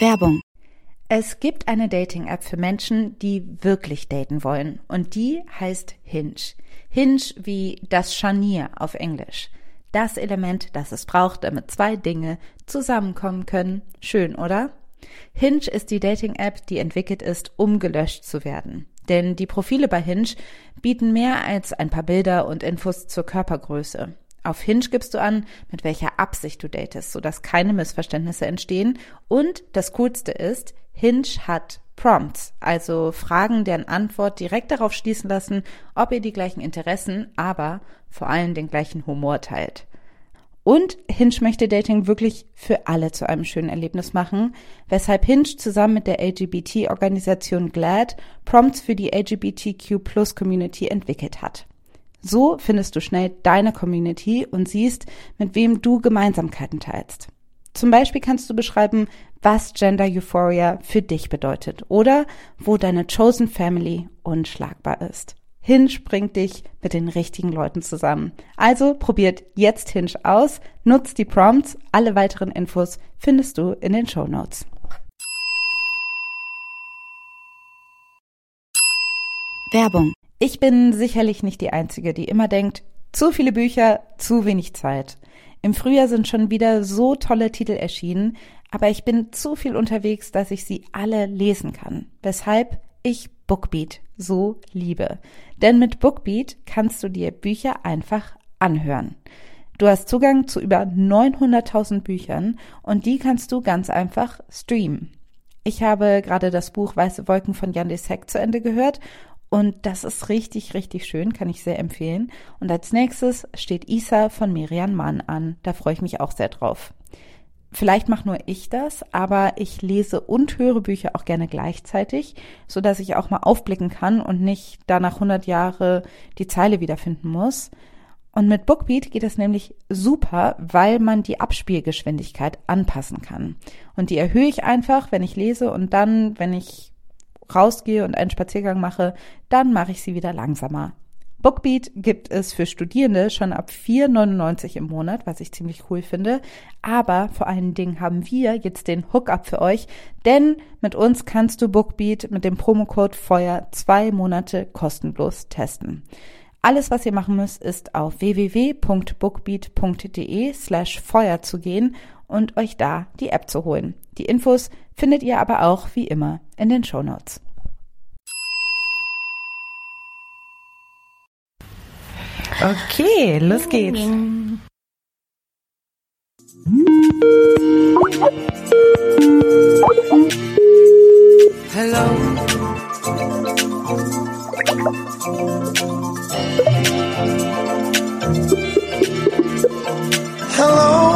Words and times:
Werbung. 0.00 0.40
Es 1.08 1.38
gibt 1.38 1.68
eine 1.68 1.88
Dating-App 1.88 2.42
für 2.42 2.56
Menschen, 2.56 3.16
die 3.20 3.46
wirklich 3.62 4.08
daten 4.08 4.42
wollen. 4.42 4.80
Und 4.88 5.14
die 5.14 5.42
heißt 5.60 5.94
Hinge. 6.02 6.34
Hinge 6.88 7.22
wie 7.36 7.80
das 7.88 8.16
Scharnier 8.16 8.70
auf 8.76 8.94
Englisch. 8.94 9.50
Das 9.92 10.16
Element, 10.16 10.74
das 10.74 10.90
es 10.90 11.06
braucht, 11.06 11.44
damit 11.44 11.70
zwei 11.70 11.94
Dinge 11.94 12.38
zusammenkommen 12.66 13.46
können. 13.46 13.82
Schön, 14.00 14.34
oder? 14.34 14.72
Hinge 15.32 15.68
ist 15.70 15.92
die 15.92 16.00
Dating-App, 16.00 16.66
die 16.66 16.78
entwickelt 16.78 17.22
ist, 17.22 17.52
um 17.56 17.78
gelöscht 17.78 18.24
zu 18.24 18.44
werden. 18.44 18.86
Denn 19.08 19.36
die 19.36 19.46
Profile 19.46 19.86
bei 19.86 20.02
Hinge 20.02 20.30
bieten 20.82 21.12
mehr 21.12 21.44
als 21.44 21.72
ein 21.72 21.90
paar 21.90 22.02
Bilder 22.02 22.48
und 22.48 22.64
Infos 22.64 23.06
zur 23.06 23.24
Körpergröße. 23.24 24.14
Auf 24.44 24.60
Hinge 24.60 24.86
gibst 24.90 25.14
du 25.14 25.20
an, 25.20 25.46
mit 25.70 25.84
welcher 25.84 26.20
Absicht 26.20 26.62
du 26.62 26.68
datest, 26.68 27.12
sodass 27.12 27.42
keine 27.42 27.72
Missverständnisse 27.72 28.46
entstehen. 28.46 28.98
Und 29.26 29.64
das 29.72 29.92
Coolste 29.94 30.32
ist, 30.32 30.74
Hinge 30.92 31.26
hat 31.46 31.80
Prompts, 31.96 32.52
also 32.60 33.10
Fragen, 33.10 33.64
deren 33.64 33.88
Antwort 33.88 34.40
direkt 34.40 34.70
darauf 34.70 34.92
schließen 34.92 35.30
lassen, 35.30 35.62
ob 35.94 36.12
ihr 36.12 36.20
die 36.20 36.32
gleichen 36.32 36.60
Interessen, 36.60 37.32
aber 37.36 37.80
vor 38.10 38.28
allem 38.28 38.54
den 38.54 38.68
gleichen 38.68 39.06
Humor 39.06 39.40
teilt. 39.40 39.86
Und 40.62 40.96
Hinge 41.10 41.36
möchte 41.40 41.68
Dating 41.68 42.06
wirklich 42.06 42.46
für 42.54 42.86
alle 42.86 43.12
zu 43.12 43.28
einem 43.28 43.44
schönen 43.44 43.68
Erlebnis 43.68 44.12
machen, 44.12 44.54
weshalb 44.88 45.24
Hinge 45.24 45.56
zusammen 45.56 45.94
mit 45.94 46.06
der 46.06 46.20
LGBT-Organisation 46.20 47.70
GLAD 47.70 48.16
Prompts 48.44 48.80
für 48.80 48.94
die 48.94 49.14
LGBTQ-Plus-Community 49.14 50.88
entwickelt 50.88 51.42
hat. 51.42 51.66
So 52.24 52.56
findest 52.58 52.96
du 52.96 53.00
schnell 53.00 53.32
deine 53.42 53.72
Community 53.72 54.46
und 54.50 54.66
siehst, 54.66 55.04
mit 55.36 55.54
wem 55.54 55.82
du 55.82 56.00
Gemeinsamkeiten 56.00 56.80
teilst. 56.80 57.28
Zum 57.74 57.90
Beispiel 57.90 58.22
kannst 58.22 58.48
du 58.48 58.54
beschreiben, 58.54 59.08
was 59.42 59.74
Gender 59.74 60.06
Euphoria 60.06 60.78
für 60.82 61.02
dich 61.02 61.28
bedeutet 61.28 61.84
oder 61.88 62.24
wo 62.56 62.78
deine 62.78 63.04
Chosen 63.04 63.46
Family 63.46 64.08
unschlagbar 64.22 65.02
ist. 65.02 65.36
Hinge 65.60 65.98
bringt 66.02 66.36
dich 66.36 66.64
mit 66.82 66.94
den 66.94 67.08
richtigen 67.08 67.52
Leuten 67.52 67.82
zusammen. 67.82 68.32
Also 68.56 68.94
probiert 68.94 69.44
jetzt 69.54 69.90
Hinge 69.90 70.12
aus, 70.22 70.60
nutzt 70.84 71.18
die 71.18 71.24
Prompts, 71.26 71.76
alle 71.92 72.14
weiteren 72.14 72.50
Infos 72.50 72.98
findest 73.18 73.58
du 73.58 73.72
in 73.72 73.92
den 73.92 74.06
Show 74.06 74.26
Notes. 74.26 74.64
Werbung 79.72 80.14
ich 80.44 80.60
bin 80.60 80.92
sicherlich 80.92 81.42
nicht 81.42 81.62
die 81.62 81.72
Einzige, 81.72 82.12
die 82.12 82.24
immer 82.24 82.48
denkt, 82.48 82.82
zu 83.12 83.32
viele 83.32 83.50
Bücher, 83.50 84.00
zu 84.18 84.44
wenig 84.44 84.74
Zeit. 84.74 85.16
Im 85.62 85.72
Frühjahr 85.72 86.06
sind 86.06 86.28
schon 86.28 86.50
wieder 86.50 86.84
so 86.84 87.14
tolle 87.14 87.50
Titel 87.50 87.72
erschienen, 87.72 88.36
aber 88.70 88.90
ich 88.90 89.04
bin 89.04 89.32
zu 89.32 89.56
viel 89.56 89.74
unterwegs, 89.74 90.32
dass 90.32 90.50
ich 90.50 90.66
sie 90.66 90.84
alle 90.92 91.24
lesen 91.24 91.72
kann. 91.72 92.08
Weshalb 92.22 92.82
ich 93.02 93.30
Bookbeat 93.46 94.00
so 94.18 94.60
liebe. 94.72 95.18
Denn 95.56 95.78
mit 95.78 95.98
Bookbeat 95.98 96.58
kannst 96.66 97.02
du 97.02 97.08
dir 97.08 97.30
Bücher 97.30 97.86
einfach 97.86 98.36
anhören. 98.58 99.14
Du 99.78 99.86
hast 99.86 100.10
Zugang 100.10 100.46
zu 100.46 100.60
über 100.60 100.82
900.000 100.82 102.02
Büchern 102.02 102.58
und 102.82 103.06
die 103.06 103.18
kannst 103.18 103.50
du 103.50 103.62
ganz 103.62 103.88
einfach 103.88 104.40
streamen. 104.50 105.12
Ich 105.66 105.82
habe 105.82 106.20
gerade 106.22 106.50
das 106.50 106.70
Buch 106.70 106.96
Weiße 106.96 107.26
Wolken 107.28 107.54
von 107.54 107.72
Jan 107.72 107.88
de 107.88 107.96
Sek 107.96 108.28
zu 108.28 108.38
Ende 108.38 108.60
gehört 108.60 109.00
und 109.50 109.86
das 109.86 110.04
ist 110.04 110.28
richtig, 110.28 110.74
richtig 110.74 111.06
schön, 111.06 111.32
kann 111.32 111.48
ich 111.48 111.62
sehr 111.62 111.78
empfehlen. 111.78 112.32
Und 112.60 112.70
als 112.70 112.92
nächstes 112.92 113.46
steht 113.54 113.88
Isa 113.88 114.28
von 114.28 114.52
Miriam 114.52 114.94
Mann 114.94 115.20
an. 115.20 115.56
Da 115.62 115.72
freue 115.72 115.94
ich 115.94 116.02
mich 116.02 116.20
auch 116.20 116.32
sehr 116.32 116.48
drauf. 116.48 116.92
Vielleicht 117.74 118.08
mache 118.08 118.28
nur 118.28 118.38
ich 118.46 118.68
das, 118.68 119.04
aber 119.12 119.54
ich 119.56 119.82
lese 119.82 120.20
und 120.20 120.58
höre 120.58 120.80
Bücher 120.80 121.10
auch 121.14 121.24
gerne 121.24 121.48
gleichzeitig, 121.48 122.36
so 122.68 122.80
dass 122.80 123.00
ich 123.00 123.16
auch 123.16 123.30
mal 123.30 123.38
aufblicken 123.38 123.90
kann 123.90 124.20
und 124.20 124.40
nicht 124.40 124.80
danach 124.86 125.14
100 125.14 125.46
Jahre 125.46 126.04
die 126.38 126.46
Zeile 126.46 126.80
wiederfinden 126.80 127.28
muss. 127.28 127.72
Und 128.30 128.48
mit 128.48 128.66
Bookbeat 128.66 129.10
geht 129.10 129.24
es 129.24 129.38
nämlich 129.38 129.74
super, 129.88 130.56
weil 130.58 131.00
man 131.00 131.22
die 131.22 131.40
Abspielgeschwindigkeit 131.40 132.58
anpassen 132.68 133.22
kann. 133.22 133.56
Und 133.96 134.10
die 134.10 134.18
erhöhe 134.18 134.46
ich 134.46 134.62
einfach, 134.64 135.12
wenn 135.12 135.22
ich 135.22 135.36
lese 135.36 135.72
und 135.72 135.92
dann, 135.92 136.38
wenn 136.38 136.52
ich 136.52 136.93
rausgehe 137.52 138.04
und 138.04 138.16
einen 138.16 138.30
Spaziergang 138.30 138.80
mache, 138.80 139.14
dann 139.48 139.72
mache 139.72 139.92
ich 139.92 140.02
sie 140.02 140.14
wieder 140.14 140.32
langsamer. 140.32 140.92
Bookbeat 141.44 141.92
gibt 141.94 142.30
es 142.30 142.54
für 142.54 142.64
Studierende 142.64 143.28
schon 143.28 143.52
ab 143.52 143.70
4,99 143.70 144.76
im 144.76 144.84
Monat, 144.84 145.26
was 145.26 145.40
ich 145.40 145.52
ziemlich 145.52 145.90
cool 145.90 146.00
finde. 146.00 146.40
Aber 146.80 147.28
vor 147.28 147.48
allen 147.48 147.74
Dingen 147.74 148.00
haben 148.00 148.26
wir 148.30 148.56
jetzt 148.56 148.88
den 148.88 149.12
Hookup 149.12 149.46
für 149.46 149.60
euch, 149.60 149.86
denn 150.24 150.56
mit 150.80 150.94
uns 150.94 151.26
kannst 151.26 151.60
du 151.60 151.68
Bookbeat 151.68 152.30
mit 152.30 152.46
dem 152.46 152.56
Promocode 152.56 153.14
Feuer 153.14 153.68
zwei 153.72 154.10
Monate 154.10 154.64
kostenlos 154.64 155.50
testen. 155.50 156.04
Alles, 156.62 156.90
was 156.90 157.04
ihr 157.04 157.12
machen 157.12 157.36
müsst, 157.36 157.62
ist 157.62 157.94
auf 157.94 158.22
www.bookbeat.de 158.22 160.54
slash 160.54 161.02
Feuer 161.02 161.42
zu 161.42 161.60
gehen 161.60 161.94
und 162.34 162.56
euch 162.56 162.76
da 162.76 163.06
die 163.20 163.28
App 163.28 163.48
zu 163.48 163.64
holen. 163.64 163.94
Die 164.18 164.24
Infos 164.24 164.68
findet 164.94 165.22
ihr 165.22 165.38
aber 165.38 165.62
auch 165.62 165.88
wie 165.94 166.06
immer 166.06 166.40
in 166.56 166.68
den 166.68 166.84
Show 166.84 167.02
Notes. 167.02 167.40
Okay, 172.60 173.38
los 173.38 173.68
geht's. 173.68 174.00
Hello. 181.72 182.04
Hello. 190.56 191.13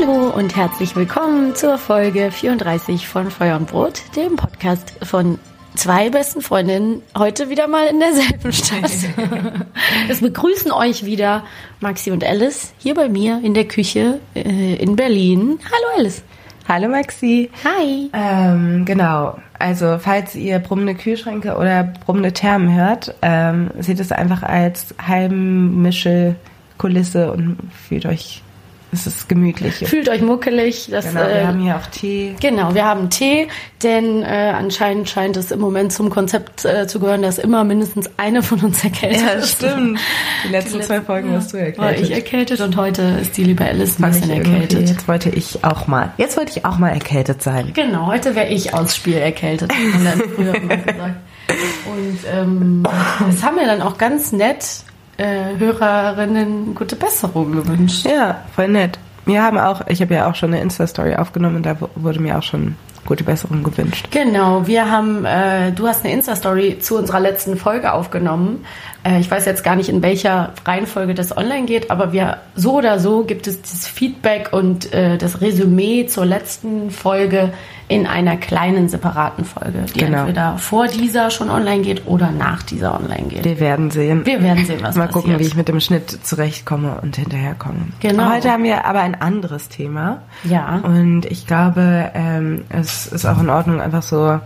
Hallo 0.00 0.30
und 0.30 0.56
herzlich 0.56 0.96
willkommen 0.96 1.54
zur 1.54 1.76
Folge 1.76 2.30
34 2.30 3.06
von 3.06 3.30
Feuer 3.30 3.56
und 3.56 3.68
Brot, 3.68 4.00
dem 4.16 4.36
Podcast 4.36 4.94
von 5.02 5.38
zwei 5.74 6.08
besten 6.08 6.40
Freundinnen, 6.40 7.02
heute 7.16 7.50
wieder 7.50 7.68
mal 7.68 7.86
in 7.86 8.00
derselben 8.00 8.50
Stadt. 8.52 8.90
Es 10.08 10.20
begrüßen 10.20 10.72
euch 10.72 11.04
wieder 11.04 11.44
Maxi 11.80 12.12
und 12.12 12.24
Alice 12.24 12.72
hier 12.78 12.94
bei 12.94 13.10
mir 13.10 13.42
in 13.44 13.52
der 13.52 13.68
Küche 13.68 14.20
äh, 14.34 14.76
in 14.76 14.96
Berlin. 14.96 15.58
Hallo 15.66 15.98
Alice. 15.98 16.22
Hallo 16.66 16.88
Maxi. 16.88 17.50
Hi. 17.64 18.08
Ähm, 18.14 18.86
genau. 18.86 19.36
Also 19.58 19.98
falls 19.98 20.34
ihr 20.34 20.60
brummende 20.60 20.94
Kühlschränke 20.94 21.56
oder 21.56 21.92
brummende 22.06 22.32
Thermen 22.32 22.74
hört, 22.74 23.14
ähm, 23.20 23.70
seht 23.78 24.00
es 24.00 24.12
einfach 24.12 24.44
als 24.44 24.94
Heimmischelkulisse 25.06 27.32
und 27.32 27.58
fühlt 27.86 28.06
euch 28.06 28.42
es 28.92 29.06
ist 29.06 29.28
gemütlich. 29.28 29.76
Fühlt 29.76 30.08
euch 30.08 30.20
muckelig. 30.20 30.88
Das, 30.90 31.06
genau, 31.06 31.20
wir 31.20 31.30
äh, 31.30 31.46
haben 31.46 31.60
hier 31.60 31.76
auch 31.76 31.86
Tee. 31.86 32.34
Genau, 32.40 32.74
wir 32.74 32.84
haben 32.84 33.08
Tee, 33.08 33.46
denn 33.82 34.22
äh, 34.22 34.52
anscheinend 34.56 35.08
scheint 35.08 35.36
es 35.36 35.52
im 35.52 35.60
Moment 35.60 35.92
zum 35.92 36.10
Konzept 36.10 36.64
äh, 36.64 36.86
zu 36.88 36.98
gehören, 36.98 37.22
dass 37.22 37.38
immer 37.38 37.62
mindestens 37.62 38.10
eine 38.16 38.42
von 38.42 38.60
uns 38.60 38.82
erkältet 38.82 39.22
ja, 39.22 39.28
ist. 39.30 39.62
Ja, 39.62 39.68
stimmt. 39.70 40.00
Die 40.44 40.48
letzten, 40.48 40.72
Die 40.72 40.78
letzten 40.78 40.82
zwei 40.82 41.00
Folgen 41.00 41.28
ja, 41.28 41.34
warst 41.34 41.52
du 41.52 41.58
erkältet. 41.58 41.78
War 41.78 41.94
ich 41.94 42.10
erkältet 42.10 42.60
und 42.60 42.76
heute 42.76 43.02
ist 43.22 43.36
die 43.36 43.44
liebe 43.44 43.64
Alice 43.64 44.00
ein 44.00 44.10
bisschen 44.10 44.30
erkältet. 44.30 44.88
Jetzt 44.88 45.06
wollte 45.06 45.30
ich 45.30 45.64
auch 45.64 45.86
mal, 45.86 46.12
jetzt 46.16 46.36
wollte 46.36 46.52
ich 46.56 46.64
auch 46.64 46.78
mal 46.78 46.90
erkältet 46.90 47.42
sein. 47.42 47.72
Genau, 47.74 48.06
heute 48.06 48.34
wäre 48.34 48.48
ich 48.48 48.74
aus 48.74 48.96
Spiel 48.96 49.16
erkältet, 49.16 49.72
haben 49.72 50.04
wir 50.04 50.28
früher 50.28 50.52
gesagt. 50.52 51.16
Und 51.86 52.18
ähm, 52.32 52.82
das 52.84 53.42
haben 53.42 53.56
wir 53.56 53.66
dann 53.66 53.82
auch 53.82 53.98
ganz 53.98 54.30
nett 54.32 54.84
äh, 55.20 55.58
Hörerinnen 55.58 56.74
gute 56.74 56.96
Besserung 56.96 57.52
gewünscht. 57.52 58.06
Ja, 58.06 58.42
voll 58.54 58.68
nett. 58.68 58.98
Wir 59.26 59.42
haben 59.42 59.58
auch, 59.58 59.86
ich 59.86 60.00
habe 60.00 60.14
ja 60.14 60.28
auch 60.28 60.34
schon 60.34 60.52
eine 60.52 60.62
Insta-Story 60.62 61.16
aufgenommen 61.16 61.62
da 61.62 61.76
wurde 61.94 62.20
mir 62.20 62.38
auch 62.38 62.42
schon 62.42 62.76
gute 63.06 63.24
Besserung 63.24 63.62
gewünscht. 63.62 64.08
Genau, 64.10 64.66
wir 64.66 64.90
haben, 64.90 65.24
äh, 65.24 65.72
du 65.72 65.86
hast 65.86 66.04
eine 66.04 66.14
Insta-Story 66.14 66.78
zu 66.80 66.96
unserer 66.96 67.20
letzten 67.20 67.56
Folge 67.56 67.92
aufgenommen. 67.92 68.64
Äh, 69.04 69.20
ich 69.20 69.30
weiß 69.30 69.46
jetzt 69.46 69.64
gar 69.64 69.76
nicht, 69.76 69.88
in 69.88 70.02
welcher 70.02 70.52
Reihenfolge 70.64 71.14
das 71.14 71.36
online 71.36 71.66
geht, 71.66 71.90
aber 71.90 72.12
wir 72.12 72.38
so 72.54 72.74
oder 72.74 72.98
so 72.98 73.24
gibt 73.24 73.46
es 73.46 73.60
das 73.62 73.86
Feedback 73.86 74.50
und 74.52 74.92
äh, 74.92 75.16
das 75.16 75.40
Resümee 75.40 76.06
zur 76.06 76.26
letzten 76.26 76.90
Folge 76.90 77.52
in 77.90 78.06
einer 78.06 78.36
kleinen 78.36 78.88
separaten 78.88 79.44
Folge, 79.44 79.84
die 79.92 79.98
genau. 79.98 80.20
entweder 80.20 80.58
vor 80.58 80.86
dieser 80.86 81.32
schon 81.32 81.50
online 81.50 81.82
geht 81.82 82.06
oder 82.06 82.30
nach 82.30 82.62
dieser 82.62 82.94
online 82.94 83.24
geht. 83.28 83.44
Wir 83.44 83.58
werden 83.58 83.90
sehen. 83.90 84.24
Wir 84.24 84.40
werden 84.40 84.64
sehen, 84.64 84.78
was 84.80 84.94
Mal 84.94 85.08
passiert. 85.08 85.24
gucken, 85.24 85.38
wie 85.40 85.44
ich 85.44 85.56
mit 85.56 85.66
dem 85.66 85.80
Schnitt 85.80 86.24
zurechtkomme 86.24 87.00
und 87.02 87.16
hinterherkomme. 87.16 87.88
Genau. 87.98 88.30
Heute 88.30 88.52
haben 88.52 88.62
wir 88.62 88.84
aber 88.84 89.00
ein 89.00 89.20
anderes 89.20 89.68
Thema. 89.68 90.22
Ja. 90.44 90.76
Und 90.84 91.26
ich 91.26 91.48
glaube, 91.48 92.12
ähm, 92.14 92.62
es 92.68 92.89
ist 93.06 93.26
auch 93.26 93.40
in 93.40 93.50
Ordnung, 93.50 93.80
einfach 93.80 94.02
so 94.02 94.40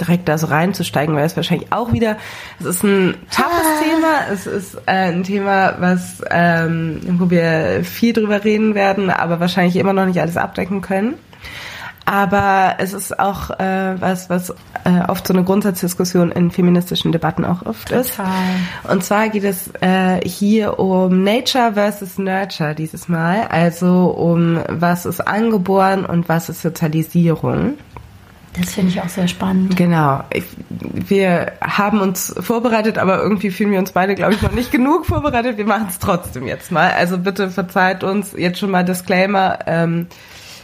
direkt 0.00 0.28
da 0.28 0.38
so 0.38 0.48
reinzusteigen, 0.48 1.14
weil 1.14 1.24
es 1.24 1.36
wahrscheinlich 1.36 1.72
auch 1.72 1.92
wieder, 1.92 2.16
es 2.58 2.66
ist 2.66 2.82
ein 2.82 3.14
toughes 3.30 3.64
ah. 3.64 3.82
Thema, 3.82 4.32
es 4.32 4.46
ist 4.46 4.74
äh, 4.86 5.12
ein 5.12 5.22
Thema, 5.22 5.76
was, 5.78 6.22
ähm, 6.30 7.00
wo 7.18 7.30
wir 7.30 7.84
viel 7.84 8.12
drüber 8.12 8.44
reden 8.44 8.74
werden, 8.74 9.10
aber 9.10 9.40
wahrscheinlich 9.40 9.76
immer 9.76 9.92
noch 9.92 10.06
nicht 10.06 10.20
alles 10.20 10.36
abdecken 10.36 10.80
können. 10.80 11.14
Aber 12.06 12.74
es 12.78 12.92
ist 12.92 13.18
auch 13.18 13.50
äh, 13.58 14.00
was, 14.00 14.28
was 14.28 14.50
äh, 14.84 15.00
oft 15.08 15.26
so 15.26 15.32
eine 15.32 15.42
Grundsatzdiskussion 15.42 16.30
in 16.32 16.50
feministischen 16.50 17.12
Debatten 17.12 17.44
auch 17.44 17.64
oft 17.64 17.88
Total. 17.88 18.00
ist. 18.02 18.14
Und 18.90 19.04
zwar 19.04 19.30
geht 19.30 19.44
es 19.44 19.70
äh, 19.80 20.20
hier 20.26 20.78
um 20.78 21.24
Nature 21.24 21.72
versus 21.74 22.18
Nurture 22.18 22.74
dieses 22.74 23.08
Mal, 23.08 23.46
also 23.48 24.08
um 24.10 24.58
was 24.68 25.06
ist 25.06 25.26
angeboren 25.26 26.04
und 26.04 26.28
was 26.28 26.48
ist 26.48 26.60
Sozialisierung. 26.60 27.78
Das 28.58 28.74
finde 28.74 28.92
ich 28.92 29.00
auch 29.00 29.08
sehr 29.08 29.26
spannend. 29.26 29.76
Genau. 29.76 30.22
Ich, 30.30 30.44
wir 30.68 31.52
haben 31.60 32.00
uns 32.00 32.32
vorbereitet, 32.38 32.98
aber 32.98 33.20
irgendwie 33.20 33.50
fühlen 33.50 33.72
wir 33.72 33.80
uns 33.80 33.90
beide, 33.90 34.14
glaube 34.14 34.34
ich, 34.34 34.42
noch 34.42 34.52
nicht 34.52 34.70
genug 34.70 35.06
vorbereitet. 35.06 35.56
Wir 35.56 35.66
machen 35.66 35.86
es 35.88 35.98
trotzdem 35.98 36.46
jetzt 36.46 36.70
mal. 36.70 36.92
Also 36.92 37.18
bitte 37.18 37.50
verzeiht 37.50 38.04
uns 38.04 38.32
jetzt 38.36 38.60
schon 38.60 38.70
mal 38.70 38.84
Disclaimer. 38.84 39.58
Ähm, 39.66 40.06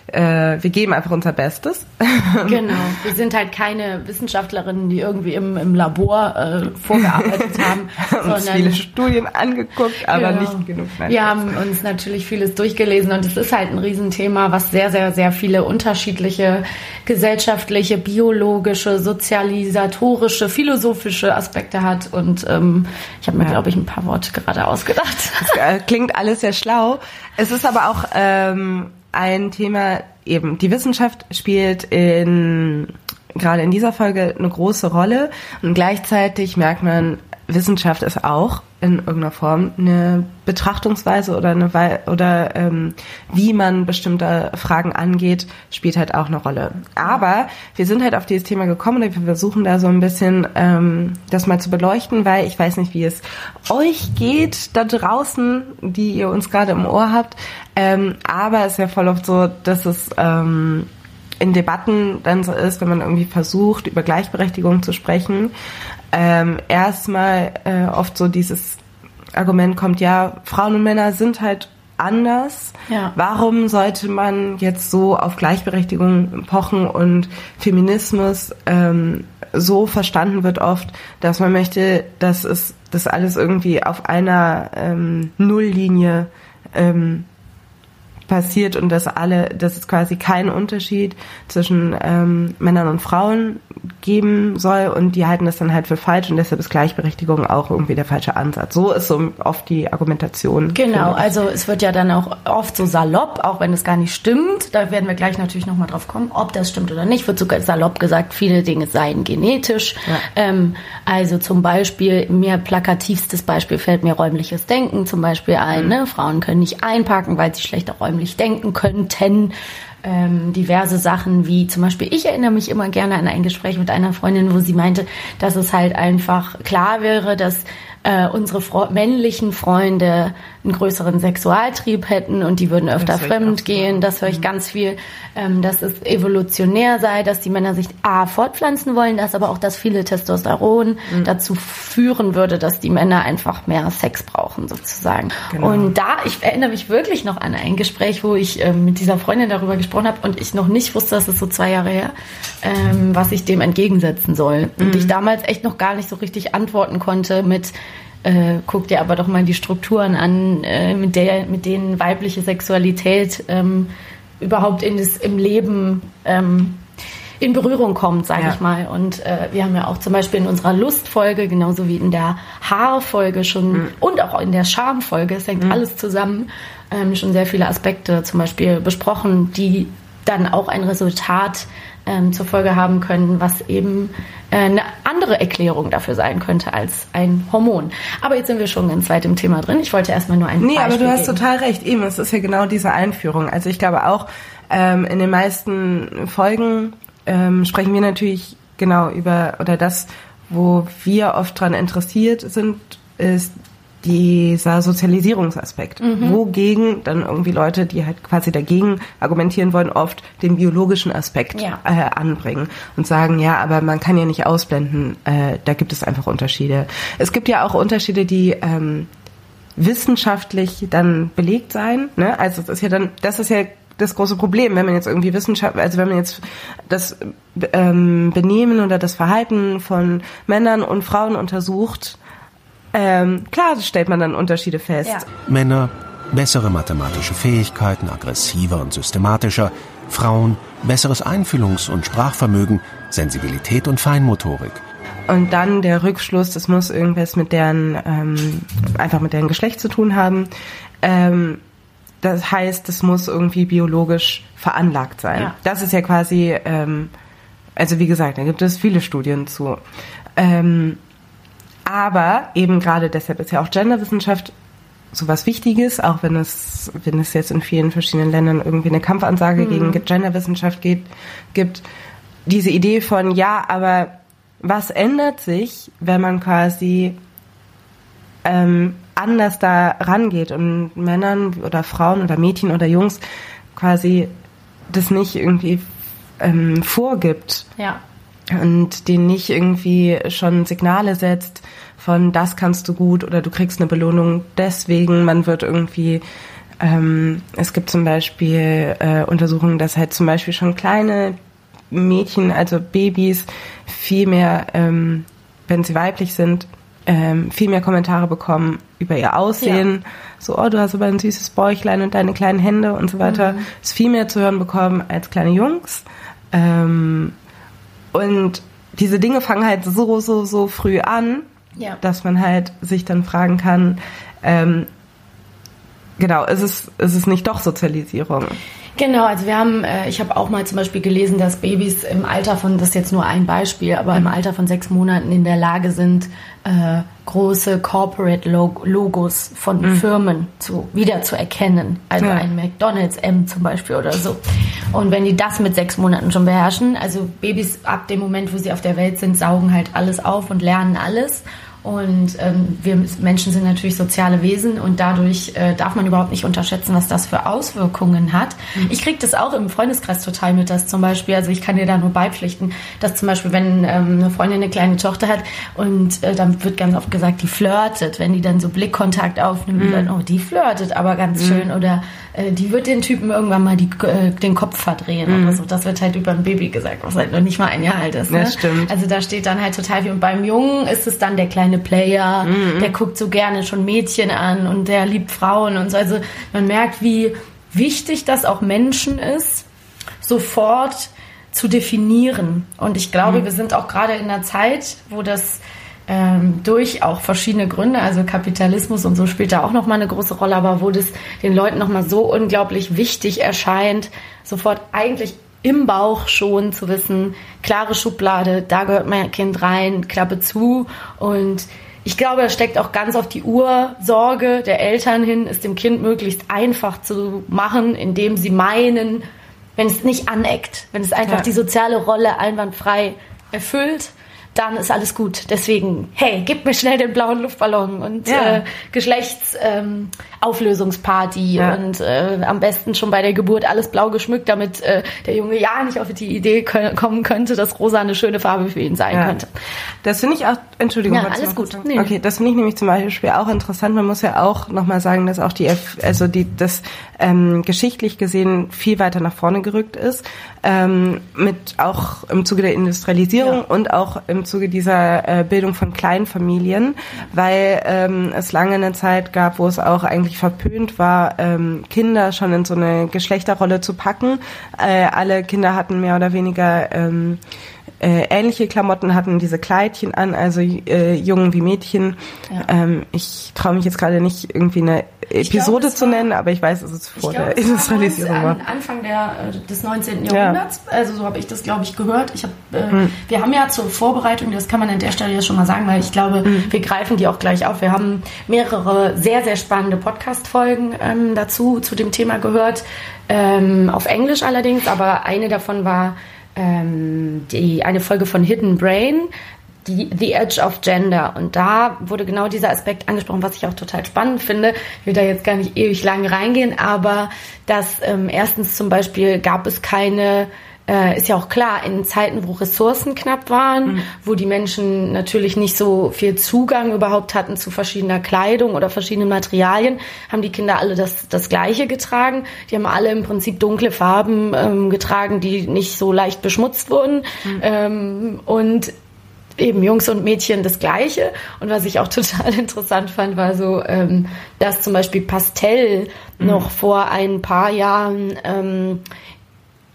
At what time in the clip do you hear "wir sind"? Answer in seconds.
3.05-3.35, 47.77-48.03, 393.45-393.75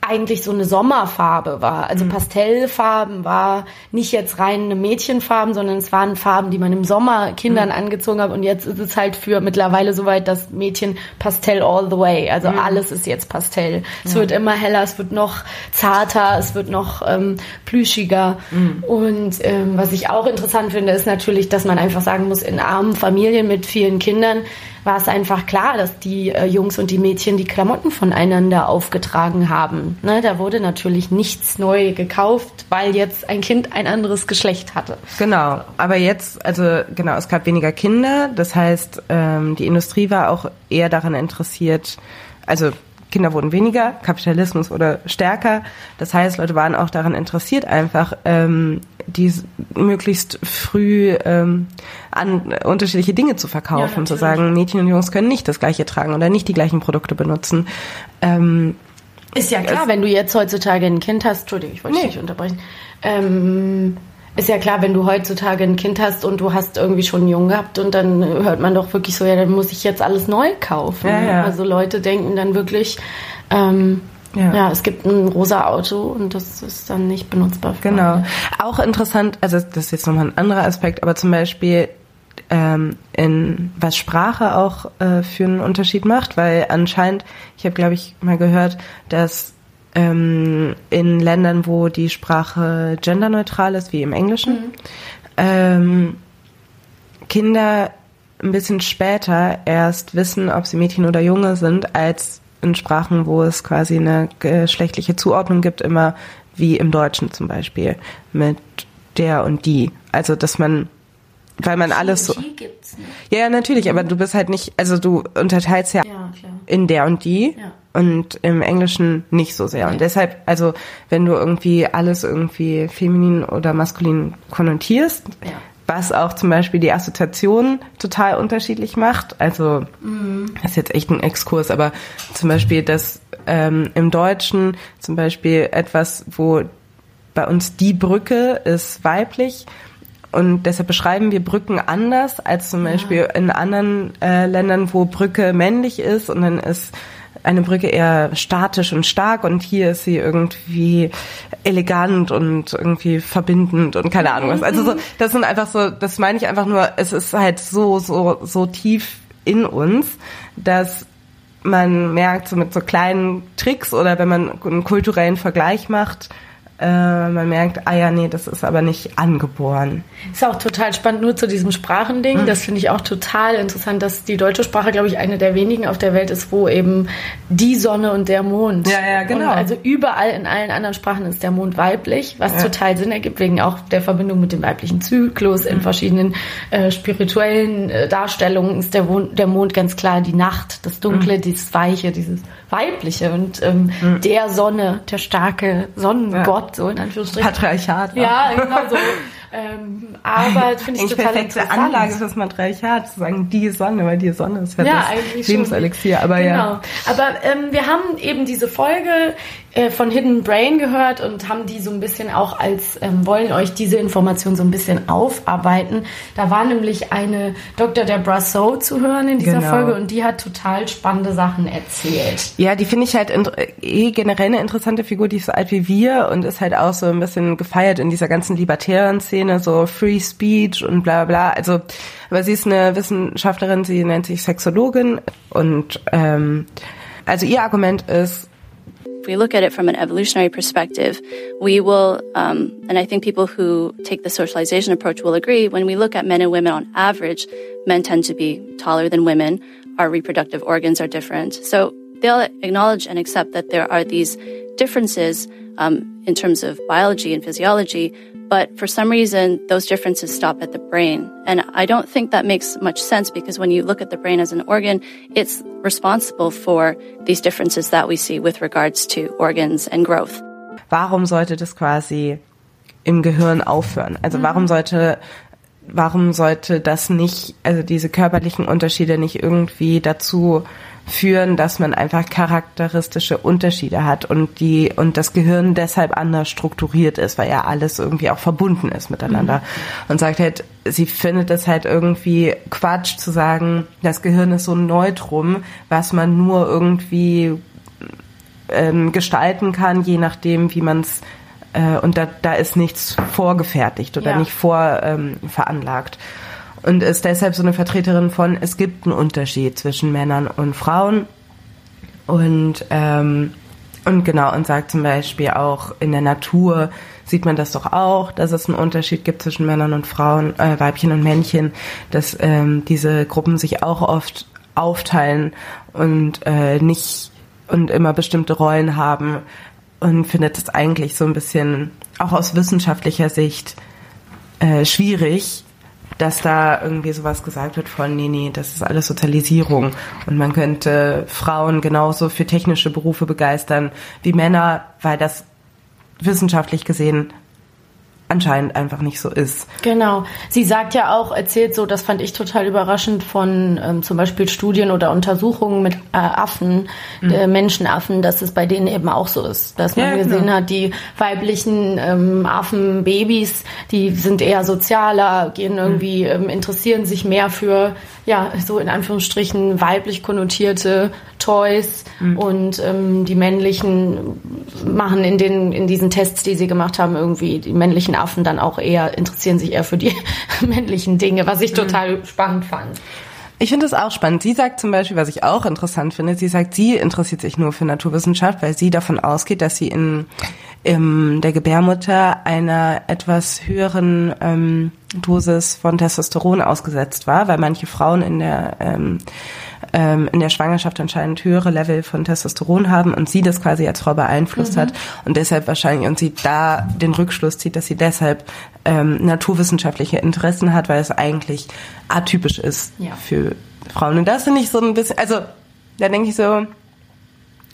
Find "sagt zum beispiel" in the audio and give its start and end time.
314.68-315.50, 384.54-385.16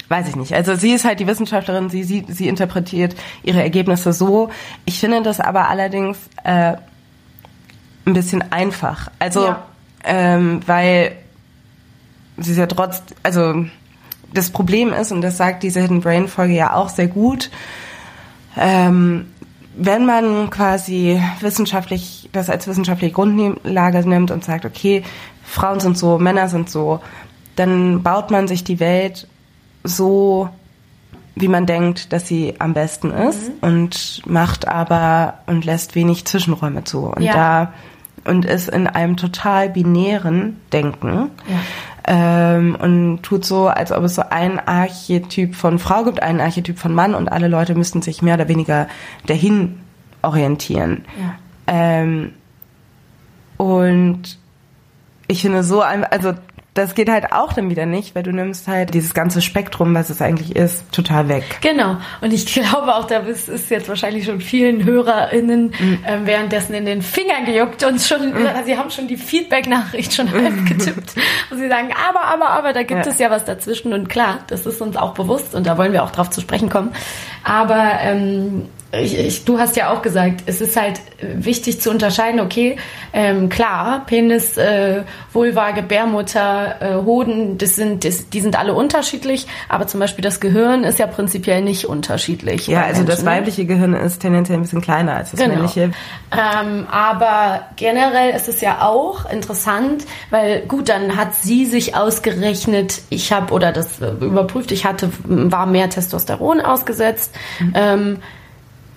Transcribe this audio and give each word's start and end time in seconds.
weiß 0.10 0.28
ich 0.28 0.36
nicht. 0.36 0.54
Also 0.54 0.76
sie 0.76 0.92
ist 0.92 1.06
halt 1.06 1.20
die 1.20 1.28
Wissenschaftlerin, 1.28 1.90
sie, 1.90 2.04
sie, 2.04 2.26
sie 2.28 2.48
interpretiert 2.50 3.16
ihre 3.44 3.62
Ergebnisse 3.62 4.12
so. 4.14 4.50
Ich 4.86 5.00
finde 5.00 5.22
das 5.24 5.40
aber 5.40 5.70
allerdings 5.70 6.18
äh, 6.44 6.74
ein 8.06 8.14
bisschen 8.14 8.44
einfach. 8.52 9.10
Also, 9.20 9.46
Ja. 9.46 9.64
ähm, 10.04 10.60
weil 10.66 11.14
sie 12.42 12.52
ist 12.52 12.58
ja 12.58 12.68
trotz, 12.68 13.02
also 13.24 13.66
das 14.34 14.50
Problem 14.50 14.94
ist, 14.94 15.12
und 15.12 15.22
das 15.22 15.38
sagt 15.38 15.64
diese 15.64 15.82
Hidden 15.82 16.02
Brain 16.02 16.28
Folge 16.28 16.54
ja 16.54 16.74
auch 16.74 16.90
sehr 16.90 17.08
gut, 17.08 17.50
ähm, 18.58 19.28
wenn 19.76 20.06
man 20.06 20.50
quasi 20.50 21.22
wissenschaftlich, 21.40 22.30
das 22.34 22.50
als 22.50 22.68
wissenschaftliche 22.68 23.14
Grundlage 23.14 24.08
nimmt 24.08 24.32
und 24.32 24.44
sagt, 24.44 24.66
okay, 24.66 25.04
Frauen 25.44 25.80
sind 25.80 25.98
so, 25.98 26.18
Männer 26.20 26.50
sind 26.50 26.70
so, 26.70 27.00
dann 27.56 28.04
baut 28.04 28.32
man 28.32 28.48
sich 28.48 28.64
die 28.64 28.80
Welt 28.80 29.28
so, 29.84 30.50
wie 31.36 31.48
man 31.48 31.66
denkt, 31.66 32.12
dass 32.12 32.28
sie 32.28 32.56
am 32.60 32.74
besten 32.74 33.12
ist 33.12 33.52
und 33.62 34.22
macht 34.26 34.68
aber 34.68 35.36
und 35.48 35.64
lässt 35.66 35.96
wenig 35.96 36.26
Zwischenräume 36.26 36.84
zu. 36.84 37.06
Und 37.06 37.24
Ja. 37.24 37.34
da 37.34 37.74
und 38.24 38.46
ist 38.46 38.70
in 38.70 38.86
einem 38.88 39.18
total 39.18 39.70
binären 39.70 40.60
Denken 40.72 41.32
Ja. 41.48 41.56
Ähm, 42.08 42.76
und 42.80 43.22
tut 43.24 43.46
so, 43.46 43.68
als 43.68 43.92
ob 43.92 44.04
es 44.04 44.16
so 44.16 44.24
einen 44.30 44.60
Archetyp 44.60 45.56
von 45.56 45.78
Frau 45.80 46.04
gibt, 46.04 46.22
einen 46.24 46.40
Archetyp 46.42 46.78
von 46.80 46.94
Mann 46.96 47.14
und 47.16 47.32
alle 47.32 47.48
Leute 47.48 47.76
müssten 47.76 48.02
sich 48.02 48.22
mehr 48.22 48.36
oder 48.36 48.48
weniger 48.48 48.88
dahin 49.28 49.80
orientieren. 50.22 51.06
Ja. 51.20 51.36
Ähm, 51.68 52.34
und 53.58 54.38
ich 55.28 55.42
finde 55.42 55.64
so, 55.64 55.82
ein- 55.82 56.04
also 56.04 56.34
das 56.74 56.96
geht 56.96 57.10
halt 57.10 57.34
auch 57.34 57.52
dann 57.52 57.70
wieder 57.70 57.86
nicht, 57.86 58.16
weil 58.16 58.24
du 58.24 58.32
nimmst 58.32 58.68
halt 58.70 58.94
dieses 58.94 59.14
ganze 59.14 59.42
Spektrum, 59.42 59.94
was 59.94 60.10
es 60.10 60.22
eigentlich 60.22 60.56
ist, 60.56 60.90
total 60.94 61.28
weg. 61.28 61.44
Genau. 61.60 61.98
Und 62.22 62.32
ich 62.32 62.46
glaube 62.46 62.96
auch, 62.96 63.06
da 63.08 63.18
ist, 63.20 63.50
ist 63.50 63.70
jetzt 63.70 63.90
wahrscheinlich 63.90 64.24
schon 64.26 64.40
vielen 64.40 64.86
HörerInnen 64.86 65.74
ähm, 66.08 66.26
währenddessen 66.26 66.74
in 66.74 66.86
den 66.86 67.02
Fingern 67.02 67.44
gejuckt 67.46 67.84
und 67.84 68.02
schon, 68.02 68.34
sie 68.66 68.78
haben 68.78 68.90
schon 68.90 69.08
die 69.10 69.18
Feedback-Nachricht 69.18 70.14
schon 70.14 70.32
halb 70.32 70.66
getippt. 70.66 71.14
Und 71.50 71.58
sie 71.60 71.68
sagen, 71.68 71.90
aber, 72.10 72.24
aber, 72.24 72.50
aber, 72.52 72.72
da 72.72 72.84
gibt 72.84 73.06
Ja. 73.06 73.12
es 73.12 73.20
ja 73.20 73.30
was 73.30 73.44
dazwischen. 73.44 73.92
Und 73.92 74.08
klar, 74.08 74.40
das 74.48 74.66
ist 74.66 74.82
uns 74.82 74.96
auch 74.96 75.14
bewusst 75.14 75.54
und 75.54 75.68
da 75.68 75.78
wollen 75.78 75.92
wir 75.92 76.04
auch 76.04 76.12
drauf 76.12 76.30
zu 76.30 76.40
sprechen 76.40 76.70
kommen. 76.70 76.94
Aber 77.44 77.98
ähm, 78.02 78.70
ich, 78.94 79.18
ich, 79.18 79.46
du 79.46 79.58
hast 79.58 79.76
ja 79.76 79.92
auch 79.92 80.02
gesagt, 80.02 80.44
es 80.48 80.60
ist 80.60 80.76
halt 80.76 81.02
wichtig 81.22 81.80
zu 81.82 81.90
unterscheiden, 81.90 82.40
okay, 82.40 82.78
ähm, 83.14 83.48
klar, 83.50 84.04
Penis, 84.06 84.58
äh, 84.58 85.04
Vulva, 85.32 85.72
Gebärmutter, 85.72 86.76
äh, 86.82 86.96
Hoden, 86.96 87.58
das 87.58 87.76
sind, 87.76 88.04
das, 88.04 88.30
die 88.30 88.42
sind 88.42 88.60
alle 88.60 88.74
unterschiedlich, 88.74 89.48
aber 89.70 89.88
zum 89.88 90.00
Beispiel 90.00 90.24
das 90.24 90.40
Gehirn 90.40 90.84
ist 90.84 91.00
ja 91.00 91.08
prinzipiell 91.08 91.62
nicht 91.62 91.86
unterschiedlich. 91.86 92.68
Ja, 92.68 92.84
also 92.84 93.04
das 93.04 93.20
Menschen, 93.20 93.26
ne? 93.26 93.32
weibliche 93.32 93.66
Gehirn 93.66 93.94
ist 93.94 94.20
tendenziell 94.20 94.58
ein 94.58 94.62
bisschen 94.62 94.82
kleiner 94.82 95.16
als 95.16 95.32
das 95.32 95.40
Genau. 95.40 95.56
männliche. 95.56 95.92
Ähm, 96.32 96.88
aber 96.92 97.62
generell 97.78 98.36
ist 98.36 98.50
es 98.50 98.62
ja 98.62 98.82
auch 98.82 99.30
interessant, 99.32 100.06
weil 100.30 100.62
gut, 100.68 100.90
dann 100.90 101.16
hat 101.16 101.36
sie 101.36 101.66
sich 101.66 101.96
ausgerechnet, 101.96 103.02
ich 103.10 103.32
habe 103.32 103.54
oder 103.54 103.72
das 103.72 104.00
überprüft, 104.00 104.72
ich 104.72 104.86
hatte 104.86 105.10
war 105.24 105.66
mehr 105.66 105.90
Testosteron 105.90 106.62
ausgesetzt. 106.62 107.34
Ähm, 107.74 108.18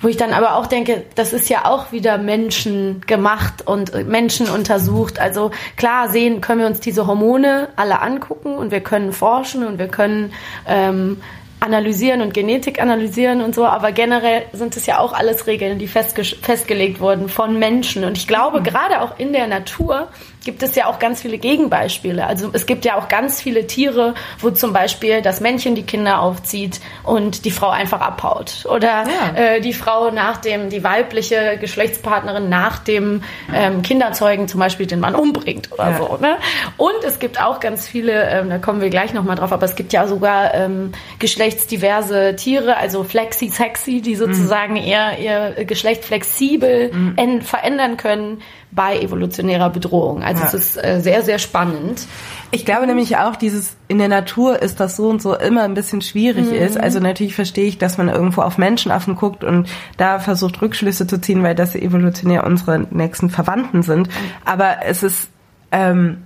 wo 0.04 0.08
ich 0.08 0.16
dann 0.18 0.32
aber 0.32 0.56
auch 0.56 0.66
denke, 0.66 1.02
das 1.14 1.32
ist 1.32 1.48
ja 1.48 1.64
auch 1.64 1.90
wieder 1.90 2.18
Menschen 2.18 3.00
gemacht 3.06 3.66
und 3.66 3.94
äh, 3.94 4.04
Menschen 4.04 4.48
untersucht. 4.48 5.18
Also 5.18 5.50
klar 5.76 6.10
sehen, 6.10 6.42
können 6.42 6.60
wir 6.60 6.66
uns 6.66 6.80
diese 6.80 7.06
Hormone 7.06 7.68
alle 7.76 8.02
angucken 8.02 8.54
und 8.54 8.70
wir 8.70 8.80
können 8.80 9.12
forschen 9.12 9.66
und 9.66 9.78
wir 9.78 9.88
können 9.88 10.32
ähm, 10.68 11.22
analysieren 11.60 12.20
und 12.20 12.34
Genetik 12.34 12.82
analysieren 12.82 13.40
und 13.40 13.54
so, 13.54 13.64
aber 13.64 13.92
generell 13.92 14.42
sind 14.52 14.76
es 14.76 14.84
ja 14.84 14.98
auch 14.98 15.14
alles 15.14 15.46
Regeln, 15.46 15.78
die 15.78 15.88
festge 15.88 16.22
festgelegt 16.24 17.00
wurden 17.00 17.30
von 17.30 17.58
Menschen. 17.58 18.04
Und 18.04 18.18
ich 18.18 18.28
glaube, 18.28 18.60
gerade 18.60 19.00
auch 19.00 19.18
in 19.18 19.32
der 19.32 19.46
Natur 19.46 20.08
gibt 20.44 20.62
es 20.62 20.74
ja 20.74 20.87
auch 20.87 20.98
ganz 20.98 21.22
viele 21.22 21.38
Gegenbeispiele. 21.38 22.26
Also 22.26 22.50
es 22.52 22.66
gibt 22.66 22.85
ja 22.85 22.96
auch 22.96 23.09
ganz 23.09 23.40
viele 23.40 23.66
Tiere, 23.66 24.14
wo 24.40 24.50
zum 24.50 24.72
Beispiel 24.72 25.22
das 25.22 25.40
Männchen 25.40 25.74
die 25.74 25.83
Kinder 25.85 26.20
aufzieht 26.20 26.80
und 27.02 27.44
die 27.44 27.50
Frau 27.50 27.70
einfach 27.70 28.00
abhaut. 28.00 28.66
Oder 28.68 29.04
Ja. 29.04 29.35
äh, 29.37 29.61
die 29.61 29.72
Frau 29.72 30.11
nach 30.11 30.37
dem, 30.38 30.70
die 30.70 30.85
weibliche 30.85 31.57
Geschlechtspartnerin 31.61 32.48
nach 32.48 32.78
dem 32.78 33.22
ähm, 33.54 33.83
Kinderzeugen 33.83 34.48
zum 34.48 34.61
Beispiel 34.61 34.87
den 34.87 35.00
Mann 35.00 35.14
umbringt 35.14 35.72
oder 35.72 35.90
Ja. 35.90 35.96
so. 35.98 36.16
Ne? 36.20 36.37
Und 36.76 37.04
es 37.07 37.18
gibt 37.18 37.40
auch 37.40 37.61
ganz 37.61 37.88
viele, 37.88 38.28
ähm, 38.30 38.50
da 38.50 38.59
kommen 38.59 38.80
wir 38.80 38.90
gleich 38.90 39.12
nochmal 39.14 39.37
drauf, 39.37 39.52
aber 39.52 39.64
es 39.64 39.76
gibt 39.76 39.92
ja 39.92 40.07
sogar 40.07 40.54
ähm, 40.54 40.92
geschlechtsdiverse 41.18 42.37
Tiere, 42.37 42.76
also 42.76 43.04
flexi-sexy, 43.04 44.00
die 44.00 44.14
sozusagen 44.16 44.76
ihr, 44.76 45.18
ihr 45.18 45.64
Geschlecht 45.64 46.04
flexibel 46.04 46.90
en- 47.16 47.42
verändern 47.42 47.96
können 47.96 48.40
bei 48.74 48.98
evolutionärer 49.00 49.70
Bedrohung. 49.70 50.22
Also 50.22 50.42
Ja. 50.42 50.48
es 50.48 50.54
ist 50.54 50.84
äh, 50.84 51.00
sehr, 51.00 51.22
sehr 51.22 51.38
spannend. 51.38 52.06
Ich 52.50 52.64
glaube 52.64 52.87
nämlich 52.87 53.16
auch, 53.16 53.37
dieses 53.37 53.76
in 53.88 53.98
der 53.98 54.08
Natur 54.08 54.60
ist 54.60 54.80
das 54.80 54.96
so 54.96 55.08
und 55.08 55.22
so 55.22 55.34
immer 55.37 55.62
ein 55.62 55.74
bisschen 55.74 56.02
schwierig 56.02 56.50
ist. 56.52 56.78
Also 56.78 57.00
natürlich 57.00 57.34
verstehe 57.34 57.66
ich, 57.66 57.78
dass 57.78 57.98
man 57.98 58.08
irgendwo 58.08 58.42
auf 58.42 58.58
Menschenaffen 58.58 59.16
guckt 59.16 59.44
und 59.44 59.68
da 59.96 60.18
versucht 60.18 60.60
Rückschlüsse 60.60 61.06
zu 61.06 61.20
ziehen, 61.20 61.42
weil 61.42 61.54
das 61.54 61.74
evolutionär 61.74 62.44
unsere 62.44 62.80
nächsten 62.90 63.30
Verwandten 63.30 63.82
sind. 63.82 64.08
Aber 64.44 64.78
es 64.84 65.02
ist 65.02 65.28
ähm, 65.72 66.22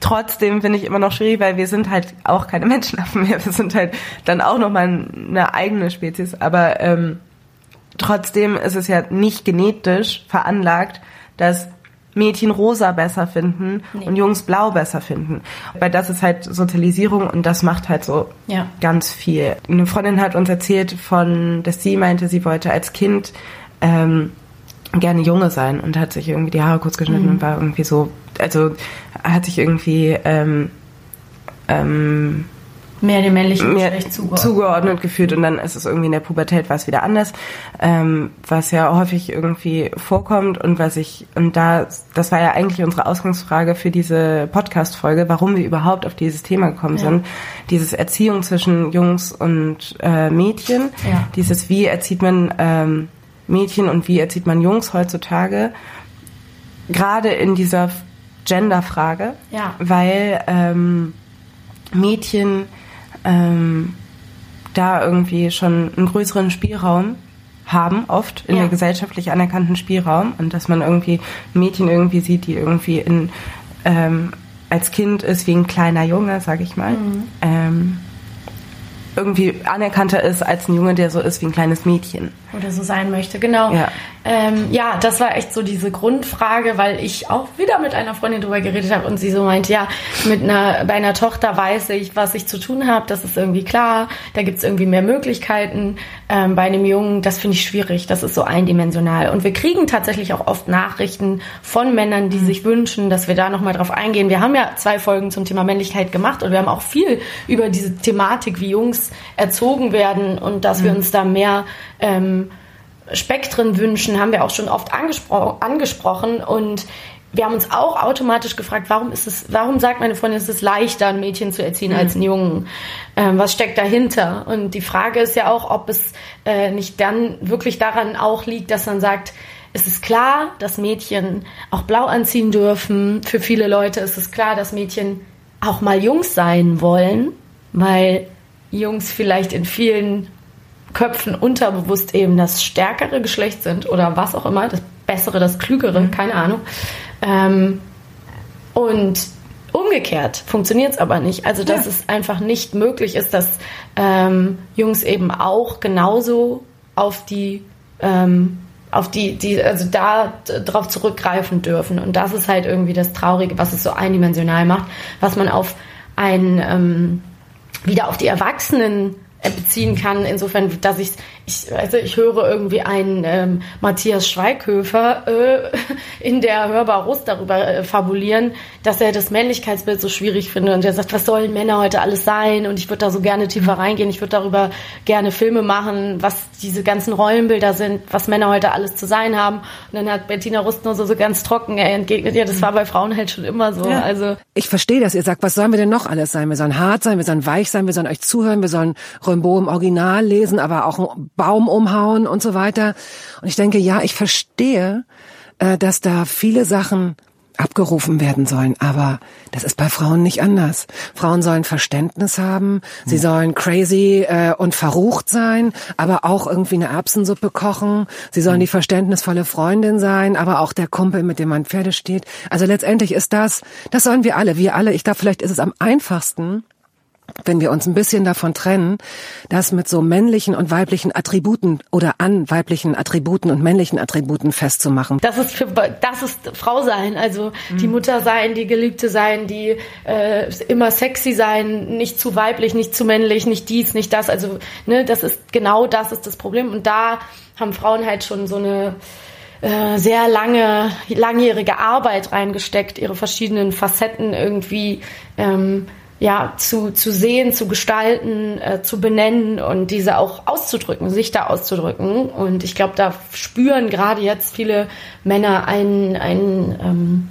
trotzdem 0.00 0.60
finde 0.60 0.78
ich 0.78 0.84
immer 0.84 0.98
noch 0.98 1.12
schwierig, 1.12 1.40
weil 1.40 1.56
wir 1.56 1.66
sind 1.66 1.90
halt 1.90 2.14
auch 2.24 2.46
keine 2.46 2.66
Menschenaffen 2.74 3.22
mehr. 3.28 3.44
Wir 3.44 3.52
sind 3.52 3.74
halt 3.74 3.94
dann 4.24 4.40
auch 4.40 4.58
nochmal 4.58 5.08
eine 5.14 5.54
eigene 5.54 5.90
Spezies. 5.90 6.34
Aber 6.40 6.80
ähm, 6.80 7.18
trotzdem 7.98 8.56
ist 8.56 8.76
es 8.76 8.88
ja 8.88 9.04
nicht 9.10 9.44
genetisch 9.44 10.24
veranlagt, 10.28 11.00
dass 11.36 11.68
Mädchen 12.14 12.50
rosa 12.50 12.92
besser 12.92 13.26
finden 13.26 13.82
nee. 13.92 14.06
und 14.06 14.16
Jungs 14.16 14.42
blau 14.42 14.70
besser 14.70 15.00
finden. 15.00 15.42
Weil 15.78 15.90
das 15.90 16.10
ist 16.10 16.22
halt 16.22 16.44
Sozialisierung 16.44 17.28
und 17.28 17.44
das 17.44 17.62
macht 17.62 17.88
halt 17.88 18.04
so 18.04 18.28
ja. 18.46 18.66
ganz 18.80 19.12
viel. 19.12 19.56
Eine 19.68 19.86
Freundin 19.86 20.20
hat 20.20 20.34
uns 20.34 20.48
erzählt 20.48 20.92
von, 20.92 21.62
dass 21.62 21.82
sie 21.82 21.96
meinte, 21.96 22.28
sie 22.28 22.44
wollte 22.44 22.70
als 22.70 22.92
Kind 22.92 23.32
ähm, 23.80 24.32
gerne 24.92 25.22
Junge 25.22 25.50
sein 25.50 25.80
und 25.80 25.96
hat 25.96 26.12
sich 26.12 26.28
irgendwie 26.28 26.50
die 26.50 26.62
Haare 26.62 26.78
kurz 26.78 26.96
geschnitten 26.96 27.24
mhm. 27.24 27.30
und 27.32 27.42
war 27.42 27.56
irgendwie 27.56 27.84
so, 27.84 28.10
also 28.38 28.72
hat 29.22 29.44
sich 29.44 29.58
irgendwie 29.58 30.16
ähm, 30.24 30.70
ähm, 31.68 32.44
mehr 33.00 33.22
dem 33.22 33.34
männlichen 33.34 33.74
mehr 33.74 33.90
Geschlecht 33.90 34.12
zugeordnet. 34.12 34.40
zugeordnet 34.40 35.00
gefühlt 35.00 35.32
und 35.32 35.42
dann 35.42 35.58
ist 35.58 35.76
es 35.76 35.84
irgendwie 35.84 36.06
in 36.06 36.12
der 36.12 36.20
Pubertät 36.20 36.70
was 36.70 36.86
wieder 36.86 37.02
anders, 37.02 37.32
ähm, 37.80 38.30
was 38.46 38.70
ja 38.70 38.94
häufig 38.96 39.30
irgendwie 39.30 39.90
vorkommt 39.96 40.58
und 40.58 40.78
was 40.78 40.96
ich 40.96 41.26
und 41.34 41.56
da 41.56 41.86
das 42.14 42.32
war 42.32 42.40
ja 42.40 42.52
eigentlich 42.52 42.84
unsere 42.84 43.06
Ausgangsfrage 43.06 43.74
für 43.74 43.90
diese 43.90 44.48
Podcast 44.50 44.96
Folge, 44.96 45.28
warum 45.28 45.56
wir 45.56 45.64
überhaupt 45.64 46.06
auf 46.06 46.14
dieses 46.14 46.42
Thema 46.42 46.70
gekommen 46.70 46.96
ja. 46.96 47.04
sind, 47.04 47.26
dieses 47.70 47.92
Erziehung 47.92 48.42
zwischen 48.42 48.92
Jungs 48.92 49.32
und 49.32 49.96
äh, 50.00 50.30
Mädchen, 50.30 50.90
ja. 51.10 51.28
dieses 51.36 51.68
wie 51.68 51.86
erzieht 51.86 52.22
man 52.22 52.54
ähm, 52.58 53.08
Mädchen 53.46 53.88
und 53.88 54.08
wie 54.08 54.18
erzieht 54.18 54.46
man 54.46 54.60
Jungs 54.60 54.94
heutzutage, 54.94 55.72
gerade 56.88 57.28
in 57.28 57.54
dieser 57.54 57.90
Genderfrage, 58.44 59.34
ja. 59.50 59.74
weil 59.78 60.42
ähm, 60.46 61.14
Mädchen 61.92 62.66
ähm, 63.24 63.94
da 64.74 65.04
irgendwie 65.04 65.50
schon 65.50 65.92
einen 65.96 66.06
größeren 66.06 66.50
Spielraum 66.50 67.16
haben, 67.66 68.04
oft 68.08 68.44
in 68.46 68.56
ja. 68.56 68.62
der 68.62 68.70
gesellschaftlich 68.70 69.30
anerkannten 69.30 69.76
Spielraum 69.76 70.34
und 70.38 70.52
dass 70.52 70.68
man 70.68 70.82
irgendwie 70.82 71.20
Mädchen 71.54 71.88
irgendwie 71.88 72.20
sieht, 72.20 72.46
die 72.46 72.54
irgendwie 72.54 72.98
in 72.98 73.30
ähm, 73.84 74.32
als 74.70 74.90
Kind 74.90 75.22
ist 75.22 75.46
wie 75.46 75.54
ein 75.54 75.66
kleiner 75.66 76.02
Junge, 76.04 76.40
sag 76.40 76.60
ich 76.60 76.76
mal. 76.76 76.92
Mhm. 76.92 77.22
Ähm, 77.40 77.98
irgendwie 79.16 79.60
anerkannter 79.64 80.22
ist 80.22 80.42
als 80.42 80.68
ein 80.68 80.74
Junge, 80.74 80.94
der 80.94 81.10
so 81.10 81.20
ist 81.20 81.40
wie 81.42 81.46
ein 81.46 81.52
kleines 81.52 81.84
Mädchen. 81.84 82.32
Oder 82.52 82.70
so 82.70 82.82
sein 82.82 83.10
möchte, 83.10 83.38
genau. 83.38 83.72
Ja. 83.72 83.88
Ähm, 84.24 84.68
ja, 84.70 84.98
das 85.00 85.20
war 85.20 85.36
echt 85.36 85.52
so 85.52 85.62
diese 85.62 85.90
Grundfrage, 85.90 86.78
weil 86.78 87.04
ich 87.04 87.28
auch 87.30 87.48
wieder 87.58 87.78
mit 87.78 87.94
einer 87.94 88.14
Freundin 88.14 88.40
drüber 88.40 88.60
geredet 88.60 88.94
habe 88.94 89.06
und 89.06 89.18
sie 89.18 89.30
so 89.30 89.44
meint, 89.44 89.68
ja, 89.68 89.86
mit 90.24 90.42
einer, 90.42 90.84
bei 90.86 90.94
einer 90.94 91.12
Tochter 91.12 91.56
weiß 91.56 91.90
ich, 91.90 92.16
was 92.16 92.34
ich 92.34 92.46
zu 92.46 92.58
tun 92.58 92.86
habe, 92.86 93.04
das 93.06 93.24
ist 93.24 93.36
irgendwie 93.36 93.64
klar, 93.64 94.08
da 94.32 94.42
gibt 94.42 94.58
es 94.58 94.64
irgendwie 94.64 94.86
mehr 94.86 95.02
Möglichkeiten. 95.02 95.96
Ähm, 96.28 96.54
bei 96.54 96.62
einem 96.62 96.86
Jungen, 96.86 97.20
das 97.20 97.38
finde 97.38 97.56
ich 97.56 97.64
schwierig, 97.64 98.06
das 98.06 98.22
ist 98.22 98.34
so 98.34 98.42
eindimensional. 98.42 99.30
Und 99.30 99.44
wir 99.44 99.52
kriegen 99.52 99.86
tatsächlich 99.86 100.32
auch 100.32 100.46
oft 100.46 100.68
Nachrichten 100.68 101.42
von 101.62 101.94
Männern, 101.94 102.30
die 102.30 102.38
mhm. 102.38 102.46
sich 102.46 102.64
wünschen, 102.64 103.10
dass 103.10 103.28
wir 103.28 103.34
da 103.34 103.50
nochmal 103.50 103.74
drauf 103.74 103.90
eingehen. 103.90 104.30
Wir 104.30 104.40
haben 104.40 104.54
ja 104.54 104.72
zwei 104.76 104.98
Folgen 104.98 105.30
zum 105.30 105.44
Thema 105.44 105.64
Männlichkeit 105.64 106.12
gemacht 106.12 106.42
und 106.42 106.50
wir 106.50 106.58
haben 106.58 106.68
auch 106.68 106.80
viel 106.80 107.20
über 107.46 107.68
diese 107.68 107.96
Thematik, 107.96 108.60
wie 108.60 108.70
Jungs 108.70 109.10
erzogen 109.36 109.92
werden 109.92 110.38
und 110.38 110.64
dass 110.64 110.80
mhm. 110.80 110.84
wir 110.84 110.96
uns 110.96 111.10
da 111.10 111.24
mehr 111.24 111.64
ähm, 112.00 112.50
Spektren 113.12 113.76
wünschen, 113.76 114.18
haben 114.18 114.32
wir 114.32 114.44
auch 114.44 114.50
schon 114.50 114.68
oft 114.68 114.94
angespro 114.94 115.58
angesprochen 115.60 116.38
und 116.38 116.86
wir 117.34 117.44
haben 117.44 117.54
uns 117.54 117.70
auch 117.70 118.02
automatisch 118.02 118.56
gefragt, 118.56 118.88
warum 118.88 119.12
ist 119.12 119.26
es, 119.26 119.46
warum 119.48 119.80
sagt 119.80 120.00
meine 120.00 120.14
Freundin, 120.14 120.38
es 120.38 120.48
ist 120.48 120.62
leichter, 120.62 121.08
ein 121.08 121.20
Mädchen 121.20 121.52
zu 121.52 121.64
erziehen 121.64 121.92
mhm. 121.92 121.98
als 121.98 122.14
einen 122.14 122.22
Jungen? 122.22 122.68
Ähm, 123.16 123.38
was 123.38 123.52
steckt 123.52 123.76
dahinter? 123.76 124.46
Und 124.46 124.70
die 124.72 124.80
Frage 124.80 125.20
ist 125.20 125.36
ja 125.36 125.50
auch, 125.50 125.70
ob 125.70 125.88
es 125.88 126.12
äh, 126.44 126.70
nicht 126.70 127.00
dann 127.00 127.36
wirklich 127.40 127.78
daran 127.78 128.16
auch 128.16 128.46
liegt, 128.46 128.70
dass 128.70 128.86
man 128.86 129.00
sagt, 129.00 129.32
es 129.72 129.88
ist 129.88 130.02
klar, 130.02 130.52
dass 130.60 130.78
Mädchen 130.78 131.44
auch 131.70 131.82
blau 131.82 132.06
anziehen 132.06 132.52
dürfen. 132.52 133.22
Für 133.24 133.40
viele 133.40 133.66
Leute 133.66 134.00
ist 134.00 134.16
es 134.16 134.30
klar, 134.30 134.54
dass 134.54 134.72
Mädchen 134.72 135.20
auch 135.60 135.80
mal 135.80 136.02
Jungs 136.02 136.34
sein 136.34 136.80
wollen, 136.80 137.32
weil 137.72 138.28
Jungs 138.70 139.10
vielleicht 139.10 139.52
in 139.52 139.64
vielen 139.64 140.28
Köpfen 140.92 141.34
unterbewusst 141.34 142.14
eben 142.14 142.36
das 142.36 142.62
stärkere 142.62 143.20
Geschlecht 143.20 143.64
sind 143.64 143.88
oder 143.88 144.16
was 144.16 144.36
auch 144.36 144.46
immer, 144.46 144.68
das 144.68 144.80
bessere, 145.06 145.40
das 145.40 145.58
klügere, 145.58 146.00
mhm. 146.00 146.10
keine 146.10 146.34
Ahnung. 146.34 146.60
Ähm, 147.24 147.80
und 148.74 149.20
umgekehrt 149.72 150.36
funktioniert 150.46 150.92
es 150.92 150.98
aber 150.98 151.20
nicht. 151.20 151.46
Also 151.46 151.64
dass 151.64 151.84
ja. 151.84 151.90
es 151.90 152.08
einfach 152.08 152.40
nicht 152.40 152.74
möglich 152.74 153.16
ist, 153.16 153.34
dass 153.34 153.58
ähm, 153.96 154.58
Jungs 154.76 155.02
eben 155.02 155.30
auch 155.30 155.80
genauso 155.80 156.64
auf 156.94 157.24
die 157.24 157.64
ähm, 158.00 158.58
auf 158.90 159.10
die, 159.10 159.36
die, 159.36 159.60
also 159.60 159.86
da 159.90 160.34
drauf 160.44 160.86
zurückgreifen 160.86 161.62
dürfen. 161.62 161.98
Und 161.98 162.14
das 162.14 162.32
ist 162.32 162.46
halt 162.46 162.64
irgendwie 162.64 162.92
das 162.92 163.12
Traurige, 163.12 163.58
was 163.58 163.72
es 163.72 163.82
so 163.82 163.90
eindimensional 163.90 164.66
macht, 164.66 164.84
was 165.18 165.34
man 165.34 165.48
auf 165.48 165.74
ein 166.14 166.62
ähm, 166.64 167.22
wieder 167.84 168.08
auf 168.08 168.18
die 168.18 168.28
Erwachsenen 168.28 169.16
beziehen 169.42 169.96
kann, 169.96 170.24
insofern, 170.24 170.80
dass 170.80 170.98
ich, 170.98 171.10
ich, 171.46 171.74
also 171.74 171.98
ich 171.98 172.16
höre 172.16 172.48
irgendwie 172.48 172.80
einen 172.80 173.22
ähm, 173.24 173.62
Matthias 173.80 174.28
Schweighöfer 174.28 175.26
äh, 175.26 175.70
in 176.20 176.40
der 176.40 176.68
Hörbar 176.68 177.04
Rust 177.04 177.28
darüber 177.28 177.66
äh, 177.66 177.84
fabulieren, 177.84 178.52
dass 178.82 179.00
er 179.00 179.12
das 179.12 179.30
Männlichkeitsbild 179.30 180.00
so 180.00 180.08
schwierig 180.08 180.50
findet 180.50 180.74
und 180.74 180.84
er 180.84 180.92
sagt, 180.94 181.12
was 181.12 181.26
sollen 181.26 181.52
Männer 181.52 181.78
heute 181.78 182.00
alles 182.00 182.24
sein 182.24 182.66
und 182.66 182.78
ich 182.78 182.88
würde 182.88 183.00
da 183.00 183.10
so 183.10 183.20
gerne 183.20 183.48
tiefer 183.48 183.74
reingehen, 183.74 184.08
ich 184.08 184.20
würde 184.20 184.30
darüber 184.30 184.70
gerne 185.04 185.32
Filme 185.32 185.62
machen, 185.62 186.22
was 186.22 186.36
diese 186.62 186.82
ganzen 186.82 187.12
Rollenbilder 187.12 187.74
sind, 187.74 188.02
was 188.10 188.26
Männer 188.26 188.48
heute 188.48 188.72
alles 188.72 188.96
zu 188.96 189.06
sein 189.06 189.36
haben 189.36 189.58
und 189.92 189.94
dann 189.94 190.10
hat 190.10 190.28
Bettina 190.28 190.60
Rust 190.60 190.84
nur 190.84 190.94
so, 190.94 191.04
so 191.04 191.14
ganz 191.14 191.42
trocken 191.42 191.76
er 191.76 191.94
entgegnet, 191.94 192.34
ja, 192.34 192.44
das 192.44 192.62
war 192.62 192.72
bei 192.72 192.86
Frauen 192.86 193.14
halt 193.14 193.30
schon 193.30 193.44
immer 193.44 193.72
so. 193.74 193.88
Ja. 193.88 194.00
Also 194.00 194.36
Ich 194.54 194.68
verstehe 194.68 195.00
dass 195.00 195.14
ihr 195.14 195.22
sagt, 195.22 195.42
was 195.42 195.54
sollen 195.54 195.70
wir 195.72 195.76
denn 195.78 195.90
noch 195.90 196.06
alles 196.06 196.32
sein? 196.32 196.48
Wir 196.48 196.56
sollen 196.56 196.78
hart 196.78 197.02
sein, 197.02 197.18
wir 197.18 197.24
sollen 197.24 197.44
weich 197.44 197.70
sein, 197.70 197.86
wir 197.86 197.92
sollen 197.92 198.06
euch 198.06 198.20
zuhören, 198.20 198.62
wir 198.62 198.68
sollen 198.68 198.94
Rimbaud 199.26 199.62
im 199.62 199.68
Original 199.68 200.24
lesen, 200.24 200.58
aber 200.58 200.86
auch 200.86 201.16
Baum 201.36 201.68
umhauen 201.68 202.26
und 202.26 202.42
so 202.42 202.54
weiter. 202.54 202.94
Und 203.42 203.48
ich 203.48 203.56
denke, 203.56 203.78
ja, 203.78 204.02
ich 204.02 204.14
verstehe, 204.14 205.04
äh, 205.58 205.78
dass 205.78 206.00
da 206.00 206.24
viele 206.24 206.64
Sachen 206.64 207.16
abgerufen 207.56 208.20
werden 208.20 208.46
sollen. 208.46 208.74
Aber 208.78 209.20
das 209.52 209.64
ist 209.64 209.76
bei 209.76 209.88
Frauen 209.88 210.22
nicht 210.22 210.42
anders. 210.42 210.86
Frauen 211.14 211.42
sollen 211.42 211.64
Verständnis 211.64 212.38
haben, 212.38 212.80
sie 213.06 213.18
sollen 213.18 213.54
crazy 213.54 214.24
äh, 214.26 214.54
und 214.54 214.74
verrucht 214.74 215.28
sein, 215.28 215.72
aber 215.96 216.24
auch 216.24 216.46
irgendwie 216.46 216.76
eine 216.76 216.88
Erbsensuppe 216.88 217.50
kochen. 217.50 218.06
Sie 218.32 218.42
sollen 218.42 218.60
die 218.60 218.66
verständnisvolle 218.66 219.44
Freundin 219.44 219.98
sein, 219.98 220.36
aber 220.36 220.60
auch 220.60 220.72
der 220.72 220.88
Kumpel, 220.88 221.22
mit 221.22 221.38
dem 221.38 221.48
man 221.48 221.64
Pferde 221.64 221.92
steht. 221.92 222.24
Also 222.50 222.66
letztendlich 222.66 223.12
ist 223.12 223.32
das, 223.32 223.62
das 223.90 224.02
sollen 224.02 224.24
wir 224.24 224.36
alle, 224.36 224.56
wir 224.56 224.74
alle. 224.74 224.92
Ich 224.92 225.04
glaube, 225.04 225.18
vielleicht 225.18 225.42
ist 225.42 225.52
es 225.52 225.60
am 225.60 225.74
einfachsten, 225.78 226.64
wenn 227.44 227.60
wir 227.60 227.70
uns 227.70 227.86
ein 227.86 227.94
bisschen 227.94 228.24
davon 228.24 228.54
trennen, 228.54 228.98
das 229.48 229.72
mit 229.72 229.88
so 229.88 230.02
männlichen 230.02 230.54
und 230.54 230.70
weiblichen 230.70 231.14
Attributen 231.14 231.80
oder 231.90 232.14
an 232.18 232.48
weiblichen 232.50 232.94
Attributen 232.96 233.50
und 233.50 233.62
männlichen 233.62 233.98
Attributen 233.98 234.52
festzumachen. 234.52 235.18
Das 235.18 235.38
ist 235.38 235.52
für, 235.52 235.66
das 235.66 236.22
ist 236.22 236.50
Frau 236.54 236.82
sein, 236.82 237.16
also 237.16 237.52
mhm. 237.70 237.78
die 237.78 237.88
Mutter 237.88 238.20
sein, 238.22 238.54
die 238.54 238.66
Geliebte 238.66 239.08
sein, 239.08 239.46
die 239.46 239.76
äh, 240.04 240.50
immer 240.68 240.90
sexy 240.90 241.32
sein, 241.32 241.96
nicht 241.96 242.20
zu 242.20 242.34
weiblich, 242.34 242.74
nicht 242.74 242.94
zu 242.94 243.04
männlich, 243.04 243.46
nicht 243.46 243.68
dies, 243.68 243.94
nicht 243.94 244.12
das. 244.12 244.30
Also 244.30 244.58
ne, 244.86 245.04
das 245.04 245.22
ist 245.22 245.52
genau 245.52 245.86
das 245.86 246.12
ist 246.12 246.26
das 246.26 246.36
Problem 246.36 246.70
und 246.70 246.86
da 246.86 247.18
haben 247.58 247.72
Frauen 247.72 248.06
halt 248.06 248.24
schon 248.24 248.46
so 248.46 248.56
eine 248.56 248.96
äh, 249.60 249.98
sehr 249.98 250.28
lange, 250.28 250.90
langjährige 251.08 251.78
Arbeit 251.78 252.32
reingesteckt, 252.32 252.98
ihre 252.98 253.14
verschiedenen 253.14 253.72
Facetten 253.72 254.34
irgendwie 254.34 255.00
ähm, 255.36 255.86
ja, 256.20 256.54
zu, 256.56 256.92
zu 256.92 257.12
sehen, 257.12 257.52
zu 257.52 257.66
gestalten, 257.66 258.58
äh, 258.60 258.82
zu 258.82 259.00
benennen 259.00 259.60
und 259.60 259.90
diese 259.90 260.18
auch 260.18 260.46
auszudrücken, 260.46 261.10
sich 261.10 261.32
da 261.32 261.46
auszudrücken. 261.46 262.26
Und 262.26 262.64
ich 262.64 262.74
glaube, 262.74 262.94
da 262.96 263.14
spüren 263.32 263.90
gerade 263.90 264.22
jetzt 264.22 264.54
viele 264.54 264.88
Männer 265.24 265.66
ein, 265.66 266.16
ein 266.16 266.78
ähm, 266.80 267.28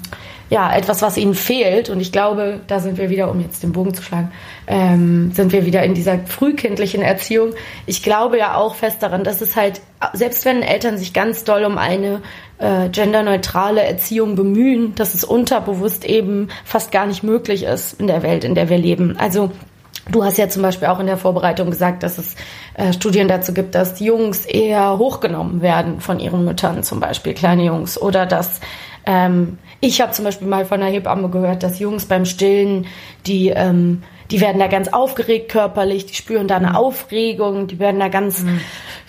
ja, 0.53 0.71
etwas, 0.71 1.01
was 1.01 1.17
ihnen 1.17 1.33
fehlt. 1.33 1.89
Und 1.89 1.99
ich 1.99 2.11
glaube, 2.11 2.59
da 2.67 2.79
sind 2.79 2.99
wir 2.99 3.09
wieder, 3.09 3.31
um 3.31 3.41
jetzt 3.41 3.63
den 3.63 3.71
Bogen 3.71 3.95
zu 3.95 4.03
schlagen, 4.03 4.31
ähm, 4.67 5.31
sind 5.31 5.51
wir 5.51 5.65
wieder 5.65 5.81
in 5.81 5.95
dieser 5.95 6.19
frühkindlichen 6.19 7.01
Erziehung. 7.01 7.53
Ich 7.87 8.03
glaube 8.03 8.37
ja 8.37 8.55
auch 8.55 8.75
fest 8.75 9.01
daran, 9.01 9.23
dass 9.23 9.41
es 9.41 9.55
halt, 9.55 9.81
selbst 10.13 10.45
wenn 10.45 10.61
Eltern 10.61 10.99
sich 10.99 11.11
ganz 11.11 11.43
doll 11.43 11.65
um 11.65 11.79
eine 11.79 12.21
äh, 12.59 12.87
genderneutrale 12.89 13.81
Erziehung 13.81 14.35
bemühen, 14.35 14.93
dass 14.93 15.15
es 15.15 15.23
unterbewusst 15.23 16.05
eben 16.05 16.49
fast 16.65 16.91
gar 16.91 17.07
nicht 17.07 17.23
möglich 17.23 17.63
ist 17.63 17.99
in 17.99 18.05
der 18.05 18.21
Welt, 18.21 18.43
in 18.43 18.53
der 18.53 18.69
wir 18.69 18.77
leben. 18.77 19.17
Also 19.17 19.49
Du 20.11 20.21
hast 20.25 20.37
ja 20.37 20.49
zum 20.49 20.61
Beispiel 20.63 20.89
auch 20.89 20.99
in 20.99 21.05
der 21.05 21.15
Vorbereitung 21.15 21.69
gesagt, 21.69 22.03
dass 22.03 22.17
es 22.17 22.35
äh, 22.73 22.91
Studien 22.91 23.29
dazu 23.29 23.53
gibt, 23.53 23.73
dass 23.73 24.01
Jungs 24.01 24.45
eher 24.45 24.97
hochgenommen 24.97 25.61
werden 25.61 26.01
von 26.01 26.19
ihren 26.19 26.43
Müttern, 26.43 26.83
zum 26.83 26.99
Beispiel 26.99 27.33
kleine 27.33 27.63
Jungs, 27.63 27.99
oder 27.99 28.25
dass 28.25 28.59
ähm, 29.05 29.59
Ich 29.83 29.99
habe 29.99 30.13
zum 30.13 30.23
Beispiel 30.23 30.47
mal 30.47 30.63
von 30.63 30.81
einer 30.81 30.89
Hebamme 30.89 31.27
gehört, 31.27 31.61
dass 31.61 31.77
Jungs 31.77 32.05
beim 32.05 32.23
Stillen, 32.23 32.87
die, 33.27 33.49
ähm, 33.49 34.01
die 34.31 34.39
werden 34.39 34.57
da 34.57 34.67
ganz 34.67 34.87
aufgeregt 34.87 35.51
körperlich, 35.51 36.05
die 36.05 36.13
spüren 36.13 36.47
da 36.47 36.55
eine 36.55 36.77
Aufregung, 36.77 37.67
die 37.67 37.79
werden 37.79 37.99
da 37.99 38.07
ganz, 38.07 38.45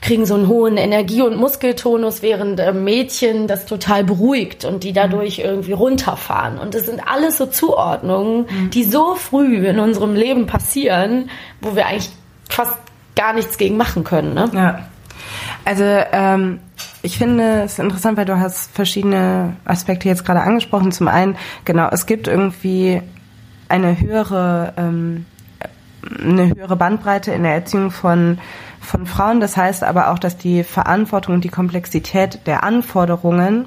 kriegen 0.03 0.27
so 0.27 0.35
einen 0.35 0.49
hohen 0.49 0.77
Energie- 0.77 1.23
und 1.23 1.37
Muskeltonus, 1.37 2.23
während 2.23 2.59
äh, 2.59 2.73
Mädchen 2.73 3.47
das 3.47 3.67
total 3.67 4.03
beruhigt 4.03 4.65
und 4.65 4.83
die 4.83 4.93
dadurch 4.93 5.39
irgendwie 5.39 5.75
runterfahren. 5.75 6.59
Und 6.59 6.75
das 6.75 6.87
sind 6.87 7.07
alles 7.07 7.39
so 7.39 7.47
Zuordnungen, 7.47 8.47
die 8.71 8.83
so 8.83 9.15
früh 9.15 9.69
in 9.69 9.79
unserem 9.79 10.17
Leben 10.17 10.47
passieren, 10.47 11.31
wo 11.61 11.77
wir 11.77 11.87
eigentlich 11.87 12.11
fast 12.49 12.77
gar 13.15 13.33
nichts 13.33 13.59
gegen 13.59 13.77
machen 13.77 14.03
können. 14.03 14.35
Ne? 14.35 14.51
Ja. 14.53 14.89
Also 15.65 15.85
ähm, 15.85 16.61
ich 17.03 17.17
finde 17.17 17.63
es 17.63 17.79
interessant, 17.79 18.17
weil 18.17 18.27
du 18.27 18.39
hast 18.39 18.71
verschiedene 18.75 19.57
Aspekte 19.65 20.09
jetzt 20.09 20.25
gerade 20.25 20.43
angesprochen. 20.43 20.93
Zum 20.93 21.09
einen, 21.09 21.37
genau, 21.65 21.89
es 21.91 22.07
gibt 22.07 22.29
irgendwie 22.29 23.01
eine 23.69 23.99
höhere 23.99 24.75
ähm, 24.77 25.27
eine 26.23 26.55
höhere 26.55 26.77
Bandbreite 26.77 27.33
in 27.33 27.45
der 27.45 27.55
Erziehung 27.55 27.91
von 27.91 28.39
von 28.81 29.07
Frauen. 29.07 29.41
Das 29.41 29.57
heißt 29.57 29.85
aber 29.85 30.11
auch, 30.11 30.19
dass 30.19 30.37
die 30.37 30.65
Verantwortung 30.65 31.37
und 31.37 31.45
die 31.45 31.49
Komplexität 31.49 32.47
der 32.47 32.63
Anforderungen 32.63 33.67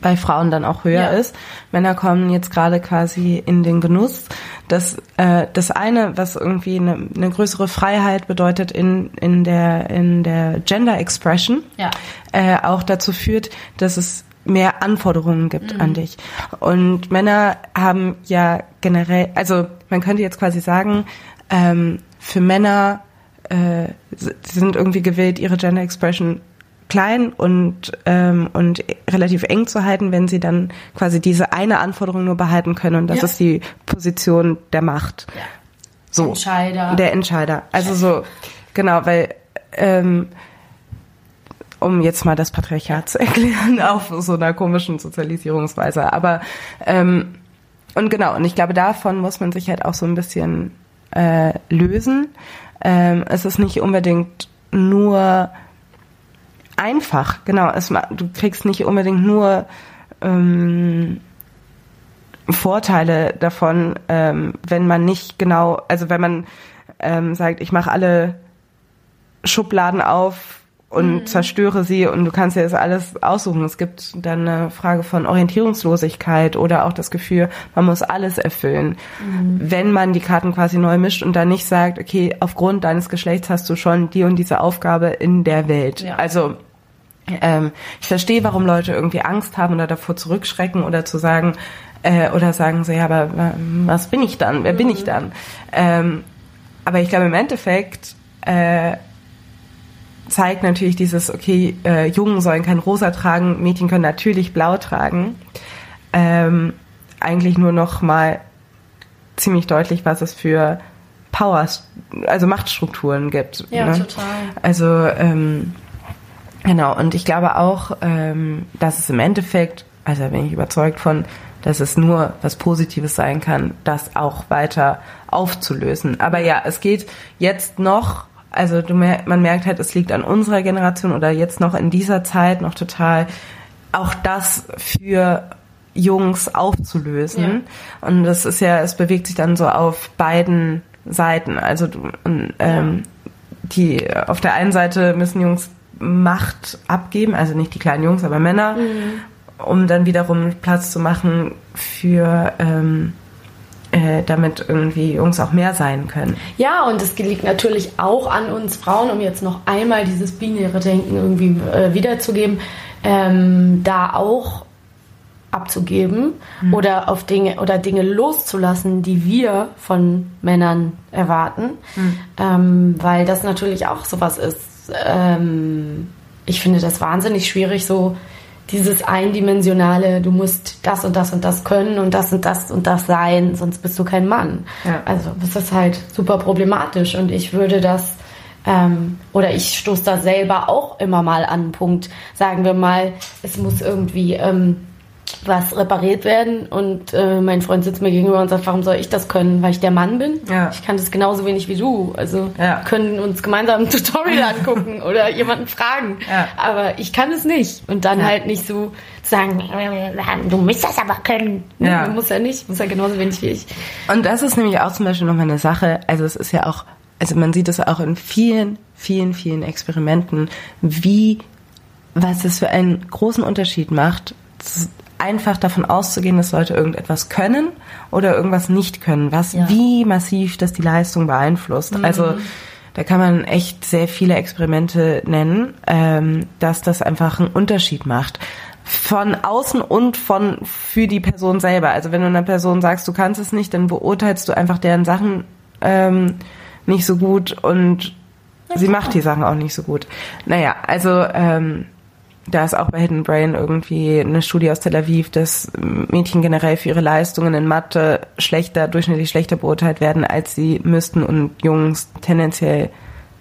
bei 0.00 0.16
Frauen 0.16 0.50
dann 0.50 0.64
auch 0.64 0.84
höher 0.84 1.00
Ja. 1.02 1.08
ist. 1.08 1.34
Männer 1.72 1.94
kommen 1.94 2.30
jetzt 2.30 2.50
gerade 2.50 2.80
quasi 2.80 3.42
in 3.44 3.62
den 3.62 3.80
Genuss. 3.80 4.26
Das, 4.68 4.96
äh, 5.16 5.46
das 5.52 5.70
eine, 5.70 6.16
was 6.16 6.36
irgendwie 6.36 6.78
eine, 6.78 7.08
eine 7.16 7.30
größere 7.30 7.68
Freiheit 7.68 8.26
bedeutet 8.26 8.72
in, 8.72 9.10
in, 9.20 9.44
der, 9.44 9.88
in 9.90 10.22
der 10.22 10.60
Gender 10.60 10.98
Expression, 10.98 11.62
Ja. 11.76 11.90
äh, 12.32 12.56
auch 12.62 12.82
dazu 12.82 13.12
führt, 13.12 13.50
dass 13.78 13.96
es 13.96 14.24
mehr 14.44 14.82
Anforderungen 14.82 15.48
gibt 15.48 15.80
an 15.80 15.92
dich. 15.94 16.16
Und 16.60 17.10
Männer 17.10 17.56
haben 17.76 18.16
ja 18.26 18.62
generell, 18.80 19.30
also 19.34 19.66
man 19.90 20.00
könnte 20.00 20.22
jetzt 20.22 20.38
quasi 20.38 20.60
sagen, 20.60 21.04
ähm, 21.50 21.98
für 22.20 22.40
Männer 22.40 23.00
äh, 23.48 23.88
sind 24.16 24.76
irgendwie 24.76 25.02
gewillt, 25.02 25.38
ihre 25.38 25.56
Gender 25.56 25.82
Expression 25.82 26.40
klein 26.88 27.32
und 27.32 27.92
ähm, 28.06 28.48
und 28.52 28.84
relativ 29.10 29.42
eng 29.44 29.66
zu 29.66 29.84
halten, 29.84 30.12
wenn 30.12 30.28
sie 30.28 30.38
dann 30.40 30.70
quasi 30.94 31.20
diese 31.20 31.52
eine 31.52 31.78
Anforderung 31.78 32.24
nur 32.24 32.36
behalten 32.36 32.74
können 32.74 32.96
und 32.96 33.06
das 33.08 33.18
Ja. 33.18 33.24
ist 33.24 33.40
die 33.40 33.60
Position 33.86 34.58
der 34.72 34.82
Macht. 34.82 35.26
Ja. 35.34 35.42
So. 36.10 36.28
Entscheider. 36.28 36.94
Der 36.96 37.12
Entscheider. 37.12 37.62
Also 37.72 37.94
so, 37.94 38.22
genau, 38.72 39.04
weil, 39.04 39.34
ähm, 39.72 40.28
um 41.78 42.00
jetzt 42.00 42.24
mal 42.24 42.36
das 42.36 42.50
Patriarchat 42.50 43.08
zu 43.10 43.18
erklären, 43.20 43.80
auf 43.82 44.10
so 44.20 44.34
einer 44.34 44.54
komischen 44.54 44.98
Sozialisierungsweise. 44.98 46.12
Aber, 46.12 46.40
ähm, 46.86 47.34
und 47.94 48.08
genau, 48.10 48.34
und 48.34 48.44
ich 48.44 48.54
glaube, 48.54 48.72
davon 48.74 49.18
muss 49.18 49.40
man 49.40 49.52
sich 49.52 49.68
halt 49.68 49.84
auch 49.84 49.94
so 49.94 50.06
ein 50.06 50.14
bisschen 50.14 50.70
äh, 51.10 51.52
lösen. 51.68 52.28
Ähm, 52.82 53.24
es 53.28 53.44
ist 53.44 53.58
nicht 53.58 53.80
unbedingt 53.80 54.48
nur 54.70 55.50
einfach, 56.76 57.44
genau. 57.44 57.70
Es, 57.70 57.88
du 57.88 58.28
kriegst 58.32 58.64
nicht 58.64 58.84
unbedingt 58.84 59.24
nur 59.24 59.66
ähm, 60.20 61.20
Vorteile 62.48 63.34
davon, 63.34 63.98
ähm, 64.08 64.54
wenn 64.66 64.86
man 64.86 65.04
nicht 65.04 65.38
genau, 65.38 65.82
also 65.88 66.08
wenn 66.08 66.20
man 66.20 66.46
ähm, 67.00 67.34
sagt, 67.34 67.60
ich 67.60 67.72
mache 67.72 67.90
alle 67.90 68.36
Schubladen 69.44 70.00
auf 70.00 70.60
und 70.88 71.28
zerstöre 71.28 71.82
sie 71.84 72.06
und 72.06 72.24
du 72.24 72.30
kannst 72.30 72.56
dir 72.56 72.62
das 72.62 72.72
alles 72.72 73.20
aussuchen. 73.20 73.64
Es 73.64 73.76
gibt 73.76 74.24
dann 74.24 74.48
eine 74.48 74.70
Frage 74.70 75.02
von 75.02 75.26
Orientierungslosigkeit 75.26 76.56
oder 76.56 76.84
auch 76.84 76.92
das 76.92 77.10
Gefühl, 77.10 77.48
man 77.74 77.86
muss 77.86 78.02
alles 78.02 78.38
erfüllen. 78.38 78.96
Wenn 79.58 79.90
man 79.90 80.12
die 80.12 80.20
Karten 80.20 80.54
quasi 80.54 80.78
neu 80.78 80.96
mischt 80.96 81.22
und 81.22 81.34
dann 81.34 81.48
nicht 81.48 81.66
sagt, 81.66 81.98
okay, 81.98 82.36
aufgrund 82.38 82.84
deines 82.84 83.08
Geschlechts 83.08 83.50
hast 83.50 83.68
du 83.68 83.74
schon 83.74 84.10
die 84.10 84.22
und 84.22 84.36
diese 84.36 84.60
Aufgabe 84.60 85.08
in 85.08 85.42
der 85.42 85.66
Welt. 85.66 86.02
Ja. 86.02 86.16
Also 86.16 86.54
ähm, 87.40 87.72
ich 88.00 88.06
verstehe, 88.06 88.44
warum 88.44 88.64
Leute 88.64 88.92
irgendwie 88.92 89.20
Angst 89.20 89.58
haben 89.58 89.74
oder 89.74 89.88
davor 89.88 90.14
zurückschrecken 90.14 90.84
oder 90.84 91.04
zu 91.04 91.18
sagen, 91.18 91.54
äh, 92.04 92.30
oder 92.30 92.52
sagen 92.52 92.84
so, 92.84 92.92
ja, 92.92 93.06
aber 93.06 93.54
was 93.84 94.06
bin 94.06 94.22
ich 94.22 94.38
dann? 94.38 94.62
Wer 94.62 94.72
bin 94.72 94.88
ich 94.88 95.02
dann? 95.02 95.32
Ähm, 95.72 96.22
aber 96.84 97.00
ich 97.00 97.08
glaube, 97.08 97.24
im 97.24 97.34
Endeffekt 97.34 98.14
äh, 98.42 98.96
zeigt 100.28 100.62
natürlich 100.62 100.96
dieses, 100.96 101.32
okay, 101.32 101.76
äh, 101.84 102.06
Jungen 102.06 102.40
sollen 102.40 102.62
kein 102.62 102.78
Rosa 102.78 103.10
tragen, 103.10 103.62
Mädchen 103.62 103.88
können 103.88 104.02
natürlich 104.02 104.52
blau 104.52 104.76
tragen. 104.76 105.36
Ähm, 106.12 106.72
eigentlich 107.20 107.58
nur 107.58 107.72
noch 107.72 108.02
mal 108.02 108.40
ziemlich 109.36 109.66
deutlich, 109.66 110.04
was 110.04 110.22
es 110.22 110.34
für 110.34 110.80
Powers, 111.32 111.86
also 112.26 112.46
Machtstrukturen 112.46 113.30
gibt. 113.30 113.66
Ja, 113.70 113.86
ne? 113.86 113.98
total. 113.98 114.24
Also 114.62 115.06
ähm, 115.06 115.74
genau, 116.62 116.96
und 116.96 117.14
ich 117.14 117.24
glaube 117.24 117.56
auch, 117.56 117.96
ähm, 118.00 118.66
dass 118.80 118.98
es 118.98 119.10
im 119.10 119.18
Endeffekt, 119.18 119.84
also 120.04 120.22
da 120.22 120.28
bin 120.28 120.46
ich 120.46 120.52
überzeugt 120.52 120.98
von, 120.98 121.24
dass 121.62 121.80
es 121.80 121.96
nur 121.96 122.32
was 122.42 122.56
Positives 122.56 123.16
sein 123.16 123.40
kann, 123.40 123.74
das 123.84 124.16
auch 124.16 124.44
weiter 124.48 125.00
aufzulösen. 125.26 126.20
Aber 126.20 126.38
ja, 126.38 126.62
es 126.64 126.80
geht 126.80 127.06
jetzt 127.38 127.78
noch, 127.78 128.26
also 128.56 128.82
du 128.82 128.94
mer 128.94 129.22
man 129.26 129.42
merkt 129.42 129.66
halt, 129.66 129.78
es 129.78 129.94
liegt 129.94 130.12
an 130.12 130.22
unserer 130.22 130.62
Generation 130.62 131.12
oder 131.12 131.30
jetzt 131.30 131.60
noch 131.60 131.74
in 131.74 131.90
dieser 131.90 132.24
Zeit 132.24 132.60
noch 132.60 132.74
total, 132.74 133.26
auch 133.92 134.14
das 134.14 134.64
für 134.76 135.50
Jungs 135.94 136.54
aufzulösen. 136.54 137.62
Und 138.00 138.24
das 138.24 138.44
ist 138.44 138.60
ja, 138.60 138.80
es 138.80 138.96
bewegt 138.96 139.26
sich 139.26 139.36
dann 139.36 139.56
so 139.56 139.68
auf 139.68 140.10
beiden 140.16 140.82
Seiten. 141.06 141.58
Also 141.58 141.86
du, 141.86 142.10
und, 142.24 142.54
ähm, 142.58 143.02
die 143.62 144.06
auf 144.14 144.40
der 144.40 144.54
einen 144.54 144.72
Seite 144.72 145.14
müssen 145.14 145.40
Jungs 145.40 145.70
Macht 145.98 146.78
abgeben, 146.88 147.34
also 147.34 147.56
nicht 147.56 147.74
die 147.74 147.78
kleinen 147.78 148.04
Jungs, 148.04 148.22
aber 148.22 148.38
Männer, 148.38 148.76
um 149.56 149.86
dann 149.86 150.04
wiederum 150.04 150.52
Platz 150.60 150.92
zu 150.92 151.00
machen 151.00 151.52
für 151.74 152.52
ähm, 152.58 153.14
äh, 153.96 154.22
damit 154.24 154.66
irgendwie 154.68 155.14
Jungs 155.14 155.40
auch 155.40 155.52
mehr 155.52 155.72
sein 155.72 156.06
können. 156.06 156.36
Ja, 156.58 156.84
und 156.84 157.00
es 157.00 157.16
liegt 157.18 157.44
natürlich 157.44 157.92
auch 157.96 158.30
an 158.30 158.52
uns 158.52 158.76
Frauen, 158.76 159.10
um 159.10 159.22
jetzt 159.22 159.42
noch 159.42 159.60
einmal 159.64 160.04
dieses 160.04 160.32
binäre 160.32 160.80
Denken 160.80 161.16
irgendwie 161.16 161.56
äh, 161.72 161.94
wiederzugeben, 161.94 162.60
ähm, 163.02 163.82
da 163.84 164.12
auch 164.12 164.66
abzugeben 165.50 166.34
oder 166.72 167.08
auf 167.08 167.24
Dinge 167.24 167.58
oder 167.60 167.78
Dinge 167.78 168.02
loszulassen, 168.02 169.02
die 169.02 169.24
wir 169.24 169.68
von 169.78 170.30
Männern 170.42 170.92
erwarten, 171.12 171.70
ähm, 172.36 172.96
weil 172.98 173.24
das 173.24 173.42
natürlich 173.42 173.86
auch 173.86 174.04
sowas 174.04 174.36
ist. 174.36 174.60
Ähm, 175.06 176.08
ich 176.44 176.60
finde 176.60 176.80
das 176.80 177.00
wahnsinnig 177.00 177.48
schwierig, 177.48 177.86
so 177.86 178.16
dieses 178.70 179.02
eindimensionale, 179.02 180.20
du 180.20 180.30
musst 180.30 180.78
das 180.82 181.04
und 181.04 181.14
das 181.14 181.32
und 181.32 181.44
das 181.44 181.64
können 181.64 181.98
und 181.98 182.14
das 182.14 182.32
und 182.32 182.44
das 182.44 182.70
und 182.70 182.86
das 182.86 183.06
sein, 183.06 183.54
sonst 183.54 183.78
bist 183.78 183.98
du 183.98 184.04
kein 184.04 184.26
Mann. 184.26 184.64
Ja. 184.84 185.02
Also 185.04 185.30
das 185.40 185.56
ist 185.56 185.72
halt 185.72 185.98
super 186.12 186.38
problematisch 186.38 187.14
und 187.14 187.30
ich 187.30 187.52
würde 187.52 187.80
das 187.80 188.14
ähm, 188.66 189.18
oder 189.32 189.54
ich 189.54 189.78
stoße 189.78 190.04
da 190.04 190.18
selber 190.18 190.68
auch 190.68 190.98
immer 190.98 191.22
mal 191.22 191.44
an 191.44 191.60
einen 191.60 191.72
Punkt. 191.72 192.10
Sagen 192.34 192.64
wir 192.64 192.74
mal, 192.74 193.12
es 193.42 193.56
muss 193.56 193.80
irgendwie 193.80 194.34
ähm, 194.34 194.85
was 195.44 195.76
repariert 195.76 196.24
werden 196.24 196.66
und 196.66 197.12
äh, 197.12 197.40
mein 197.40 197.60
Freund 197.62 197.84
sitzt 197.84 198.00
mir 198.02 198.10
gegenüber 198.10 198.40
und 198.40 198.48
sagt, 198.48 198.66
warum 198.66 198.82
soll 198.82 198.96
ich 198.96 199.08
das 199.08 199.28
können? 199.28 199.60
Weil 199.62 199.70
ich 199.72 199.80
der 199.80 199.90
Mann 199.90 200.18
bin? 200.18 200.40
Ja. 200.48 200.70
Ich 200.72 200.84
kann 200.84 200.96
das 200.96 201.10
genauso 201.10 201.44
wenig 201.44 201.68
wie 201.68 201.76
du. 201.76 202.14
Also 202.16 202.50
Ja. 202.58 202.82
können 202.84 203.18
uns 203.20 203.42
gemeinsam 203.42 203.82
ein 203.82 203.90
Tutorial 203.90 204.54
angucken 204.58 205.02
oder 205.02 205.28
jemanden 205.30 205.66
fragen. 205.66 206.18
Ja. 206.30 206.48
Aber 206.56 206.98
ich 206.98 207.12
kann 207.12 207.32
es 207.32 207.44
nicht. 207.44 207.82
Und 207.88 208.04
dann 208.04 208.24
halt 208.24 208.46
nicht 208.46 208.66
so 208.66 208.92
sagen, 209.22 209.62
du 210.48 210.56
musst 210.58 210.84
das 210.84 210.96
aber 210.98 211.14
können. 211.24 211.64
Ja. 211.78 212.06
du 212.06 212.12
musst 212.12 212.30
ja 212.30 212.38
nicht, 212.38 212.68
muss 212.68 212.78
ja 212.78 212.86
genauso 212.86 213.18
wenig 213.18 213.40
wie 213.42 213.48
ich. 213.48 213.66
Und 214.12 214.24
das 214.24 214.42
ist 214.42 214.56
nämlich 214.56 214.78
auch 214.80 214.92
zum 214.92 215.06
Beispiel 215.06 215.26
nochmal 215.26 215.44
eine 215.48 215.58
Sache, 215.58 216.00
also 216.06 216.24
es 216.24 216.36
ist 216.36 216.52
ja 216.52 216.66
auch, 216.66 216.84
also 217.18 217.34
man 217.34 217.52
sieht 217.52 217.68
es 217.68 217.80
auch 217.80 217.98
in 218.00 218.14
vielen, 218.16 218.78
vielen, 218.94 219.34
vielen 219.34 219.62
Experimenten, 219.64 220.48
wie, 220.82 221.38
was 222.14 222.44
es 222.44 222.60
für 222.60 222.68
einen 222.68 223.08
großen 223.10 223.42
Unterschied 223.42 223.90
macht, 223.90 224.34
einfach 225.18 225.56
davon 225.56 225.84
auszugehen, 225.84 226.36
dass 226.36 226.52
Leute 226.52 226.74
irgendetwas 226.74 227.28
können 227.28 227.68
oder 228.10 228.36
irgendwas 228.36 228.68
nicht 228.68 229.00
können, 229.00 229.32
was 229.32 229.52
Ja. 229.52 229.68
wie 229.68 230.04
massiv 230.04 230.56
das 230.56 230.72
die 230.72 230.82
Leistung 230.82 231.26
beeinflusst. 231.26 231.96
Also 232.02 232.34
da 232.94 233.04
kann 233.04 233.18
man 233.18 233.44
echt 233.44 233.84
sehr 233.84 234.08
viele 234.08 234.34
Experimente 234.34 235.22
nennen, 235.26 235.74
ähm, 235.86 236.46
dass 236.58 236.82
das 236.82 237.02
einfach 237.02 237.38
einen 237.40 237.48
Unterschied 237.48 238.06
macht. 238.06 238.38
Von 238.84 239.34
außen 239.34 239.80
und 239.80 240.16
von 240.16 240.58
für 240.62 241.06
die 241.08 241.20
Person 241.20 241.60
selber. 241.60 241.90
Also 241.90 242.12
wenn 242.12 242.20
du 242.20 242.28
einer 242.28 242.42
Person 242.42 242.80
sagst, 242.80 243.06
du 243.08 243.12
kannst 243.12 243.40
es 243.40 243.52
nicht, 243.52 243.74
dann 243.74 243.88
beurteilst 243.88 244.48
du 244.48 244.56
einfach 244.56 244.78
deren 244.78 245.04
Sachen 245.04 245.44
ähm, 245.80 246.36
nicht 246.86 247.04
so 247.04 247.16
gut 247.16 247.52
und 247.62 248.14
sie 248.76 248.88
macht 248.88 249.12
die 249.14 249.20
Sachen 249.20 249.42
auch 249.42 249.54
nicht 249.56 249.74
so 249.74 249.82
gut. 249.82 250.06
Naja, 250.46 250.76
also 250.86 251.24
ähm, 251.34 251.86
da 252.48 252.64
ist 252.64 252.76
auch 252.76 252.90
bei 252.90 253.00
Hidden 253.00 253.22
Brain 253.22 253.54
irgendwie 253.54 254.20
eine 254.20 254.42
Studie 254.42 254.70
aus 254.70 254.80
Tel 254.80 254.96
Aviv, 254.96 255.30
dass 255.30 255.70
Mädchen 255.76 256.42
generell 256.42 256.76
für 256.76 256.90
ihre 256.90 257.00
Leistungen 257.00 257.54
in 257.54 257.66
Mathe 257.66 258.20
schlechter, 258.38 258.88
durchschnittlich 258.88 259.30
schlechter 259.30 259.56
beurteilt 259.56 260.00
werden, 260.00 260.24
als 260.24 260.54
sie 260.54 260.80
müssten 260.84 261.22
und 261.22 261.52
Jungs 261.62 262.10
tendenziell 262.20 262.90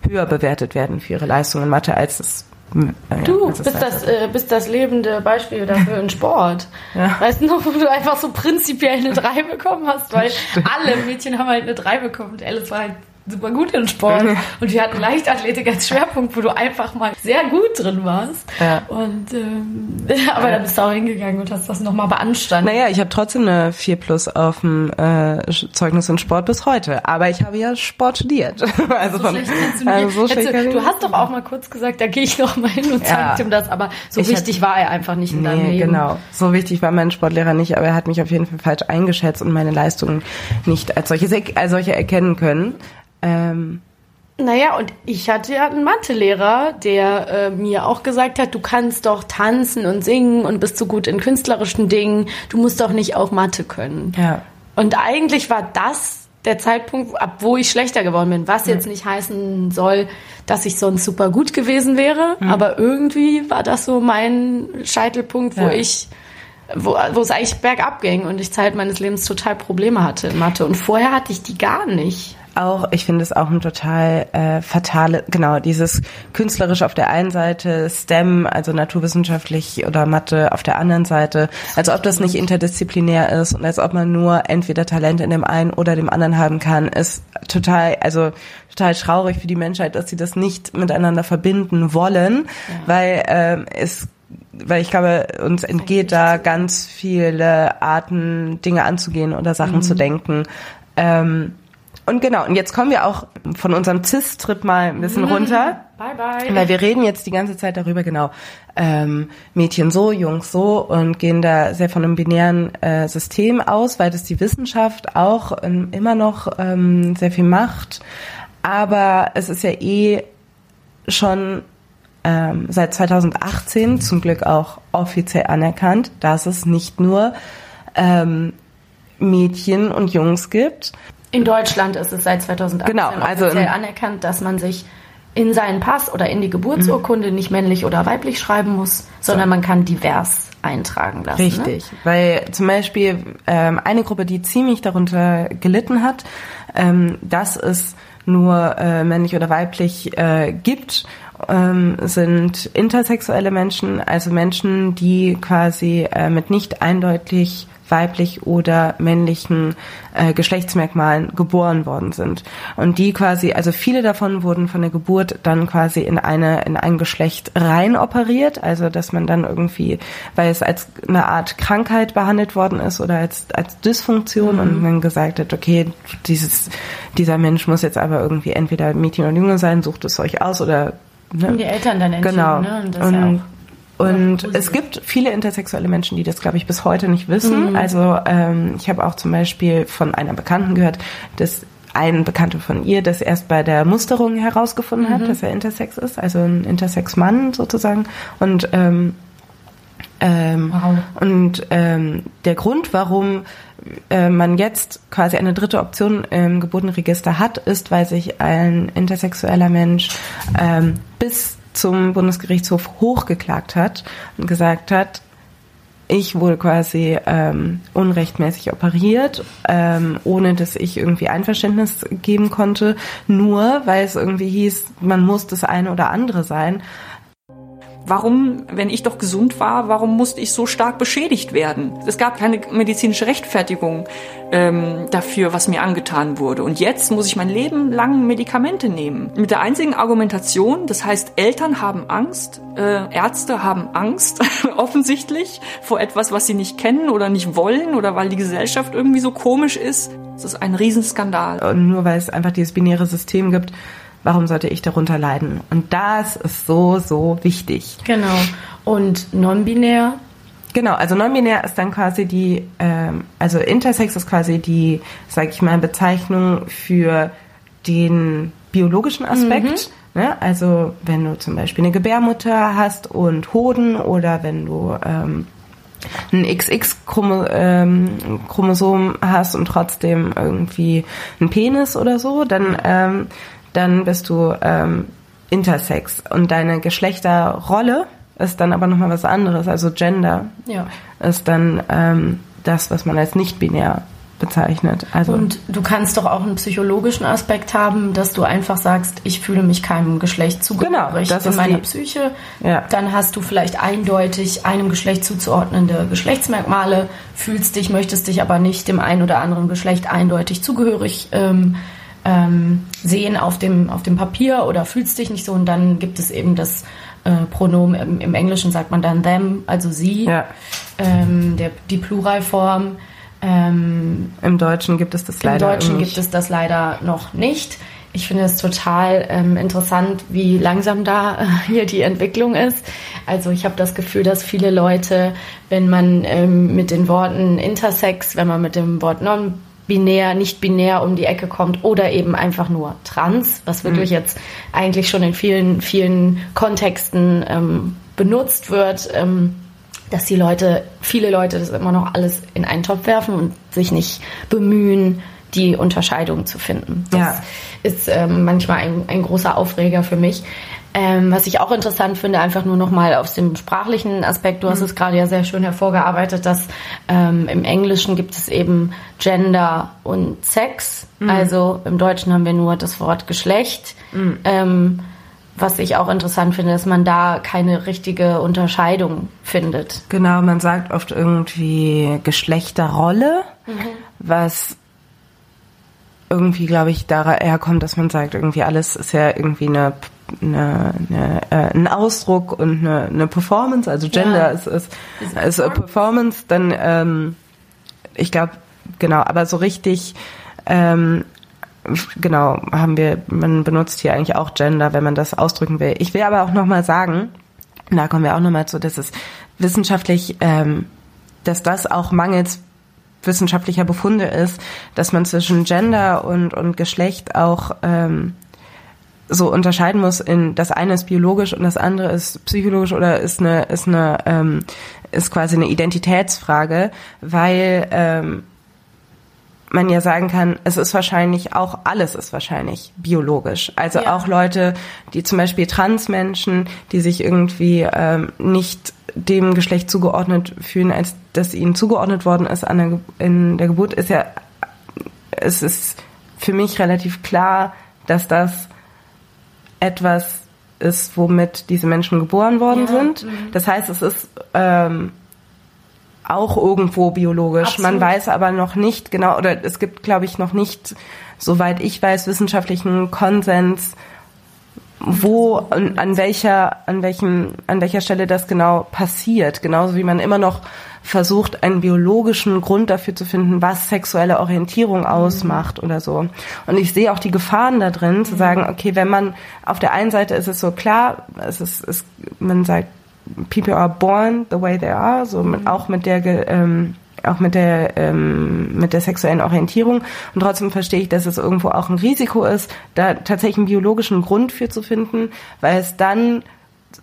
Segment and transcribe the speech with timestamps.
[0.08, 4.28] höher bewertet werden für ihre Leistungen in Mathe, als es ja, du bist das, äh,
[4.32, 6.68] bist das lebende Beispiel dafür in Sport.
[6.94, 7.18] Ja.
[7.20, 11.38] Weißt du noch, wo du einfach so prinzipiell eine 3 bekommen hast, weil alle Mädchen
[11.38, 12.94] haben halt eine 3 bekommen und Alice war halt
[13.28, 14.24] super gut in Sport.
[14.60, 18.46] Und wir hatten Leichtathletik als Schwerpunkt, wo du einfach mal sehr gut drin warst.
[18.60, 18.84] Ja.
[18.88, 19.98] Und ähm,
[20.34, 20.58] aber ja.
[20.58, 22.74] da bist du auch hingegangen und hast das nochmal beanstandet.
[22.74, 25.40] Naja, ich habe trotzdem eine 4 plus auf dem äh,
[25.72, 27.06] Zeugnis in Sport bis heute.
[27.08, 28.62] Aber ich habe ja Sport studiert.
[28.90, 32.08] also, so von, du, also so du, du hast doch auch mal kurz gesagt, da
[32.08, 33.34] gehe ich noch mal hin und ja.
[33.36, 33.70] zeig ihm das.
[33.70, 35.88] Aber so ich wichtig hatte, war er einfach nicht in nee, deinem Leben.
[35.88, 36.18] genau.
[36.32, 39.42] So wichtig war mein Sportlehrer nicht, aber er hat mich auf jeden Fall falsch eingeschätzt
[39.42, 40.22] und meine Leistungen
[40.66, 42.76] nicht als solche, als solche erkennen können.
[43.26, 43.82] Ähm,
[44.38, 49.06] naja, und ich hatte ja einen Mathelehrer, der äh, mir auch gesagt hat, du kannst
[49.06, 53.16] doch tanzen und singen und bist so gut in künstlerischen Dingen, du musst doch nicht
[53.16, 54.12] auch Mathe können.
[54.18, 54.42] Ja.
[54.76, 59.06] Und eigentlich war das der Zeitpunkt, ab wo ich schlechter geworden bin, was jetzt nicht
[59.06, 60.08] heißen soll,
[60.46, 62.50] dass ich sonst super gut gewesen wäre, mhm.
[62.50, 65.72] aber irgendwie war das so mein Scheitelpunkt, wo ja.
[65.72, 66.08] ich
[66.74, 70.40] wo, wo es eigentlich bergab ging und ich Zeit meines Lebens total Probleme hatte in
[70.40, 70.66] Mathe.
[70.66, 74.62] Und vorher hatte ich die gar nicht auch, ich finde es auch ein total äh,
[74.62, 76.02] fatale, genau, dieses
[76.34, 81.90] künstlerisch auf der einen Seite, STEM, also naturwissenschaftlich oder Mathe auf der anderen Seite, als
[81.90, 85.72] ob das nicht interdisziplinär ist und als ob man nur entweder Talent in dem einen
[85.72, 88.32] oder dem anderen haben kann, ist total, also
[88.70, 92.76] total traurig für die Menschheit, dass sie das nicht miteinander verbinden wollen, ja.
[92.88, 94.08] weil ähm, es
[94.54, 99.82] weil ich glaube, uns entgeht da ganz viele Arten, Dinge anzugehen oder Sachen mhm.
[99.82, 100.44] zu denken.
[100.98, 101.56] Ähm,
[102.06, 105.86] und genau, und jetzt kommen wir auch von unserem CIS-Trip mal ein bisschen runter.
[105.98, 106.56] Bye, bye.
[106.56, 108.32] Weil wir reden jetzt die ganze Zeit darüber, genau,
[108.76, 113.98] ähm, Mädchen so, Jungs so und gehen da sehr von einem binären äh, System aus,
[113.98, 118.02] weil das die Wissenschaft auch ähm, immer noch ähm, sehr viel macht.
[118.62, 120.24] Aber es ist ja eh
[121.08, 121.62] schon
[122.24, 127.34] ähm, seit 2018 zum Glück auch offiziell anerkannt, dass es nicht nur
[127.96, 128.54] ähm,
[129.20, 130.92] Mädchen und Jungs gibt,
[131.36, 134.86] in Deutschland ist es seit 2018 genau, also offiziell anerkannt, dass man sich
[135.34, 137.36] in seinen Pass oder in die Geburtsurkunde mhm.
[137.36, 141.42] nicht männlich oder weiblich schreiben muss, sondern man kann divers eintragen lassen.
[141.42, 141.48] Ne?
[141.48, 141.98] Richtig, ne?
[142.06, 146.24] weil zum Beispiel ähm, eine Gruppe, die ziemlich darunter gelitten hat,
[146.74, 151.06] ähm, dass es nur äh, männlich oder weiblich äh, gibt,
[151.50, 159.76] ähm, sind intersexuelle Menschen, also Menschen, die quasi äh, mit nicht eindeutig weiblich oder männlichen
[160.14, 162.44] äh, Geschlechtsmerkmalen geboren worden sind.
[162.76, 166.78] Und die quasi, also viele davon wurden von der Geburt dann quasi in eine, in
[166.78, 170.00] ein Geschlecht rein operiert, also dass man dann irgendwie,
[170.36, 174.62] weil es als eine Art Krankheit behandelt worden ist oder als, als Dysfunktion mhm.
[174.62, 175.92] und man gesagt hat, okay,
[176.26, 176.70] dieses,
[177.18, 180.62] dieser Mensch muss jetzt aber irgendwie entweder Mädchen oder Junge sein, sucht es euch aus
[180.62, 180.94] oder
[181.34, 181.48] Ne?
[181.48, 182.62] Und die Eltern dann entschieden, genau.
[182.62, 182.84] ne?
[182.86, 183.42] Und, und
[183.98, 187.72] und es gibt viele intersexuelle Menschen, die das, glaube ich, bis heute nicht wissen.
[187.72, 187.76] Mhm.
[187.76, 190.98] Also ähm, ich habe auch zum Beispiel von einer Bekannten gehört,
[191.38, 195.14] dass ein Bekannter von ihr das erst bei der Musterung herausgefunden mhm.
[195.14, 198.06] hat, dass er intersex ist, also ein Intersex-Mann sozusagen.
[198.40, 199.16] Und ähm,
[200.20, 200.98] ähm, wow.
[201.22, 203.44] und ähm, der Grund, warum
[204.10, 209.70] äh, man jetzt quasi eine dritte Option im Geburtenregister hat, ist, weil sich ein intersexueller
[209.70, 210.10] Mensch
[210.60, 214.04] ähm, bis zum Bundesgerichtshof hochgeklagt hat
[214.38, 215.22] und gesagt hat,
[216.08, 222.96] ich wurde quasi ähm, unrechtmäßig operiert, ähm, ohne dass ich irgendwie Einverständnis geben konnte,
[223.28, 226.84] nur weil es irgendwie hieß, man muss das eine oder andere sein
[228.06, 231.94] warum, wenn ich doch gesund war, warum musste ich so stark beschädigt werden?
[232.06, 234.08] Es gab keine medizinische Rechtfertigung
[234.52, 236.64] ähm, dafür, was mir angetan wurde.
[236.64, 239.32] Und jetzt muss ich mein Leben lang Medikamente nehmen.
[239.36, 244.42] Mit der einzigen Argumentation, das heißt, Eltern haben Angst, äh, Ärzte haben Angst,
[244.78, 249.20] offensichtlich, vor etwas, was sie nicht kennen oder nicht wollen oder weil die Gesellschaft irgendwie
[249.20, 250.12] so komisch ist.
[250.34, 251.64] Das ist ein Riesenskandal.
[251.64, 253.72] Und nur weil es einfach dieses binäre System gibt,
[254.26, 255.62] warum sollte ich darunter leiden?
[255.70, 257.98] Und das ist so, so wichtig.
[258.04, 258.36] Genau.
[258.84, 260.16] Und non-binär?
[260.74, 265.00] Genau, also non-binär ist dann quasi die, ähm, also Intersex ist quasi die,
[265.30, 267.30] sag ich mal, Bezeichnung für
[267.88, 269.92] den biologischen Aspekt.
[270.16, 270.22] Mhm.
[270.22, 270.42] Ne?
[270.42, 275.46] Also wenn du zum Beispiel eine Gebärmutter hast und Hoden oder wenn du ähm,
[276.32, 281.06] ein XX-Chromosom ähm, hast und trotzdem irgendwie
[281.40, 283.28] einen Penis oder so, dann ähm,
[283.76, 285.06] dann bist du ähm,
[285.50, 288.06] intersex und deine Geschlechterrolle
[288.38, 289.68] ist dann aber nochmal was anderes.
[289.68, 290.88] Also Gender Ja.
[291.20, 294.02] ist dann ähm, das, was man als nicht-binär
[294.38, 295.06] bezeichnet.
[295.14, 299.40] Also Und du kannst doch auch einen psychologischen Aspekt haben, dass du einfach sagst, ich
[299.40, 302.32] fühle mich keinem Geschlecht zugehörig Genau, das in ist meiner die- Psyche.
[302.60, 302.84] Ja.
[302.90, 308.90] Dann hast du vielleicht eindeutig einem Geschlecht zuzuordnende Geschlechtsmerkmale, fühlst dich, möchtest dich aber nicht
[308.90, 311.78] dem einen oder anderen Geschlecht eindeutig zugehörig ähm,
[312.26, 316.18] ähm, sehen auf dem, auf dem Papier oder fühlst dich nicht so und dann gibt
[316.20, 316.84] es eben das
[317.24, 320.46] äh, Pronomen, im, im Englischen sagt man dann them, also sie, Ja.
[320.98, 322.98] ähm, der, die Pluralform.
[323.42, 326.08] Ähm, im Deutschen gibt es das Im leider Deutschen nicht.
[326.16, 327.78] gibt es das leider noch nicht.
[328.14, 332.84] Ich finde es total ähm, interessant, wie langsam da äh, hier die Entwicklung ist.
[333.26, 335.34] Also ich habe das Gefühl, dass viele Leute,
[335.70, 339.22] wenn man ähm, mit den Worten Intersex, wenn man mit dem Wort
[339.88, 344.38] non-binär, nicht-binär um die Ecke kommt oder eben einfach nur trans, was wirklich jetzt
[344.72, 349.56] eigentlich schon in vielen, vielen Kontexten ähm, benutzt wird, ähm,
[350.10, 353.92] dass die Leute, viele Leute das immer noch alles in einen Topf werfen und sich
[353.92, 355.22] nicht bemühen,
[355.54, 357.06] die Unterscheidung zu finden.
[357.12, 357.44] Das Ja.
[357.84, 360.44] ist ähm, manchmal ein, ein großer Aufreger für mich.
[360.98, 364.80] Ähm, was ich auch interessant finde, einfach nur nochmal aus dem sprachlichen Aspekt, du hast
[364.80, 366.70] es gerade ja sehr schön hervorgearbeitet, dass
[367.10, 371.08] ähm, im Englischen gibt es eben Gender und Sex.
[371.28, 373.96] Also im Deutschen haben wir nur das Wort Geschlecht.
[374.44, 375.00] Ähm,
[375.58, 380.02] was ich auch interessant finde, dass man da keine richtige Unterscheidung findet.
[380.10, 383.44] Genau, man sagt oft irgendwie Geschlechterrolle,
[384.20, 384.76] was
[386.30, 389.94] irgendwie, glaube ich, daher kommt, dass man sagt, irgendwie alles ist ja irgendwie eine,
[390.42, 394.48] eine, eine äh, ein Ausdruck und eine, eine Performance, also Gender Ja.
[394.48, 394.92] ist, ist,
[395.46, 397.36] ist a Performance, dann ähm,
[398.16, 398.54] ich glaube,
[399.00, 400.16] genau, aber so richtig
[400.66, 401.26] ähm,
[402.20, 405.96] genau, haben wir, man benutzt hier eigentlich auch Gender, wenn man das ausdrücken will.
[406.00, 407.30] Ich will aber auch nochmal sagen,
[407.92, 409.12] da kommen wir auch nochmal zu, dass es
[409.60, 410.88] wissenschaftlich, ähm,
[411.44, 412.60] dass das auch mangels
[413.24, 414.60] wissenschaftlicher Befunde ist,
[414.94, 418.34] dass man zwischen Gender und, und Geschlecht auch ähm,
[419.28, 423.40] so unterscheiden muss in das eine ist biologisch und das andere ist psychologisch oder ist
[423.40, 424.60] eine ist eine ähm,
[425.12, 428.44] ist quasi eine Identitätsfrage, weil ähm,
[429.72, 433.72] man ja sagen kann, es ist wahrscheinlich auch, alles ist wahrscheinlich biologisch.
[433.76, 434.16] Also Ja.
[434.16, 434.74] auch Leute,
[435.14, 441.54] die zum Beispiel Transmenschen, die sich irgendwie ähm, nicht dem Geschlecht zugeordnet fühlen, als das
[441.54, 444.26] ihnen zugeordnet worden ist an der, in der Geburt, ist ja,
[445.32, 446.02] es ist
[446.38, 447.74] für mich relativ klar,
[448.08, 448.70] dass das
[449.86, 450.42] etwas
[450.80, 453.26] ist, womit diese Menschen geboren worden Ja, sind.
[453.54, 455.12] Das heißt, es ist ähm,
[456.28, 457.78] auch irgendwo biologisch.
[457.78, 458.02] Man Absolut.
[458.02, 460.96] weiß aber noch nicht genau, oder es gibt, glaube ich, noch nicht,
[461.38, 463.96] soweit ich weiß, wissenschaftlichen Konsens,
[465.00, 469.62] wo, an, an welcher, an welchem, an welcher Stelle das genau passiert.
[469.62, 470.62] Genauso wie man immer noch
[471.06, 476.28] versucht, einen biologischen Grund dafür zu finden, was sexuelle Orientierung ausmacht oder so.
[476.66, 479.94] Und ich sehe auch die Gefahren da drin, zu sagen, okay, wenn man auf der
[479.94, 482.06] einen Seite ist es so klar, es ist, es,
[482.40, 482.88] man sagt,
[483.52, 487.56] people are born the way they are, so mit, auch mit der ähm, auch mit
[487.56, 490.02] der ähm, mit der sexuellen Orientierung
[490.34, 494.22] und trotzdem verstehe ich, dass es irgendwo auch ein Risiko ist, da tatsächlich einen biologischen
[494.22, 495.30] Grund für zu finden,
[495.62, 496.44] weil es dann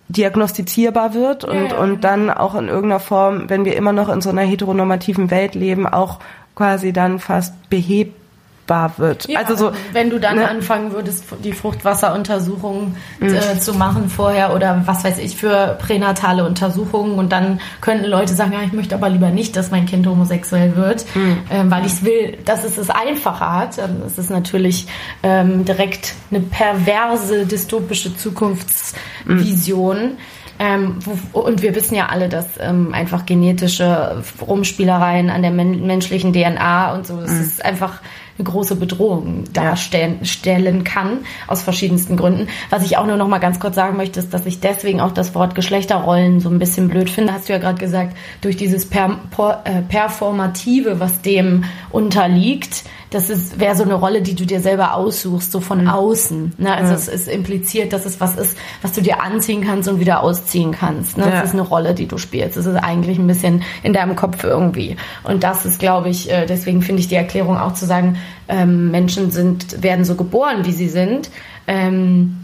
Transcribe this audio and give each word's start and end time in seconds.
diagnostizierbar 0.09 1.15
wird 1.15 1.45
und 1.45 1.71
ja. 1.71 1.79
und 1.79 2.05
dann 2.05 2.31
auch 2.31 2.55
in 2.55 2.69
irgendeiner 2.69 3.01
Form, 3.01 3.49
wenn 3.49 3.65
wir 3.65 3.77
immer 3.77 3.93
noch 3.93 4.09
in 4.09 4.21
so 4.21 4.31
einer 4.31 4.43
heteronormativen 4.43 5.31
Welt 5.31 5.55
leben, 5.55 5.87
auch 5.87 6.21
quasi 6.55 6.93
dann 6.93 7.19
fast 7.19 7.55
behebbar 8.73 8.99
wird. 8.99 9.29
Ja, 9.29 9.41
also 9.41 9.57
so 9.57 9.73
wenn 9.93 10.11
du 10.11 10.19
dann 10.19 10.37
ne? 10.37 10.49
anfangen 10.49 10.93
würdest, 10.93 11.25
die 11.45 11.53
Fruchtwasseruntersuchung 11.53 12.97
äh, 13.21 13.59
zu 13.59 13.75
machen 13.75 14.09
vorher 14.09 14.55
oder 14.55 14.83
was 14.87 15.05
weiß 15.05 15.19
ich 15.19 15.37
für 15.37 15.79
pränatale 15.81 16.47
Untersuchungen 16.47 17.19
und 17.19 17.33
dann 17.33 17.61
könnten 17.81 18.07
Leute 18.07 18.35
sagen, 18.35 18.53
ja, 18.53 18.63
ich 18.63 18.73
möchte 18.73 18.95
aber 18.95 19.09
lieber 19.09 19.31
nicht, 19.31 19.57
dass 19.57 19.71
mein 19.71 19.87
Kind 19.87 20.07
homosexuell 20.07 20.77
wird, 20.77 21.05
ähm, 21.51 21.71
weil 21.71 21.87
ich 21.87 22.05
will, 22.05 22.39
dass 22.45 22.65
es 22.65 22.79
es 22.79 22.91
einfacher 22.91 23.53
hat. 23.53 23.79
Dann 23.79 24.03
ist 24.07 24.19
es 24.19 24.31
natürlich 24.31 24.87
ähm, 25.23 25.65
direkt 25.65 26.15
eine 26.31 26.41
perverse 26.41 27.47
dystopische 27.47 28.17
Zukunftsvision. 28.17 30.17
Ähm, 30.59 30.97
wo, 31.01 31.41
und 31.41 31.63
wir 31.63 31.75
wissen 31.75 31.97
ja 31.97 32.07
alle, 32.07 32.29
dass 32.29 32.47
ähm, 32.61 32.95
einfach 32.95 33.27
genetische 33.27 34.23
Rumspielereien 34.41 35.31
an 35.31 35.43
der 35.43 35.51
men 35.51 35.87
menschlichen 35.87 36.33
DNA 36.33 36.95
und 36.95 37.07
so, 37.07 37.21
das 37.21 37.33
ist 37.33 37.65
einfach 37.65 38.01
große 38.45 38.77
Bedrohung 38.77 39.45
darstellen 39.53 40.25
stellen 40.25 40.85
kann, 40.85 41.19
aus 41.47 41.63
verschiedensten 41.63 42.17
Gründen. 42.17 42.49
Was 42.71 42.85
ich 42.85 42.97
auch 42.97 43.07
nur 43.07 43.17
noch 43.17 43.29
mal 43.29 43.39
ganz 43.39 43.61
kurz 43.61 43.75
sagen 43.75 43.97
möchte, 43.97 44.21
ist, 44.21 44.33
dass 44.33 44.47
ich 44.47 44.61
deswegen 44.61 45.01
auch 45.01 45.13
das 45.13 45.35
Wort 45.35 45.55
Geschlechterrollen 45.55 46.41
so 46.41 46.49
ein 46.49 46.59
bisschen 46.59 46.89
blöd 46.89 47.11
finde. 47.11 47.33
Hast 47.33 47.49
du 47.49 47.53
ja 47.53 47.59
gerade 47.59 47.79
gesagt, 47.79 48.17
durch 48.41 48.57
dieses 48.57 48.89
per, 48.89 49.21
por, 49.31 49.63
äh, 49.65 49.83
Performative, 49.83 51.01
was 51.01 51.23
dem 51.23 51.65
unterliegt, 51.91 52.85
das 53.13 53.29
ist 53.31 53.61
wäre 53.61 53.77
so 53.77 53.83
eine 53.83 53.95
Rolle, 53.95 54.23
die 54.23 54.35
du 54.35 54.47
dir 54.47 54.61
selber 54.61 54.95
aussuchst, 54.95 55.53
so 55.53 55.61
von 55.61 55.87
außen. 55.87 56.55
Ne? 56.59 56.75
Also 56.75 56.95
es 56.95 57.09
ist 57.09 57.29
impliziert, 57.29 57.93
dass 57.93 58.07
es 58.07 58.21
was 58.21 58.37
ist, 58.37 58.57
was 58.81 58.93
du 58.93 59.03
dir 59.03 59.23
anziehen 59.23 59.63
kannst 59.65 59.89
und 59.89 60.01
wieder 60.01 60.23
ausziehen 60.23 60.73
kannst. 60.73 61.19
Ne? 61.19 61.25
Ja. 61.25 61.31
Das 61.31 61.51
ist 61.51 61.53
eine 61.53 61.63
Rolle, 61.63 61.95
die 61.95 62.07
du 62.07 62.19
spielst. 62.19 62.57
Das 62.57 62.67
ist 62.67 62.77
eigentlich 62.77 63.19
ein 63.19 63.27
bisschen 63.27 63.63
in 63.83 63.93
deinem 63.93 64.17
Kopf 64.17 64.43
irgendwie. 64.45 64.97
Und 65.25 65.45
das 65.45 65.67
ist, 65.67 65.79
glaube 65.79 66.09
ich, 66.09 66.31
äh, 66.31 66.47
deswegen 66.47 66.83
finde 66.83 67.01
ich 67.01 67.09
die 67.09 67.15
Erklärung 67.15 67.59
auch 67.59 67.75
zu 67.75 67.85
sagen, 67.85 68.17
ähm, 68.49 68.91
Menschen 68.91 69.31
sind, 69.31 69.83
werden 69.83 70.05
so 70.05 70.15
geboren, 70.15 70.65
wie 70.65 70.73
sie 70.73 70.89
sind. 70.89 71.31
Ähm, 71.67 72.39
äh, 72.41 72.42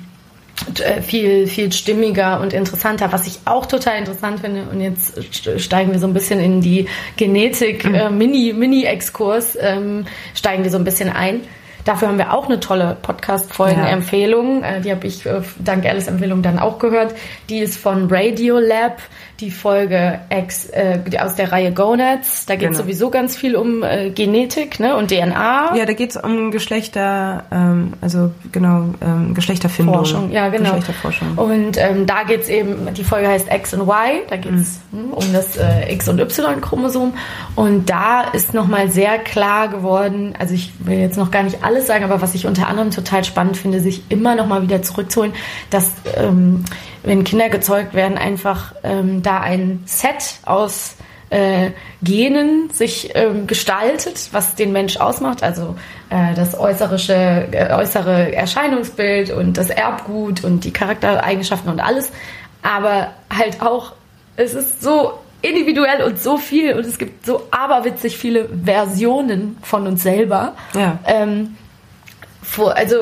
viel, 1.02 1.46
viel 1.46 1.72
stimmiger 1.72 2.40
und 2.40 2.52
interessanter. 2.52 3.12
Was 3.12 3.26
ich 3.26 3.38
auch 3.44 3.66
total 3.66 3.98
interessant 3.98 4.40
finde, 4.40 4.64
und 4.70 4.80
jetzt 4.80 5.18
st- 5.18 5.58
steigen 5.58 5.92
wir 5.92 5.98
so 5.98 6.06
ein 6.06 6.14
bisschen 6.14 6.40
in 6.40 6.60
die 6.60 6.86
Genetik, 7.16 7.84
äh, 7.84 8.10
Mini, 8.10 8.52
Mini-Exkurs, 8.52 9.56
ähm, 9.60 10.04
steigen 10.34 10.64
wir 10.64 10.70
so 10.70 10.78
ein 10.78 10.84
bisschen 10.84 11.10
ein. 11.10 11.40
dafür 11.84 12.08
haben 12.08 12.18
wir 12.18 12.34
auch 12.34 12.46
eine 12.46 12.60
tolle 12.60 12.96
Podcast-Folgen-Empfehlung. 13.00 14.62
Äh, 14.62 14.80
die 14.82 14.90
habe 14.90 15.06
ich 15.06 15.24
äh, 15.26 15.40
dank 15.58 15.86
Alice 15.86 16.06
Empfehlung 16.06 16.42
dann 16.42 16.58
auch 16.58 16.78
gehört. 16.78 17.14
Die 17.48 17.58
ist 17.60 17.78
von 17.78 18.08
Radiolab, 18.10 18.98
die 19.40 19.52
Folge 19.52 20.18
Ex, 20.30 20.68
äh, 20.70 20.98
aus 21.20 21.36
der 21.36 21.52
Reihe 21.52 21.72
Gonads. 21.72 22.46
Da 22.46 22.56
geht 22.56 22.70
es 22.70 22.76
Genau. 22.76 22.84
sowieso 22.84 23.10
ganz 23.10 23.36
viel 23.36 23.54
um 23.54 23.84
äh, 23.84 24.10
Genetik 24.10 24.80
ne? 24.80 24.96
und 24.96 25.10
DNA. 25.10 25.76
Ja, 25.76 25.86
da 25.86 25.92
geht's 25.92 26.16
um 26.16 26.50
Geschlechter, 26.50 27.44
ähm, 27.52 27.92
also 28.00 28.32
genau, 28.50 28.94
ähm, 29.00 29.34
Geschlechterfindung. 29.34 29.94
Forschung, 29.94 30.32
ja 30.32 30.48
genau. 30.48 30.64
Geschlechterforschung. 30.74 31.36
Und 31.36 31.76
ähm, 31.76 32.06
da 32.06 32.24
geht's 32.24 32.48
eben, 32.48 32.92
die 32.94 33.04
Folge 33.04 33.28
heißt 33.28 33.46
X 33.52 33.74
und 33.74 33.82
Y, 33.82 34.22
da 34.28 34.36
geht's 34.36 34.80
hm, 34.90 35.12
um 35.12 35.32
das 35.32 35.56
äh, 35.56 35.92
X- 35.92 36.08
und 36.08 36.18
Y-Chromosom. 36.18 37.12
Und 37.54 37.88
da 37.88 38.22
ist 38.22 38.54
nochmal 38.54 38.90
sehr 38.90 39.18
klar 39.18 39.68
geworden, 39.68 40.34
also 40.38 40.54
ich 40.54 40.72
will 40.80 40.98
jetzt 40.98 41.16
noch 41.16 41.30
gar 41.30 41.44
nicht 41.44 41.62
alles 41.62 41.86
sagen, 41.86 42.02
aber 42.02 42.20
was 42.20 42.34
ich 42.34 42.46
unter 42.46 42.66
anderem 42.66 42.90
total 42.90 43.22
spannend 43.22 43.56
finde, 43.56 43.78
sich 43.78 44.02
immer 44.08 44.34
nochmal 44.34 44.62
wieder 44.62 44.82
zurückzuholen, 44.82 45.32
dass 45.70 45.92
ähm, 46.16 46.64
wenn 47.02 47.24
Kinder 47.24 47.48
gezeugt 47.48 47.94
werden, 47.94 48.18
einfach 48.18 48.74
ähm, 48.82 49.22
da 49.22 49.40
ein 49.40 49.82
Set 49.86 50.40
aus 50.44 50.96
äh, 51.30 51.70
Genen 52.02 52.70
sich 52.70 53.10
ähm, 53.14 53.46
gestaltet, 53.46 54.28
was 54.32 54.54
den 54.54 54.72
Mensch 54.72 54.96
ausmacht, 54.96 55.42
also 55.42 55.76
äh, 56.10 56.34
das 56.34 56.58
äußerische, 56.58 57.48
äh, 57.52 57.72
äußere 57.72 58.34
Erscheinungsbild 58.34 59.30
und 59.30 59.58
das 59.58 59.70
Erbgut 59.70 60.42
und 60.44 60.64
die 60.64 60.72
Charaktereigenschaften 60.72 61.70
und 61.70 61.80
alles, 61.80 62.10
aber 62.62 63.12
halt 63.36 63.60
auch, 63.60 63.92
es 64.36 64.54
ist 64.54 64.82
so 64.82 65.18
individuell 65.42 66.02
und 66.02 66.18
so 66.18 66.36
viel 66.36 66.74
und 66.74 66.84
es 66.86 66.98
gibt 66.98 67.26
so 67.26 67.42
aberwitzig 67.50 68.16
viele 68.16 68.48
Versionen 68.64 69.58
von 69.62 69.86
uns 69.86 70.02
selber. 70.02 70.54
Ja. 70.74 70.98
Ähm, 71.04 71.56
also 72.56 72.96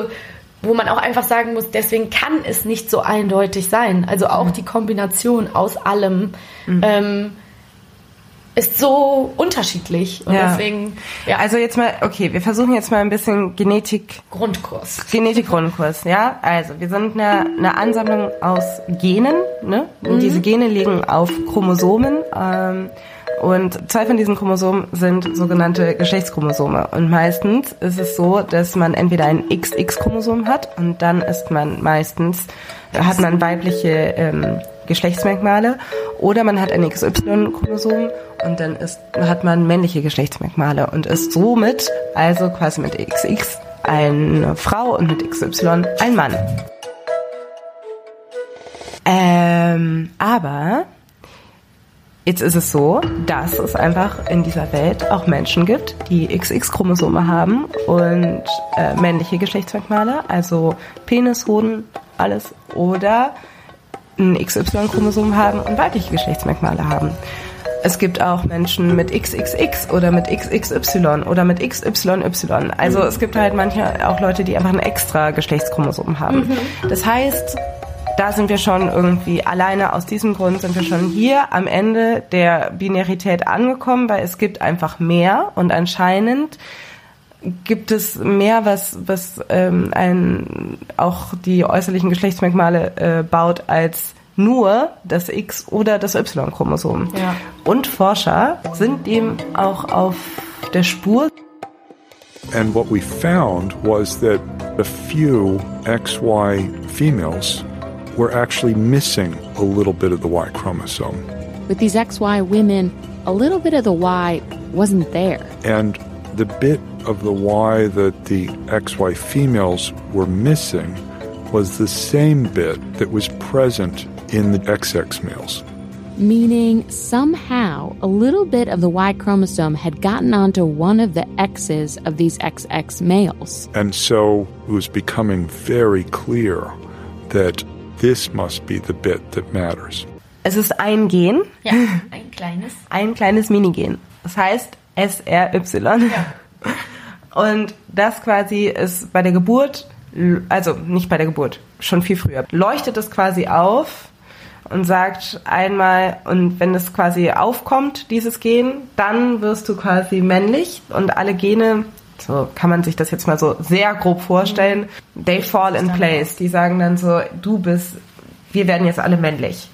wo 0.61 0.73
man 0.73 0.87
auch 0.89 0.97
einfach 0.97 1.23
sagen 1.23 1.53
muss, 1.53 1.69
deswegen 1.71 2.09
kann 2.09 2.43
es 2.43 2.65
nicht 2.65 2.89
so 2.89 2.99
eindeutig 3.01 3.69
sein. 3.69 4.05
Also 4.09 4.27
auch 4.27 4.51
die 4.51 4.65
Kombination 4.65 5.49
aus 5.53 5.77
allem 5.77 6.33
ähm, 6.67 7.31
ist 8.55 8.79
so 8.79 9.31
unterschiedlich 9.37 10.25
und 10.25 10.33
Ja. 10.33 10.49
deswegen 10.49 10.97
ja, 11.27 11.37
Also 11.37 11.57
jetzt 11.57 11.77
mal, 11.77 11.93
okay, 12.01 12.33
wir 12.33 12.41
versuchen 12.41 12.73
jetzt 12.73 12.89
mal 12.89 12.97
ein 12.97 13.09
bisschen 13.11 13.55
Genetik, 13.55 14.21
Grundkurs. 14.31 15.05
Genetik-Grundkurs, 15.11 16.03
ja? 16.05 16.39
Also, 16.41 16.73
wir 16.79 16.89
sind 16.89 17.13
eine, 17.13 17.45
eine 17.55 17.77
Ansammlung 17.77 18.31
aus 18.41 18.63
Genen, 18.99 19.35
ne? 19.61 19.87
Und 20.01 20.21
diese 20.21 20.41
Gene 20.41 20.67
liegen 20.67 21.03
auf 21.03 21.31
Chromosomen, 21.53 22.17
ähm, 22.35 22.89
und 23.41 23.91
zwei 23.91 24.05
von 24.05 24.17
diesen 24.17 24.35
Chromosomen 24.35 24.87
sind 24.93 25.37
sogenannte 25.37 25.95
Geschlechtschromosome. 25.95 26.87
Und 26.91 27.09
meistens 27.09 27.75
ist 27.79 27.99
es 27.99 28.15
so, 28.15 28.41
dass 28.41 28.75
man 28.75 28.93
entweder 28.93 29.25
ein 29.25 29.43
XX-Chromosom 29.49 30.47
hat 30.47 30.69
und 30.77 31.01
dann 31.01 31.21
ist 31.21 31.51
man 31.51 31.81
meistens, 31.81 32.45
hat 32.97 33.19
man 33.19 33.39
weibliche 33.39 33.89
ähm, 34.17 34.59
Geschlechtsmerkmale 34.87 35.77
oder 36.19 36.43
man 36.43 36.59
hat 36.59 36.71
ein 36.71 36.87
XY-Chromosom 36.89 38.09
und 38.43 38.59
dann 38.59 38.75
ist, 38.77 38.99
hat 39.15 39.43
man 39.43 39.67
männliche 39.67 40.01
Geschlechtsmerkmale 40.01 40.87
und 40.87 41.05
ist 41.05 41.31
somit, 41.31 41.91
also 42.15 42.49
quasi 42.49 42.81
mit 42.81 42.97
XX, 42.97 43.59
eine 43.83 44.55
Frau 44.55 44.97
und 44.97 45.07
mit 45.07 45.29
XY 45.29 45.83
ein 45.99 46.15
Mann. 46.15 46.35
Ähm, 49.05 50.11
aber 50.17 50.85
Jetzt 52.27 52.41
ist 52.41 52.55
es 52.55 52.73
so, 52.73 52.99
dass 53.25 53.57
es 53.57 53.73
einfach 53.73 54.27
in 54.29 54.43
dieser 54.43 54.73
Welt 54.73 55.09
auch 55.09 55.27
Menschen 55.27 55.65
gibt, 55.65 55.95
die 56.09 56.27
XX-Chromosome 56.27 57.25
haben 57.25 57.69
und 57.85 58.43
äh, 58.75 58.93
männliche 58.99 59.37
Geschlechtsmerkmale, 59.37 60.29
also 60.29 60.75
Penis, 61.05 61.47
Hoden, 61.47 61.85
alles, 62.17 62.53
oder 62.75 63.33
ein 64.19 64.37
XY-Chromosom 64.45 65.37
haben 65.37 65.61
und 65.61 65.77
weibliche 65.77 66.11
Geschlechtsmerkmale 66.11 66.89
haben. 66.89 67.11
Es 67.83 67.97
gibt 67.97 68.21
auch 68.21 68.43
Menschen 68.43 68.93
mit 68.93 69.13
XXX 69.13 69.89
oder 69.91 70.11
mit 70.11 70.27
XXY 70.27 71.23
oder 71.29 71.45
mit 71.45 71.61
XYY. 71.61 72.71
Also 72.77 73.03
es 73.03 73.19
gibt 73.19 73.37
halt 73.37 73.53
manche 73.53 74.05
auch 74.05 74.19
Leute, 74.19 74.43
die 74.43 74.57
einfach 74.57 74.73
ein 74.73 74.79
extra 74.79 75.31
Geschlechtschromosom 75.31 76.19
haben. 76.19 76.51
Das 76.89 77.05
heißt, 77.05 77.55
da 78.17 78.31
sind 78.31 78.49
wir 78.49 78.57
schon 78.57 78.89
irgendwie 78.89 79.45
alleine 79.45 79.93
aus 79.93 80.05
diesem 80.05 80.33
Grund 80.33 80.61
sind 80.61 80.75
wir 80.75 80.83
schon 80.83 81.09
hier 81.09 81.53
am 81.53 81.67
Ende 81.67 82.23
der 82.31 82.71
Binarität 82.71 83.47
angekommen, 83.47 84.09
weil 84.09 84.23
es 84.23 84.37
gibt 84.37 84.61
einfach 84.61 84.99
mehr 84.99 85.51
und 85.55 85.71
anscheinend 85.71 86.57
gibt 87.63 87.91
es 87.91 88.15
mehr, 88.15 88.65
was, 88.65 88.97
was 89.05 89.39
ähm, 89.49 89.91
ein, 89.93 90.79
auch 90.97 91.33
die 91.45 91.63
äußerlichen 91.63 92.09
Geschlechtsmerkmale 92.09 92.91
äh, 92.95 93.23
baut, 93.23 93.65
als 93.67 94.15
nur 94.35 94.89
das 95.03 95.29
X- 95.29 95.67
oder 95.69 95.99
das 95.99 96.15
Y-Chromosom. 96.15 97.13
Ja. 97.15 97.35
Und 97.63 97.85
Forscher 97.85 98.57
sind 98.73 99.05
dem 99.05 99.37
auch 99.53 99.85
auf 99.85 100.15
der 100.73 100.83
Spur. 100.83 101.29
And 102.53 102.73
what 102.73 102.89
we 102.89 103.01
found 103.01 103.75
was 103.83 104.19
that 104.21 104.39
a 104.79 104.83
few 104.83 105.59
XY 105.85 106.69
females 106.87 107.63
were 108.17 108.31
actually 108.31 108.73
missing 108.75 109.33
a 109.55 109.61
little 109.61 109.93
bit 109.93 110.11
of 110.11 110.21
the 110.21 110.27
Y 110.27 110.49
chromosome. 110.49 111.25
With 111.67 111.77
these 111.77 111.95
XY 111.95 112.47
women, 112.47 112.97
a 113.25 113.31
little 113.31 113.59
bit 113.59 113.73
of 113.73 113.83
the 113.83 113.93
Y 113.93 114.41
wasn't 114.71 115.11
there. 115.11 115.45
And 115.63 115.95
the 116.33 116.45
bit 116.45 116.79
of 117.05 117.23
the 117.23 117.31
Y 117.31 117.87
that 117.87 118.25
the 118.25 118.47
XY 118.47 119.15
females 119.15 119.93
were 120.13 120.25
missing 120.27 120.95
was 121.51 121.77
the 121.77 121.87
same 121.87 122.43
bit 122.53 122.93
that 122.95 123.11
was 123.11 123.27
present 123.39 124.05
in 124.33 124.51
the 124.51 124.59
XX 124.59 125.23
males. 125.23 125.63
Meaning, 126.17 126.89
somehow, 126.89 127.95
a 128.01 128.07
little 128.07 128.45
bit 128.45 128.67
of 128.67 128.81
the 128.81 128.89
Y 128.89 129.13
chromosome 129.13 129.75
had 129.75 130.01
gotten 130.01 130.33
onto 130.33 130.65
one 130.65 130.99
of 130.99 131.13
the 131.13 131.27
X's 131.39 131.97
of 132.05 132.17
these 132.17 132.39
XX 132.39 133.01
males. 133.01 133.69
And 133.75 133.93
so 133.93 134.47
it 134.67 134.71
was 134.71 134.87
becoming 134.87 135.47
very 135.47 136.03
clear 136.05 136.73
that 137.29 137.63
this 137.99 138.33
must 138.33 138.65
be 138.65 138.81
the 138.85 138.93
bit 138.93 139.31
that 139.31 139.53
matters. 139.53 140.05
Es 140.43 140.55
ist 140.55 140.79
ein 140.79 141.07
Gen, 141.07 141.41
Ja, 141.63 141.73
ein 142.11 142.31
kleines. 142.31 142.73
ein 142.89 143.13
kleines 143.13 143.49
Minigen. 143.49 143.97
Das 144.23 144.37
heißt 144.37 144.77
SRY. 144.95 146.09
Und 147.35 147.75
das 147.87 148.21
quasi 148.21 148.65
ist 148.67 149.13
bei 149.13 149.21
der 149.21 149.31
Geburt, 149.31 149.87
also 150.49 150.73
nicht 150.73 151.09
bei 151.09 151.17
der 151.17 151.27
Geburt, 151.27 151.59
schon 151.79 152.01
viel 152.01 152.15
früher, 152.15 152.45
leuchtet 152.49 152.97
es 152.97 153.11
quasi 153.11 153.47
auf 153.47 154.09
und 154.69 154.85
sagt 154.85 155.41
einmal, 155.45 156.17
und 156.25 156.59
wenn 156.59 156.73
es 156.73 156.93
quasi 156.93 157.29
aufkommt, 157.31 158.09
dieses 158.09 158.39
Gen, 158.39 158.81
dann 158.95 159.41
wirst 159.41 159.69
du 159.69 159.75
quasi 159.75 160.21
männlich 160.21 160.81
und 160.89 161.15
alle 161.15 161.35
Gene, 161.35 161.85
so 162.21 162.47
kann 162.55 162.69
man 162.69 162.83
sich 162.83 162.95
das 162.95 163.11
jetzt 163.11 163.27
mal 163.27 163.37
so 163.37 163.55
sehr 163.59 163.93
grob 163.95 164.21
vorstellen, 164.21 164.89
they 165.25 165.41
fall 165.41 165.75
in 165.75 165.91
place. 165.91 166.35
Die 166.35 166.47
sagen 166.47 166.79
dann 166.79 166.97
so, 166.97 167.21
du 167.41 167.59
bist, 167.59 167.95
wir 168.51 168.67
werden 168.67 168.85
jetzt 168.87 168.99
alle 168.99 169.17
männlich. 169.17 169.69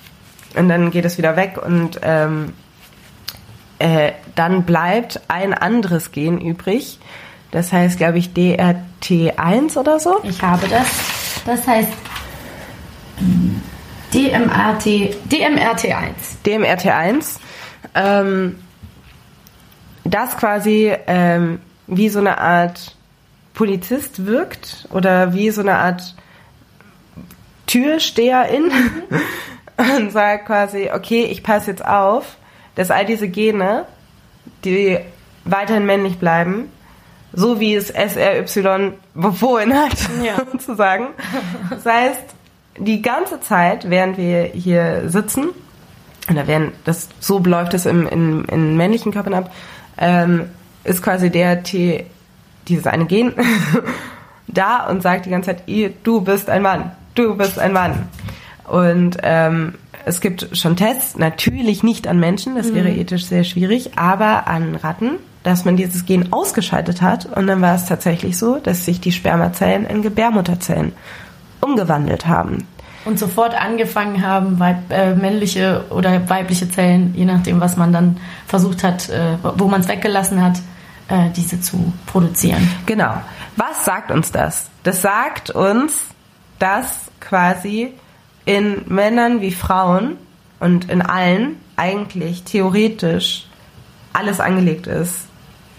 Und 0.55 0.69
dann 0.69 0.91
geht 0.91 1.05
es 1.05 1.17
wieder 1.17 1.35
weg 1.35 1.59
und 1.63 1.99
ähm, 2.03 2.53
äh, 3.79 4.11
dann 4.35 4.63
bleibt 4.63 5.21
ein 5.27 5.53
anderes 5.53 6.11
Gen 6.11 6.39
übrig. 6.39 6.99
Das 7.51 7.71
heißt, 7.71 7.97
glaube 7.97 8.17
ich, 8.17 8.29
DRT1 8.29 9.77
oder 9.77 9.99
so. 9.99 10.19
Ich 10.23 10.41
habe 10.41 10.67
das. 10.67 10.87
Das 11.45 11.67
heißt 11.67 11.89
DMRT, 14.13 15.15
DMRT1. 15.29 16.13
DMRT1. 16.45 17.37
Ähm, 17.95 18.59
das 20.03 20.37
quasi 20.37 20.93
ähm, 21.07 21.59
wie 21.87 22.09
so 22.09 22.19
eine 22.19 22.37
Art 22.39 22.95
Polizist 23.53 24.25
wirkt 24.25 24.87
oder 24.91 25.33
wie 25.33 25.49
so 25.51 25.61
eine 25.61 25.77
Art 25.77 26.15
Türsteherin 27.67 28.71
und 29.97 30.11
sagt 30.11 30.45
quasi, 30.47 30.89
okay, 30.93 31.23
ich 31.25 31.43
passe 31.43 31.71
jetzt 31.71 31.85
auf, 31.85 32.37
dass 32.75 32.91
all 32.91 33.05
diese 33.05 33.27
Gene, 33.27 33.85
die 34.65 34.99
weiterhin 35.45 35.85
männlich 35.85 36.17
bleiben, 36.17 36.69
so 37.33 37.59
wie 37.59 37.75
es 37.75 37.87
SRY 37.87 38.93
befohlen 39.13 39.73
hat, 39.73 39.97
Ja. 40.23 40.35
sozusagen. 40.51 41.07
Das 41.69 41.85
heißt, 41.85 42.23
die 42.77 43.01
ganze 43.01 43.39
Zeit, 43.41 43.89
während 43.89 44.17
wir 44.17 44.43
hier 44.43 45.09
sitzen, 45.09 45.49
oder 46.29 46.47
während 46.47 46.73
das 46.85 47.09
so 47.19 47.39
läuft 47.39 47.73
es 47.73 47.85
im, 47.85 48.07
in, 48.07 48.45
in 48.45 48.77
männlichen 48.77 49.11
Körpern 49.11 49.33
ab, 49.33 49.53
ähm, 49.97 50.49
ist 50.83 51.01
quasi 51.01 51.29
der 51.29 51.63
T, 51.63 52.05
dieses 52.67 52.87
eine 52.87 53.05
Gen, 53.05 53.33
da 54.47 54.87
und 54.87 55.01
sagt 55.01 55.25
die 55.25 55.29
ganze 55.29 55.55
Zeit, 55.55 55.63
du 56.03 56.21
bist 56.21 56.49
ein 56.49 56.61
Mann, 56.61 56.91
du 57.15 57.35
bist 57.35 57.59
ein 57.59 57.73
Mann. 57.73 58.07
Und 58.69 59.17
ähm, 59.23 59.75
es 60.05 60.21
gibt 60.21 60.57
schon 60.57 60.75
Tests, 60.75 61.17
natürlich 61.17 61.83
nicht 61.83 62.07
an 62.07 62.19
Menschen, 62.19 62.55
das 62.55 62.73
wäre 62.73 62.89
ethisch 62.89 63.25
sehr 63.25 63.43
schwierig, 63.43 63.97
aber 63.97 64.47
an 64.47 64.75
Ratten 64.75 65.19
dass 65.43 65.65
man 65.65 65.75
dieses 65.75 66.05
Gen 66.05 66.31
ausgeschaltet 66.31 67.01
hat 67.01 67.25
und 67.25 67.47
dann 67.47 67.61
war 67.61 67.75
es 67.75 67.85
tatsächlich 67.85 68.37
so, 68.37 68.57
dass 68.57 68.85
sich 68.85 69.01
die 69.01 69.11
Spermazellen 69.11 69.85
in 69.85 70.01
Gebärmutterzellen 70.01 70.93
umgewandelt 71.61 72.25
haben. 72.25 72.65
Und 73.05 73.19
sofort 73.19 73.53
angefangen 73.53 74.25
haben, 74.25 74.59
weib, 74.59 74.89
äh, 74.89 75.13
männliche 75.13 75.83
oder 75.89 76.29
weibliche 76.29 76.69
Zellen, 76.69 77.13
je 77.15 77.25
nachdem, 77.25 77.59
was 77.59 77.75
man 77.75 77.91
dann 77.91 78.17
versucht 78.47 78.83
hat, 78.83 79.09
äh, 79.09 79.37
wo 79.57 79.67
man 79.67 79.81
es 79.81 79.89
weggelassen 79.89 80.41
hat, 80.41 80.59
äh, 81.07 81.29
diese 81.31 81.59
zu 81.61 81.93
produzieren. 82.05 82.69
Genau. 82.85 83.21
Was 83.55 83.85
sagt 83.85 84.11
uns 84.11 84.31
das? 84.31 84.69
Das 84.83 85.01
sagt 85.01 85.49
uns, 85.51 85.93
dass 86.59 87.11
quasi 87.19 87.93
in 88.45 88.83
Männern 88.87 89.41
wie 89.41 89.51
Frauen 89.51 90.17
und 90.59 90.89
in 90.89 91.01
allen 91.01 91.57
eigentlich 91.75 92.43
theoretisch 92.43 93.47
alles 94.13 94.39
angelegt 94.39 94.87
ist, 94.87 95.27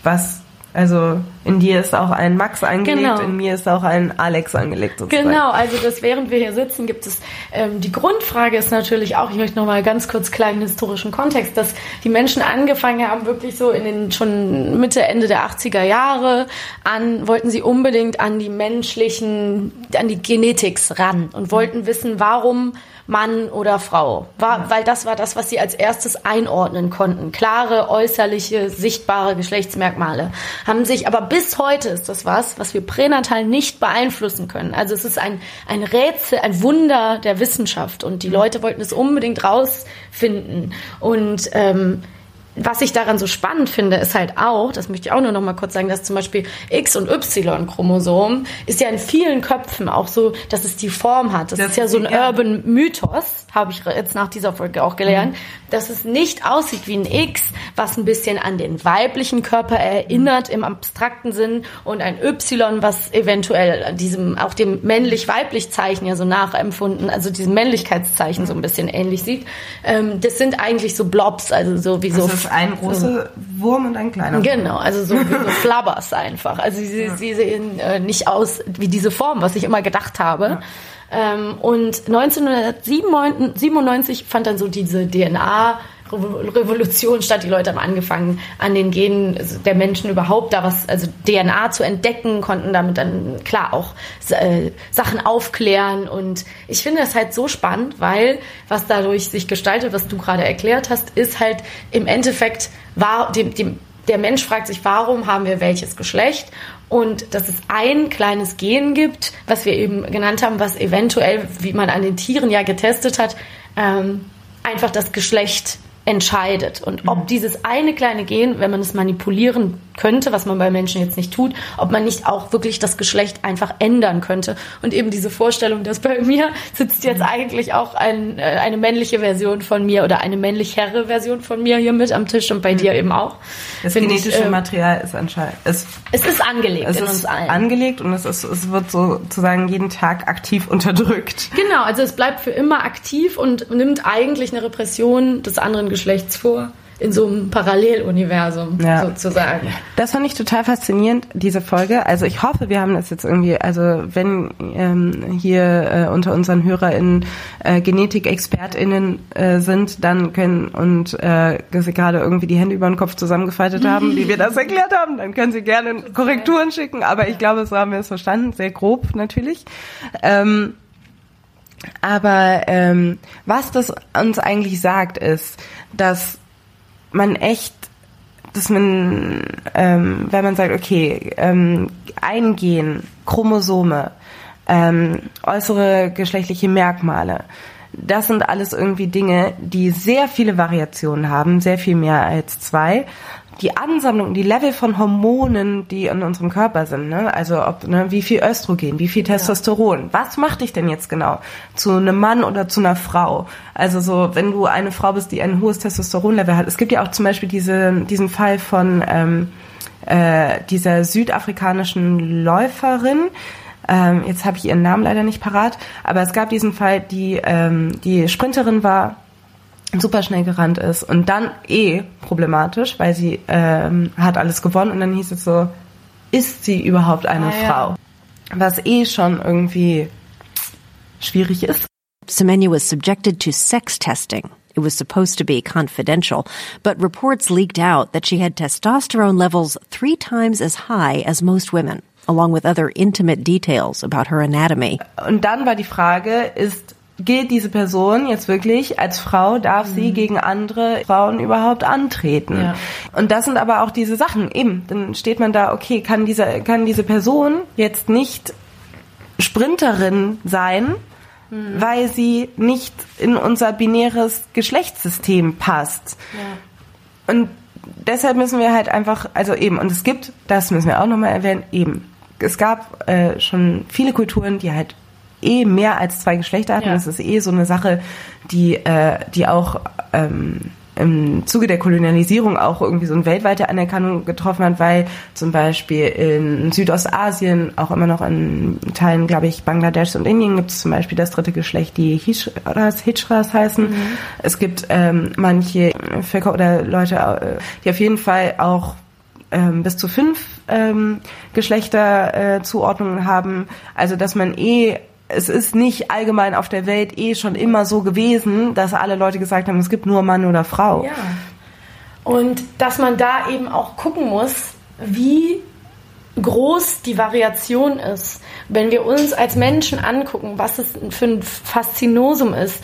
was 0.03 0.43
also 0.75 1.20
in 1.45 1.61
dir 1.61 1.79
ist 1.81 1.95
auch 1.95 2.11
ein 2.11 2.37
Max 2.37 2.64
angelegt, 2.64 3.03
Genau. 3.03 3.20
in 3.20 3.37
mir 3.37 3.55
ist 3.55 3.68
auch 3.68 3.85
ein 3.85 4.18
Alex 4.18 4.55
angelegt. 4.57 4.99
Sozusagen. 4.99 5.29
Genau, 5.29 5.51
also 5.51 5.77
das 5.83 6.03
während 6.03 6.31
wir 6.31 6.39
hier 6.39 6.53
sitzen, 6.53 6.87
gibt 6.87 7.07
es 7.07 7.20
ähm, 7.53 7.81
die 7.81 7.93
Grundfrage 7.93 8.57
ist 8.57 8.72
natürlich 8.72 9.14
auch, 9.14 9.31
ich 9.31 9.37
möchte 9.37 9.57
noch 9.57 9.66
mal 9.66 9.85
ganz 9.85 10.09
kurz 10.09 10.33
kleinen 10.33 10.61
historischen 10.62 11.12
Kontext, 11.12 11.57
dass 11.57 11.75
die 12.03 12.09
Menschen 12.09 12.43
angefangen 12.43 13.09
haben, 13.09 13.25
wirklich 13.25 13.57
so 13.57 13.70
in 13.70 13.85
den 13.85 14.11
schon 14.11 14.81
Mitte, 14.81 15.03
Ende 15.03 15.29
der 15.29 15.49
80er 15.49 15.83
Jahre 15.83 16.47
an, 16.83 17.29
wollten 17.29 17.51
sie 17.51 17.62
unbedingt 17.62 18.18
an 18.18 18.41
die 18.41 18.49
menschlichen, 18.49 19.72
an 19.97 20.09
die 20.09 20.20
Genetics 20.20 20.99
ran 20.99 21.31
und 21.33 21.53
wollten 21.53 21.87
wissen, 21.87 22.18
warum 22.18 22.72
Mann 23.07 23.48
oder 23.50 23.78
Frau. 23.78 24.26
War, 24.38 24.70
weil 24.70 24.84
das 24.84 25.05
war 25.05 25.16
das, 25.16 25.36
was 25.36 25.50
sie 25.50 25.61
als 25.61 25.74
erstes 25.74 26.24
einordnen 26.24 26.90
konnten. 26.90 27.32
Klare, 27.32 27.90
äußerliche, 27.90 28.70
sichtbare 28.70 29.36
Geschlechtsmerkmale. 29.36 30.32
Haben 30.66 30.84
sich, 30.84 31.07
aber 31.07 31.22
bis 31.22 31.59
heute 31.59 31.90
ist 31.90 32.09
das 32.09 32.24
was, 32.24 32.59
was 32.59 32.72
wir 32.72 32.80
pränatal 32.80 33.44
nicht 33.44 33.80
beeinflussen 33.80 34.48
können. 34.48 34.74
Also 34.74 34.94
es 34.94 35.05
ist 35.05 35.18
ein, 35.18 35.40
ein 35.68 35.82
Rätsel, 35.82 36.38
ein 36.38 36.62
Wunder 36.62 37.18
der 37.18 37.40
Wissenschaft 37.40 38.05
und 38.05 38.22
die 38.22 38.30
Leute 38.30 38.62
wollten 38.62 38.80
es 38.80 38.92
unbedingt 38.92 39.44
rausfinden. 39.44 40.72
Und 41.00 41.50
ähm, 41.52 42.02
was 42.57 42.80
ich 42.80 42.92
daran 42.92 43.18
so 43.18 43.26
spannend 43.26 43.68
finde, 43.68 43.96
ist 43.96 44.14
halt 44.14 44.38
auch, 44.38 44.72
das 44.72 44.88
möchte 44.88 45.09
ich 45.09 45.12
auch 45.12 45.20
nur 45.20 45.32
noch 45.32 45.40
mal 45.40 45.55
kurz 45.55 45.74
sagen, 45.74 45.88
dass 45.88 46.02
zum 46.02 46.14
Beispiel 46.16 46.44
X- 46.70 46.96
und 46.96 47.09
Y-Chromosom 47.11 48.44
ist 48.66 48.80
ja 48.80 48.88
in 48.88 48.98
vielen 48.98 49.40
Köpfen 49.40 49.88
auch 49.88 50.09
so, 50.09 50.32
dass 50.48 50.64
es 50.64 50.76
die 50.76 50.88
Form 50.88 51.32
hat. 51.32 51.52
Das, 51.52 51.59
Das 51.59 51.70
ist 51.70 51.76
ja 51.76 51.88
so 51.88 51.98
ein 51.98 52.05
ja. 52.11 52.28
Urban 52.28 52.62
Mythos, 52.64 53.46
habe 53.52 53.72
ich 53.72 53.82
jetzt 53.84 54.14
nach 54.14 54.28
dieser 54.28 54.52
Folge 54.52 54.82
auch 54.82 54.96
gelernt, 54.96 55.32
Mhm. 55.32 55.36
dass 55.70 55.90
es 55.90 56.05
nicht 56.05 56.44
aussieht 56.48 56.86
wie 56.86 56.96
ein 56.96 57.07
X, 57.07 57.42
was 57.76 57.96
ein 57.96 58.05
bisschen 58.05 58.38
an 58.38 58.59
den 58.59 58.84
weiblichen 58.84 59.42
Körper 59.42 59.76
erinnert 59.76 60.48
im 60.48 60.64
abstrakten 60.64 61.32
Sinn 61.32 61.62
und 61.84 62.00
ein 62.02 62.18
Y, 62.22 62.82
was 62.82 63.12
eventuell 63.12 63.94
diesem, 63.94 64.38
auch 64.38 64.55
dem 64.55 64.80
männlich-weiblich 64.82 65.70
Zeichen 65.70 66.07
ja 66.07 66.16
so 66.16 66.24
nachempfunden, 66.24 67.11
also 67.11 67.30
diesem 67.30 67.55
Männlichkeitszeichen 67.55 68.46
so 68.46 68.52
ein 68.52 68.61
bisschen 68.61 68.88
ähnlich 68.88 69.22
sieht. 69.22 69.46
Ähm, 69.84 70.20
das 70.20 70.38
sind 70.38 70.61
eigentlich 70.61 70.96
so 70.96 71.05
Blobs, 71.05 71.52
also 71.52 71.76
so 71.76 72.02
wie 72.02 72.11
so 72.11 72.26
Das 72.26 72.43
ist 72.45 72.53
ein 72.53 72.76
großer 72.76 73.30
Wurm 73.59 73.86
und 73.86 73.97
ein 73.97 74.12
kleiner 74.12 74.36
Wurm. 74.36 74.42
Genau, 74.42 74.76
also 74.76 75.03
so 75.05 75.16
so 75.16 75.24
Flabbers 75.62 76.12
einfach. 76.12 76.59
Also 76.59 76.78
sie, 76.78 77.09
sie 77.16 77.34
sehen 77.34 77.78
äh, 77.78 78.01
nicht 78.01 78.28
aus 78.28 78.61
wie 78.66 78.88
diese 78.88 79.11
Form, 79.11 79.40
was 79.42 79.57
ich 79.57 79.64
immer 79.64 79.82
gedacht 79.82 80.18
habe. 80.18 80.61
Ähm, 81.11 81.59
und 81.61 82.07
1997 82.07 84.24
fand 84.24 84.47
dann 84.47 84.57
so 84.59 84.68
diese 84.68 85.09
DNA 85.09 85.80
Revolution 86.12 87.22
statt. 87.22 87.42
Die 87.42 87.48
Leute 87.48 87.70
haben 87.70 87.78
angefangen, 87.78 88.40
an 88.59 88.74
den 88.74 88.90
Genen 88.90 89.38
der 89.64 89.74
Menschen 89.74 90.11
überhaupt 90.11 90.52
da 90.52 90.62
was, 90.62 90.88
also 90.88 91.09
DNA 91.26 91.70
zu 91.70 91.82
entdecken, 91.82 92.40
konnten 92.40 92.72
damit 92.72 92.98
dann 92.98 93.42
klar 93.44 93.72
auch 93.72 93.94
äh, 94.30 94.70
Sachen 94.90 95.24
aufklären. 95.24 96.09
Und 96.09 96.44
ich 96.68 96.82
finde 96.82 97.00
das 97.00 97.14
halt 97.14 97.32
so 97.34 97.48
spannend, 97.48 98.00
weil 98.00 98.38
was 98.68 98.86
dadurch 98.86 99.28
sich 99.30 99.48
gestaltet, 99.48 99.92
was 99.92 100.09
du 100.09 100.18
gerade 100.18 100.44
erklärt 100.44 100.90
hast, 100.90 101.11
ist 101.11 101.40
halt 101.40 101.59
im 101.90 102.07
Endeffekt 102.07 102.70
war 102.94 103.32
dem, 103.32 103.55
dem 103.55 103.78
der 104.09 104.18
Mensch 104.18 104.44
fragt 104.44 104.66
sich, 104.66 104.84
warum 104.84 105.26
haben 105.26 105.46
wir 105.46 105.61
welches 105.61 105.96
Geschlecht? 105.96 106.48
Und 106.88 107.34
dass 107.34 107.48
es 107.48 107.57
ein 107.68 108.11
kleines 108.11 108.57
Gen 108.57 108.94
gibt, 108.94 109.32
was 109.46 109.64
wir 109.64 109.72
eben 109.72 110.11
genannt 110.11 110.42
haben, 110.42 110.61
was 110.61 110.76
eventuell, 110.76 111.48
wie 111.61 111.72
man 111.72 111.88
an 111.88 112.02
den 112.02 112.16
Tieren 112.16 112.50
ja 112.50 112.62
getestet 112.62 113.18
hat, 113.18 113.34
ähm, 113.76 114.26
einfach 114.62 114.90
das 114.90 115.12
Geschlecht 115.12 115.78
entscheidet. 116.05 116.82
Und 116.82 117.09
ob 117.09 117.26
dieses 117.26 117.64
eine 117.64 117.94
kleine 117.94 118.24
Gen, 118.24 118.61
wenn 118.61 118.70
man 118.70 118.80
es 118.80 118.94
manipulieren 118.94 119.80
könnte, 119.96 120.32
was 120.32 120.44
man 120.44 120.59
bei 120.59 120.70
Menschen 120.70 121.00
jetzt 121.00 121.16
nicht 121.16 121.32
tut, 121.32 121.55
ob 121.76 121.90
man 121.92 122.05
nicht 122.05 122.26
auch 122.26 122.52
wirklich 122.52 122.78
das 122.78 122.96
Geschlecht 122.96 123.44
einfach 123.44 123.74
ändern 123.78 124.20
könnte. 124.20 124.57
Und 124.82 124.92
eben 124.92 125.11
diese 125.11 125.30
Vorstellung, 125.30 125.84
dass 125.84 126.00
bei 126.00 126.20
mir 126.20 126.50
sitzt 126.72 127.05
jetzt 127.05 127.22
eigentlich 127.22 127.74
auch 127.74 127.94
ein, 127.94 128.38
äh, 128.38 128.42
eine 128.42 128.76
männliche 128.76 129.20
Version 129.20 129.62
von 129.62 129.86
mir 129.86 130.05
oder 130.05 130.20
eine 130.20 130.36
männlichere 130.36 131.07
Version 131.07 131.40
von 131.40 131.62
mir 131.62 131.78
hier 131.78 131.92
mit 131.92 132.12
am 132.12 132.26
Tisch 132.26 132.50
und 132.50 132.61
bei 132.61 132.74
dir 132.74 132.92
eben 132.94 133.12
auch. 133.12 133.36
Das 133.82 133.92
Finde 133.92 134.14
ich, 134.14 134.22
genetische 134.22 134.44
äh, 134.44 134.50
Material 134.50 135.00
ist 135.02 135.14
anscheinend. 135.14 135.55
Es, 135.64 135.86
Es 136.12 136.26
ist 136.26 136.42
angelegt 136.44 136.86
es 136.88 136.96
in 136.96 137.05
ist 137.05 137.11
uns 137.11 137.24
allen. 137.24 137.48
angelegt 137.50 138.00
und 138.00 138.12
es, 138.12 138.24
ist, 138.24 138.44
es 138.44 138.70
wird 138.70 138.90
sozusagen 138.90 139.68
jeden 139.68 139.90
Tag 139.90 140.28
aktiv 140.28 140.66
unterdrückt. 140.68 141.50
Genau, 141.55 141.82
also 141.84 142.02
es 142.02 142.12
bleibt 142.16 142.40
für 142.40 142.50
immer 142.50 142.84
aktiv 142.84 143.38
und 143.38 143.70
nimmt 143.70 144.05
eigentlich 144.05 144.52
eine 144.52 144.64
Repression 144.64 145.42
des 145.42 145.59
anderen 145.59 145.88
Geschlechts 145.95 146.36
vor. 146.36 146.70
In 147.01 147.11
so 147.12 147.26
einem 147.26 147.51
Paralleluniversum 147.51 148.78
Ja. 148.80 149.05
sozusagen. 149.05 149.66
Das 149.97 150.12
fand 150.12 150.26
ich 150.26 150.34
total 150.34 150.62
faszinierend, 150.62 151.26
diese 151.34 151.61
Folge. 151.61 152.07
Also 152.07 152.24
ich 152.24 152.45
hoffe, 152.45 152.68
wir 152.68 152.80
haben 152.80 152.95
das 152.95 153.11
jetzt 153.11 153.24
irgendwie, 153.24 153.61
also 153.61 153.82
wenn 154.07 154.51
ähm, 154.61 155.38
hier 155.40 155.90
äh, 155.92 156.09
unter 156.09 156.32
unseren 156.32 156.62
HörerInnen 156.62 157.26
äh, 157.64 157.80
Genetikexpertinnen 157.80 159.18
äh, 159.34 159.59
sind, 159.59 160.05
dann 160.05 160.32
können 160.32 160.68
und 160.68 161.14
äh, 161.20 161.59
sie 161.80 161.92
gerade 161.92 162.18
irgendwie 162.18 162.47
die 162.47 162.57
Hände 162.57 162.76
über 162.76 162.86
den 162.86 162.97
Kopf 162.97 163.16
zusammengefaltet 163.16 163.84
haben, 163.84 164.14
wie 164.14 164.28
wir 164.28 164.36
das 164.36 164.57
erklärt 164.64 164.92
haben, 164.97 165.18
dann 165.18 165.34
können 165.34 165.51
sie 165.51 165.62
gerne 165.62 165.97
Korrekturen 166.14 166.70
schicken. 166.70 167.03
Aber 167.03 167.28
ich 167.28 167.38
glaube, 167.38 167.66
so 167.66 167.76
haben 167.76 167.90
wir 167.90 167.99
es 167.99 168.09
verstanden, 168.09 168.53
sehr 168.53 168.70
grob 168.70 169.16
natürlich. 169.16 169.64
Ähm, 170.22 170.74
aber 172.01 172.62
ähm, 172.66 173.18
was 173.47 173.70
das 173.70 173.93
uns 174.18 174.39
eigentlich 174.39 174.80
sagt, 174.80 175.18
ist, 175.18 175.62
dass 175.93 176.39
man 177.12 177.37
echt, 177.37 177.74
dass 178.53 178.68
man, 178.68 179.43
ähm, 179.74 180.26
wenn 180.30 180.45
man 180.45 180.57
sagt, 180.57 180.72
okay, 180.72 181.32
ähm, 181.37 181.89
ein 182.20 182.57
Gen, 182.57 183.03
Chromosome, 183.26 184.11
ähm, 184.66 185.20
äußere 185.43 186.12
geschlechtliche 186.14 186.68
Merkmale, 186.68 187.45
das 187.97 188.26
sind 188.26 188.49
alles 188.49 188.72
irgendwie 188.72 189.07
Dinge, 189.07 189.53
die 189.59 189.91
sehr 189.91 190.28
viele 190.28 190.59
Variationen 190.59 191.28
haben, 191.28 191.61
sehr 191.61 191.78
viel 191.78 191.95
mehr 191.95 192.22
als 192.22 192.59
zwei. 192.61 193.07
Die 193.61 193.76
Ansammlung, 193.76 194.34
die 194.34 194.42
Level 194.42 194.72
von 194.72 194.98
Hormonen, 194.98 195.86
die 195.88 196.07
in 196.07 196.22
unserem 196.22 196.50
Körper 196.50 196.86
sind, 196.86 197.09
ne? 197.09 197.32
also 197.32 197.64
ob, 197.64 197.86
ne, 197.86 198.11
wie 198.11 198.22
viel 198.22 198.42
Östrogen, 198.42 198.98
wie 198.98 199.09
viel 199.09 199.22
Testosteron, 199.22 200.09
was 200.12 200.36
macht 200.36 200.61
dich 200.61 200.72
denn 200.72 200.88
jetzt 200.88 201.09
genau 201.09 201.40
zu 201.74 201.92
einem 201.92 202.18
Mann 202.18 202.42
oder 202.42 202.68
zu 202.68 202.80
einer 202.80 202.96
Frau? 202.96 203.46
Also 203.72 204.00
so, 204.00 204.30
wenn 204.34 204.50
du 204.50 204.66
eine 204.66 204.92
Frau 204.92 205.12
bist, 205.12 205.30
die 205.30 205.42
ein 205.42 205.61
hohes 205.61 205.78
Testosteronlevel 205.78 206.57
hat. 206.57 206.66
Es 206.66 206.76
gibt 206.76 206.92
ja 206.92 207.02
auch 207.02 207.11
zum 207.11 207.24
Beispiel 207.24 207.48
diese, 207.48 207.92
diesen 208.09 208.28
Fall 208.28 208.59
von 208.59 209.05
ähm, 209.07 209.52
äh, 210.07 210.61
dieser 210.68 211.05
südafrikanischen 211.05 212.44
Läuferin, 212.44 213.30
ähm, 213.88 214.24
jetzt 214.26 214.44
habe 214.44 214.57
ich 214.57 214.64
ihren 214.64 214.82
Namen 214.82 215.02
leider 215.02 215.22
nicht 215.22 215.40
parat, 215.40 215.78
aber 216.02 216.22
es 216.22 216.32
gab 216.32 216.48
diesen 216.48 216.72
Fall, 216.72 217.00
die 217.00 217.40
ähm, 217.42 218.00
die 218.02 218.28
Sprinterin 218.28 218.82
war, 218.82 219.16
super 220.01 220.22
schnell 220.22 220.45
gerannt 220.45 220.78
ist 220.78 221.03
und 221.03 221.28
dann 221.28 221.51
eh 221.68 222.03
problematisch, 222.20 222.99
weil 222.99 223.14
sie 223.14 223.40
ähm, 223.49 224.11
hat 224.16 224.36
alles 224.38 224.62
gewonnen 224.62 224.90
und 224.90 225.01
dann 225.01 225.14
hieß 225.14 225.32
es 225.32 225.45
so, 225.45 225.68
ist 226.30 226.64
sie 226.64 226.82
überhaupt 226.84 227.26
eine 227.26 227.47
Ah, 227.47 227.62
ja. 227.62 227.72
Frau? 227.72 227.95
Was 228.55 228.84
eh 228.84 229.05
schon 229.07 229.40
irgendwie 229.40 230.09
schwierig 231.20 231.64
ist. 231.64 231.86
Semenya 232.26 232.70
was 232.70 232.88
subjected 232.88 233.40
to 233.40 233.53
sex 233.53 233.99
testing. 233.99 234.51
It 234.76 234.82
was 234.82 234.95
supposed 234.97 235.38
to 235.38 235.45
be 235.45 235.62
confidential, 235.62 236.45
but 236.82 237.01
reports 237.01 237.49
leaked 237.49 237.78
out 237.78 238.12
that 238.12 238.26
she 238.26 238.38
had 238.42 238.57
testosterone 238.57 239.38
levels 239.38 239.78
three 239.90 240.16
times 240.16 240.61
as 240.61 240.88
high 240.88 241.22
as 241.26 241.42
most 241.42 241.72
women, 241.72 242.03
along 242.26 242.51
with 242.53 242.66
other 242.66 242.90
intimate 242.97 243.45
details 243.45 244.03
about 244.03 244.26
her 244.26 244.40
anatomy. 244.40 244.99
Und 245.24 245.45
dann 245.45 245.64
war 245.64 245.76
die 245.76 245.84
Frage, 245.84 246.51
ist 246.57 246.97
gilt 247.18 247.50
diese 247.50 247.68
Person 247.68 248.28
jetzt 248.28 248.48
wirklich 248.48 248.98
als 248.98 249.18
Frau, 249.18 249.58
darf 249.58 249.86
sie 249.86 250.12
gegen 250.12 250.38
andere 250.38 251.02
Frauen 251.06 251.38
überhaupt 251.38 251.84
antreten? 251.84 252.60
Ja. 252.60 252.74
Und 253.12 253.30
das 253.30 253.44
sind 253.44 253.56
aber 253.56 253.82
auch 253.82 253.90
diese 253.90 254.16
Sachen. 254.16 254.50
Eben, 254.50 254.84
dann 254.88 255.14
steht 255.14 255.38
man 255.38 255.52
da, 255.52 255.72
okay, 255.72 256.00
kann 256.00 256.26
diese, 256.26 256.60
kann 256.62 256.86
diese 256.86 257.04
Person 257.04 257.60
jetzt 257.76 258.08
nicht 258.08 258.52
Sprinterin 259.38 260.38
sein, 260.44 260.96
weil 261.78 262.08
sie 262.08 262.48
nicht 262.56 262.92
in 263.18 263.36
unser 263.36 263.72
binäres 263.72 264.44
Geschlechtssystem 264.54 265.56
passt. 265.56 266.16
Und 267.26 267.48
deshalb 268.06 268.36
müssen 268.36 268.58
wir 268.58 268.72
halt 268.72 268.88
einfach, 268.88 269.30
also 269.34 269.54
eben, 269.54 269.78
und 269.78 269.92
es 269.92 270.02
gibt, 270.02 270.32
das 270.48 270.70
müssen 270.70 270.88
wir 270.88 271.00
auch 271.00 271.06
nochmal 271.06 271.30
erwähnen, 271.30 271.62
eben, 271.70 272.10
es 272.40 272.58
gab 272.58 273.08
äh, 273.08 273.38
schon 273.40 273.86
viele 273.88 274.12
Kulturen, 274.12 274.58
die 274.58 274.72
halt 274.72 274.94
eh 275.45 275.64
mehr 275.64 275.99
als 276.01 276.20
zwei 276.20 276.36
Geschlechter 276.36 276.76
hatten. 276.76 276.88
Ja. 276.88 276.95
Das 276.95 277.07
ist 277.07 277.20
eh 277.20 277.38
so 277.40 277.51
eine 277.51 277.66
Sache, 277.66 278.01
die, 278.51 278.76
äh, 278.76 279.18
die 279.34 279.47
auch 279.47 279.80
ähm, 280.12 280.61
im 280.97 281.47
Zuge 281.47 281.66
der 281.66 281.78
Kolonialisierung 281.78 282.57
auch 282.57 282.80
irgendwie 282.80 283.07
so 283.07 283.14
eine 283.14 283.26
weltweite 283.26 283.68
Anerkennung 283.68 284.24
getroffen 284.24 284.64
hat, 284.64 284.78
weil 284.78 285.07
zum 285.34 285.51
Beispiel 285.51 286.07
in 286.07 286.72
Südostasien, 286.72 287.72
auch 287.76 287.90
immer 287.90 288.07
noch 288.07 288.20
in 288.20 288.78
Teilen, 288.95 289.26
glaube 289.26 289.47
ich, 289.47 289.64
Bangladesch 289.64 290.14
und 290.14 290.26
Indien 290.26 290.57
gibt 290.57 290.70
es 290.70 290.80
zum 290.80 290.92
Beispiel 290.92 291.16
das 291.16 291.30
dritte 291.30 291.53
Geschlecht, 291.53 291.97
die 291.97 292.16
Hijras, 292.16 293.01
Hijras 293.01 293.53
heißen. 293.53 293.88
Es 294.42 294.59
gibt 294.59 294.86
ähm, 294.88 295.32
manche 295.36 295.92
Völker 296.22 296.53
oder 296.53 296.82
Leute, 296.82 297.16
äh, 297.16 297.61
die 297.84 297.90
auf 297.90 297.99
jeden 297.99 298.18
Fall 298.18 298.55
auch 298.59 298.95
ähm, 299.51 299.82
bis 299.82 299.97
zu 299.97 300.09
fünf 300.09 300.47
ähm, 300.68 301.20
Geschlechterzuordnungen 301.55 303.18
äh, 303.18 303.22
haben. 303.22 303.66
Also 303.95 304.16
dass 304.16 304.34
man 304.34 304.57
eh 304.57 304.99
es 305.29 305.49
ist 305.49 305.75
nicht 305.75 306.11
allgemein 306.11 306.55
auf 306.55 306.68
der 306.68 306.87
Welt 306.87 307.18
eh 307.18 307.35
schon 307.35 307.55
immer 307.55 307.87
so 307.87 308.03
gewesen, 308.03 308.75
dass 308.75 308.95
alle 308.95 309.16
Leute 309.16 309.39
gesagt 309.39 309.68
haben, 309.68 309.79
es 309.79 309.91
gibt 309.91 310.07
nur 310.07 310.22
Mann 310.22 310.45
oder 310.45 310.64
Frau. 310.64 311.05
Ja. 311.05 311.12
Und 312.25 312.62
dass 312.79 312.99
man 312.99 313.16
da 313.16 313.49
eben 313.51 313.68
auch 313.68 313.97
gucken 313.97 314.29
muss, 314.29 314.55
wie 314.99 315.61
groß 316.41 317.03
die 317.03 317.16
Variation 317.16 317.99
ist. 317.99 318.43
Wenn 318.68 318.91
wir 318.91 319.05
uns 319.05 319.33
als 319.33 319.57
Menschen 319.57 319.99
angucken, 319.99 320.55
was 320.57 320.79
es 320.79 320.87
für 321.11 321.27
ein 321.27 321.43
Faszinosum 321.43 322.55
ist, 322.55 322.83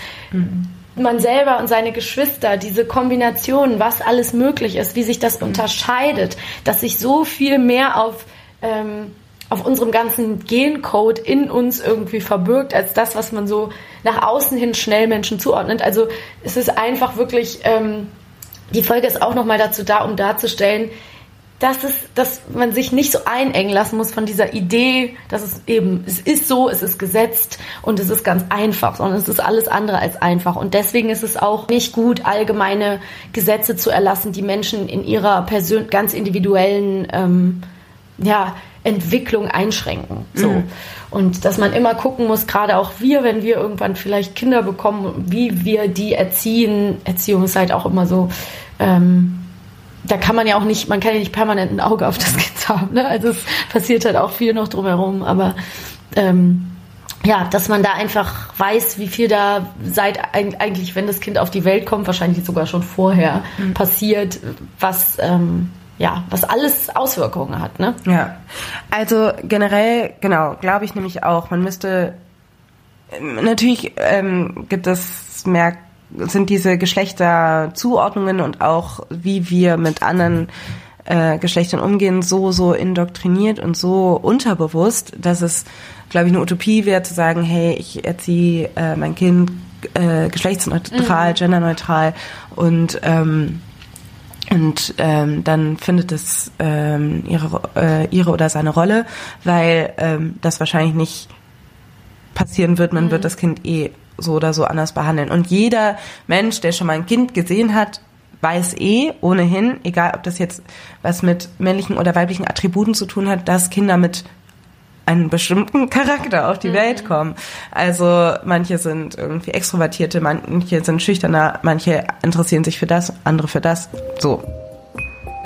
man 0.95 1.19
selber 1.19 1.59
und 1.59 1.69
seine 1.69 1.93
Geschwister, 1.93 2.57
diese 2.57 2.85
Kombination, 2.85 3.79
was 3.79 4.03
alles 4.03 4.33
möglich 4.33 4.77
ist, 4.77 4.95
wie 4.95 5.03
sich 5.03 5.19
das 5.19 5.37
unterscheidet, 5.37 6.37
dass 6.65 6.81
sich 6.81 6.99
so 6.99 7.25
viel 7.25 7.59
mehr 7.59 8.01
auf, 8.01 8.25
ähm, 8.63 9.13
auf 9.51 9.67
unserem 9.67 9.91
ganzen 9.91 10.45
Gencode 10.45 11.19
in 11.19 11.51
uns 11.51 11.81
irgendwie 11.81 12.21
verbirgt, 12.21 12.73
als 12.73 12.95
das, 12.95 13.17
was 13.17 13.33
man 13.33 13.49
so 13.49 13.71
nach 14.05 14.23
außen 14.23 14.57
hin 14.57 14.75
schnell 14.75 15.09
Menschen 15.09 15.41
zuordnet. 15.41 15.83
Also 15.83 16.07
es 16.43 16.57
ist 16.57 16.79
einfach 16.79 17.17
wirklich, 17.17 17.59
ähm, 17.65 18.07
die 18.73 18.85
Folge 18.85 19.09
ist 19.09 19.21
auch 19.21 19.35
nochmal 19.35 19.59
dazu 19.59 19.83
da, 19.83 20.05
um 20.05 20.15
darzustellen, 20.15 20.91
dass 21.59 21.85
es, 21.85 22.09
dass 22.15 22.43
man 22.55 22.73
sich 22.73 22.91
nicht 22.91 23.13
so 23.13 23.19
einengen 23.27 23.71
lassen 23.71 23.99
muss 23.99 24.13
von 24.13 24.25
dieser 24.25 24.55
Idee, 24.55 25.17
dass 25.29 25.43
es 25.43 25.61
eben, 25.67 26.05
es 26.07 26.21
ist 26.21 26.49
so, 26.49 26.71
es 26.71 26.83
ist 26.83 26.99
gesetzt 26.99 27.59
und 27.83 28.01
es 28.01 28.09
ist 28.09 28.25
ganz 28.25 28.45
einfach, 28.49 28.97
sondern 28.97 29.19
es 29.19 29.29
ist 29.29 29.41
alles 29.41 29.69
andere 29.69 29.99
als 29.99 30.23
einfach. 30.23 30.57
Und 30.57 30.73
deswegen 30.73 31.11
ist 31.11 31.23
es 31.23 31.37
auch 31.37 31.69
nicht 31.69 31.93
gut, 31.93 32.25
allgemeine 32.25 33.01
Gesetze 33.35 33.77
zu 33.77 33.91
erlassen, 33.91 34.33
die 34.33 34.43
Menschen 34.43 34.89
in 34.89 35.05
ihrer 35.05 35.43
persön 35.43 35.91
ganz 35.91 36.15
individuellen 36.15 37.09
ähm, 37.13 37.63
ja, 38.17 38.55
Entwicklung 38.85 39.49
einschränken. 39.49 40.25
So. 40.35 40.49
Mhm. 40.49 40.65
Und 41.11 41.45
dass 41.45 41.59
man 41.59 41.73
immer 41.73 41.95
gucken 41.95 42.27
muss, 42.27 42.47
gerade 42.47 42.77
auch 42.77 42.93
wir, 42.99 43.23
wenn 43.25 43.43
wir 43.43 43.57
irgendwann 43.57 43.97
vielleicht 43.97 44.37
Kinder 44.37 44.63
bekommen, 44.63 45.25
wie 45.29 45.65
wir 45.65 45.89
die 45.89 46.15
erziehen. 46.15 46.99
Erziehung 47.05 47.45
ist 47.45 47.57
halt 47.57 47.73
auch 47.73 47.85
immer 47.85 48.07
so, 48.07 48.31
ähm, 48.79 49.41
da 50.05 50.17
kann 50.17 50.37
man 50.37 50.47
ja 50.47 50.57
auch 50.57 50.65
nicht, 50.65 50.89
man 50.89 51.01
kann 51.01 51.13
ja 51.13 51.19
nicht 51.19 51.33
permanent 51.33 51.73
ein 51.73 51.81
Auge 51.81 52.07
auf 52.07 52.17
das 52.17 52.37
Kind 52.37 52.69
haben. 52.69 52.95
Ne? 52.95 53.07
Also 53.07 53.29
es 53.29 53.39
passiert 53.73 54.05
halt 54.05 54.17
auch 54.17 54.31
viel 54.31 54.55
noch 54.55 54.69
drumherum, 54.69 55.23
aber 55.23 55.55
ähm, 56.17 56.67
ja, 57.25 57.47
dass 57.51 57.69
man 57.69 57.83
da 57.83 57.93
einfach 57.93 58.49
weiß, 58.57 58.99
wie 58.99 59.09
viel 59.09 59.29
da 59.29 59.75
seit 59.85 60.35
eigentlich, 60.35 60.95
wenn 60.95 61.07
das 61.07 61.21
Kind 61.21 61.39
auf 61.39 61.51
die 61.51 61.65
Welt 61.65 61.85
kommt, 61.85 62.07
wahrscheinlich 62.07 62.45
sogar 62.45 62.67
schon 62.67 62.83
vorher 62.83 63.43
passiert, 63.75 64.41
was 64.79 65.19
ähm, 65.21 65.71
ja, 66.01 66.25
was 66.31 66.45
alles 66.45 66.89
Auswirkungen 66.97 67.61
hat, 67.61 67.79
ne? 67.79 67.95
Ja. 68.07 68.37
Also 68.91 69.33
generell, 69.43 70.15
genau, 70.23 70.57
glaube 70.59 70.87
ich 70.87 70.95
nämlich 70.95 71.25
auch, 71.25 71.51
man 71.51 71.63
müsste 71.63 72.15
ähm, 73.13 73.35
natürlich 73.45 73.93
ähm, 73.99 74.65
gibt 74.71 74.87
es 74.87 75.45
mehr 75.45 75.77
sind 76.17 76.49
diese 76.49 76.79
Geschlechterzuordnungen 76.79 78.41
und 78.41 78.63
auch 78.63 79.01
wie 79.11 79.51
wir 79.51 79.77
mit 79.77 80.03
anderen 80.03 80.49
äh, 81.05 81.39
Geschlechtern 81.39 81.81
umgehen, 81.81 82.23
so, 82.23 82.51
so 82.51 82.73
indoktriniert 82.73 83.61
und 83.61 83.77
so 83.77 84.19
unterbewusst, 84.21 85.13
dass 85.19 85.43
es, 85.43 85.67
glaube 86.09 86.27
ich, 86.27 86.33
eine 86.33 86.43
Utopie 86.43 86.87
wäre 86.87 87.03
zu 87.03 87.13
sagen, 87.13 87.43
hey, 87.43 87.75
ich 87.75 88.07
erziehe 88.07 88.71
äh, 88.75 88.97
mein 88.97 89.15
Kind 89.15 89.53
äh, 89.95 90.31
geschlechtsneutral, 90.31 91.35
genderneutral 91.35 92.15
und 92.57 92.99
ähm, 93.03 93.61
und 94.51 94.95
ähm, 94.99 95.45
dann 95.45 95.77
findet 95.77 96.11
es 96.11 96.51
ähm, 96.59 97.23
ihre, 97.29 97.63
äh, 97.77 98.09
ihre 98.09 98.31
oder 98.31 98.49
seine 98.49 98.71
Rolle, 98.71 99.07
weil 99.45 99.93
ähm, 99.97 100.35
das 100.41 100.59
wahrscheinlich 100.59 100.95
nicht 100.95 101.29
passieren 102.35 102.77
wird. 102.77 102.93
Man 102.93 103.11
wird 103.13 103.25
das 103.25 103.37
Kind 103.37 103.65
eh 103.65 103.93
so 104.19 104.33
oder 104.33 104.53
so 104.53 104.65
anders 104.65 104.93
behandeln. 104.93 105.31
Und 105.31 105.47
jeder 105.49 105.97
Mensch, 106.27 106.61
der 106.61 106.73
schon 106.73 106.89
mal 106.89 106.95
ein 106.95 107.07
Kind 107.07 107.33
gesehen 107.33 107.75
hat, 107.75 108.01
weiß 108.41 108.75
eh 108.79 109.13
ohnehin, 109.21 109.79
egal 109.85 110.13
ob 110.17 110.25
das 110.25 110.39
jetzt 110.39 110.63
was 111.03 111.23
mit 111.23 111.49
männlichen 111.59 111.97
oder 111.97 112.15
weiblichen 112.15 112.47
Attributen 112.47 112.95
zu 112.95 113.07
tun 113.07 113.29
hat, 113.29 113.49
dass 113.49 113.71
Kinder 113.71 113.97
mit 113.97 114.25
einem 115.07 115.29
bestimmten 115.29 115.91
Charakter 115.91 116.51
auf 116.51 116.59
die 116.59 116.73
Welt 116.73 117.05
kommen. 117.05 117.35
Also 117.71 118.35
manche 118.45 118.79
sind 118.79 119.19
irgendwie 119.19 119.51
extrovertierte, 119.51 120.21
manche 120.21 120.85
sind 120.85 121.03
schüchterner, 121.03 121.59
manche 121.63 122.05
interessieren 122.23 122.65
sich 122.65 122.79
für 122.79 122.87
das, 122.87 123.13
andere 123.25 123.49
für 123.49 123.61
das. 123.61 123.89
So. 124.19 124.43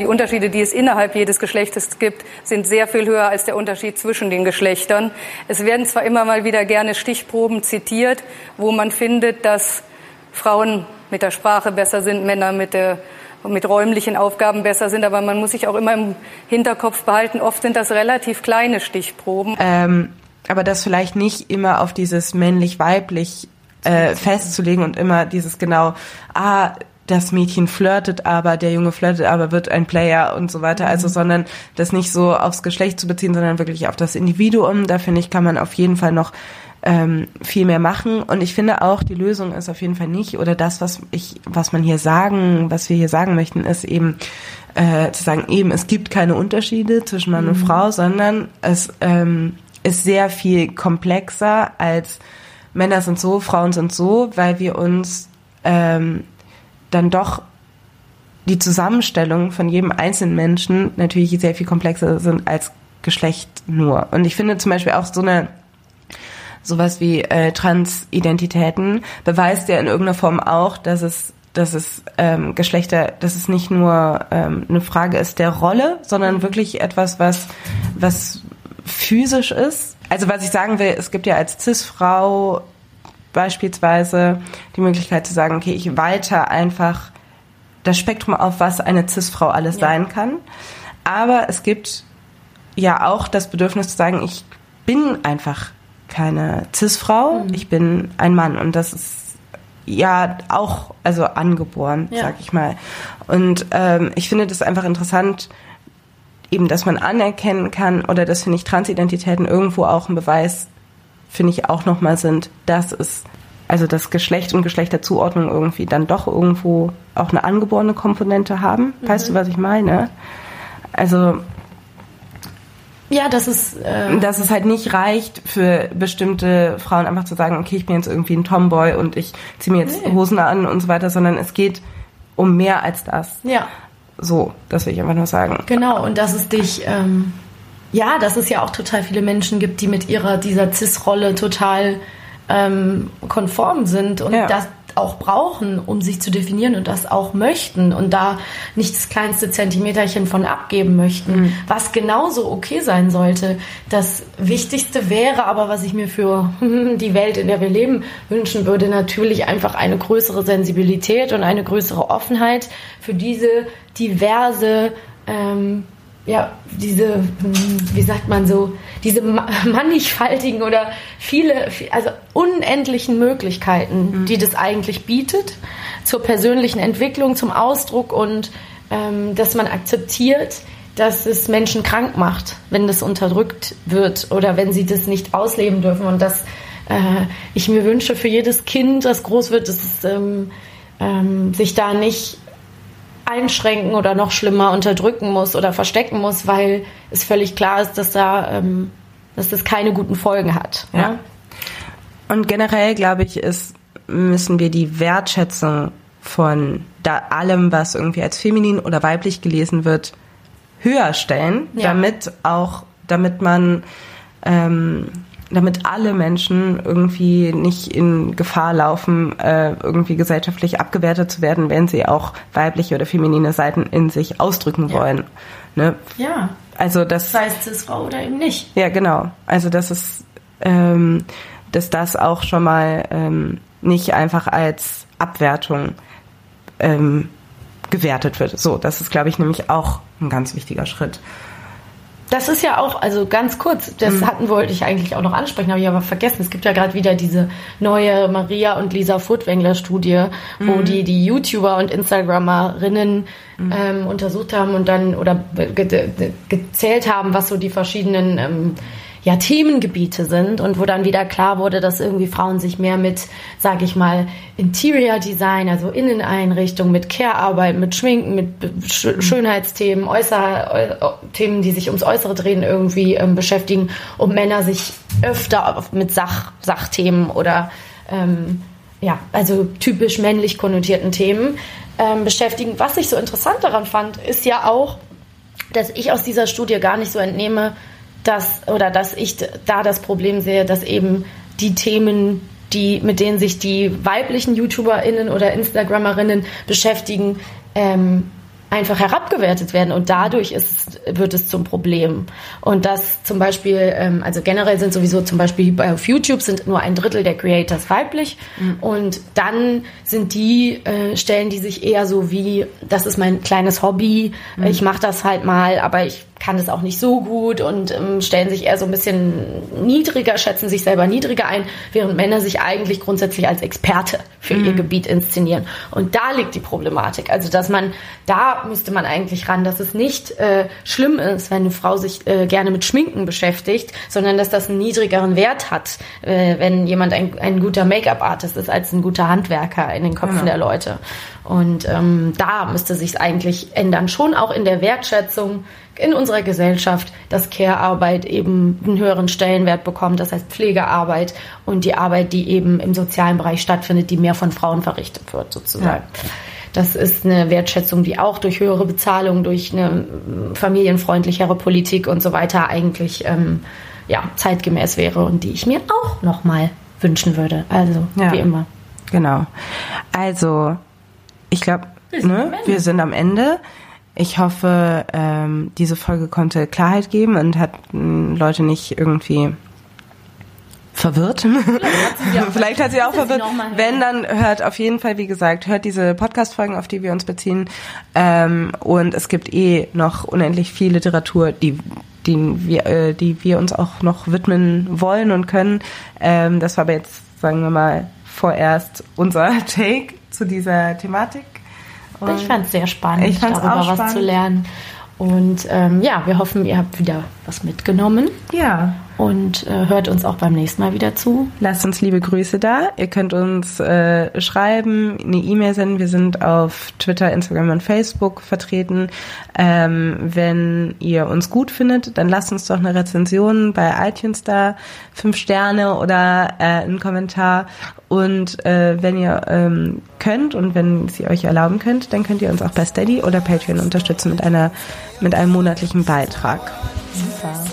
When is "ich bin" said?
94.25-95.19, 97.53-98.11, 127.77-127.97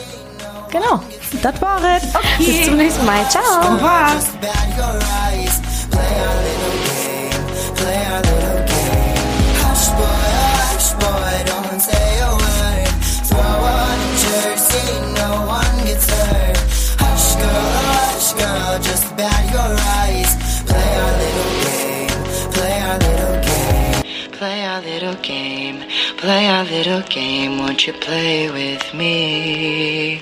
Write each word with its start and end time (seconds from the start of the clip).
Genau. 0.71 1.01
Das 1.41 1.61
war 1.61 1.79
es. 1.95 2.03
Okay. 2.13 2.45
Bis 2.45 2.65
zum 2.65 2.77
nächsten 2.77 3.05
Mal. 3.05 3.27
Ciao. 3.29 3.41
Au 3.41 3.73
revoir. 3.75 4.15
Just 4.15 4.39
bat 4.41 4.67
your 4.75 4.99
eyes. 5.27 5.61
Play 5.89 6.17
our 6.19 6.35
little 6.43 6.75
game. 6.87 7.39
Play 7.75 8.05
our 8.05 8.21
little 8.21 8.61
game. 23.41 24.31
Play 24.31 24.65
our 24.65 24.81
little 24.81 25.15
game. 25.21 25.83
Play 26.17 26.47
our 26.47 26.63
little 26.63 27.01
game. 27.09 27.59
Won't 27.59 27.85
you 27.87 27.93
play 27.93 28.49
with 28.49 28.93
me? 28.93 30.21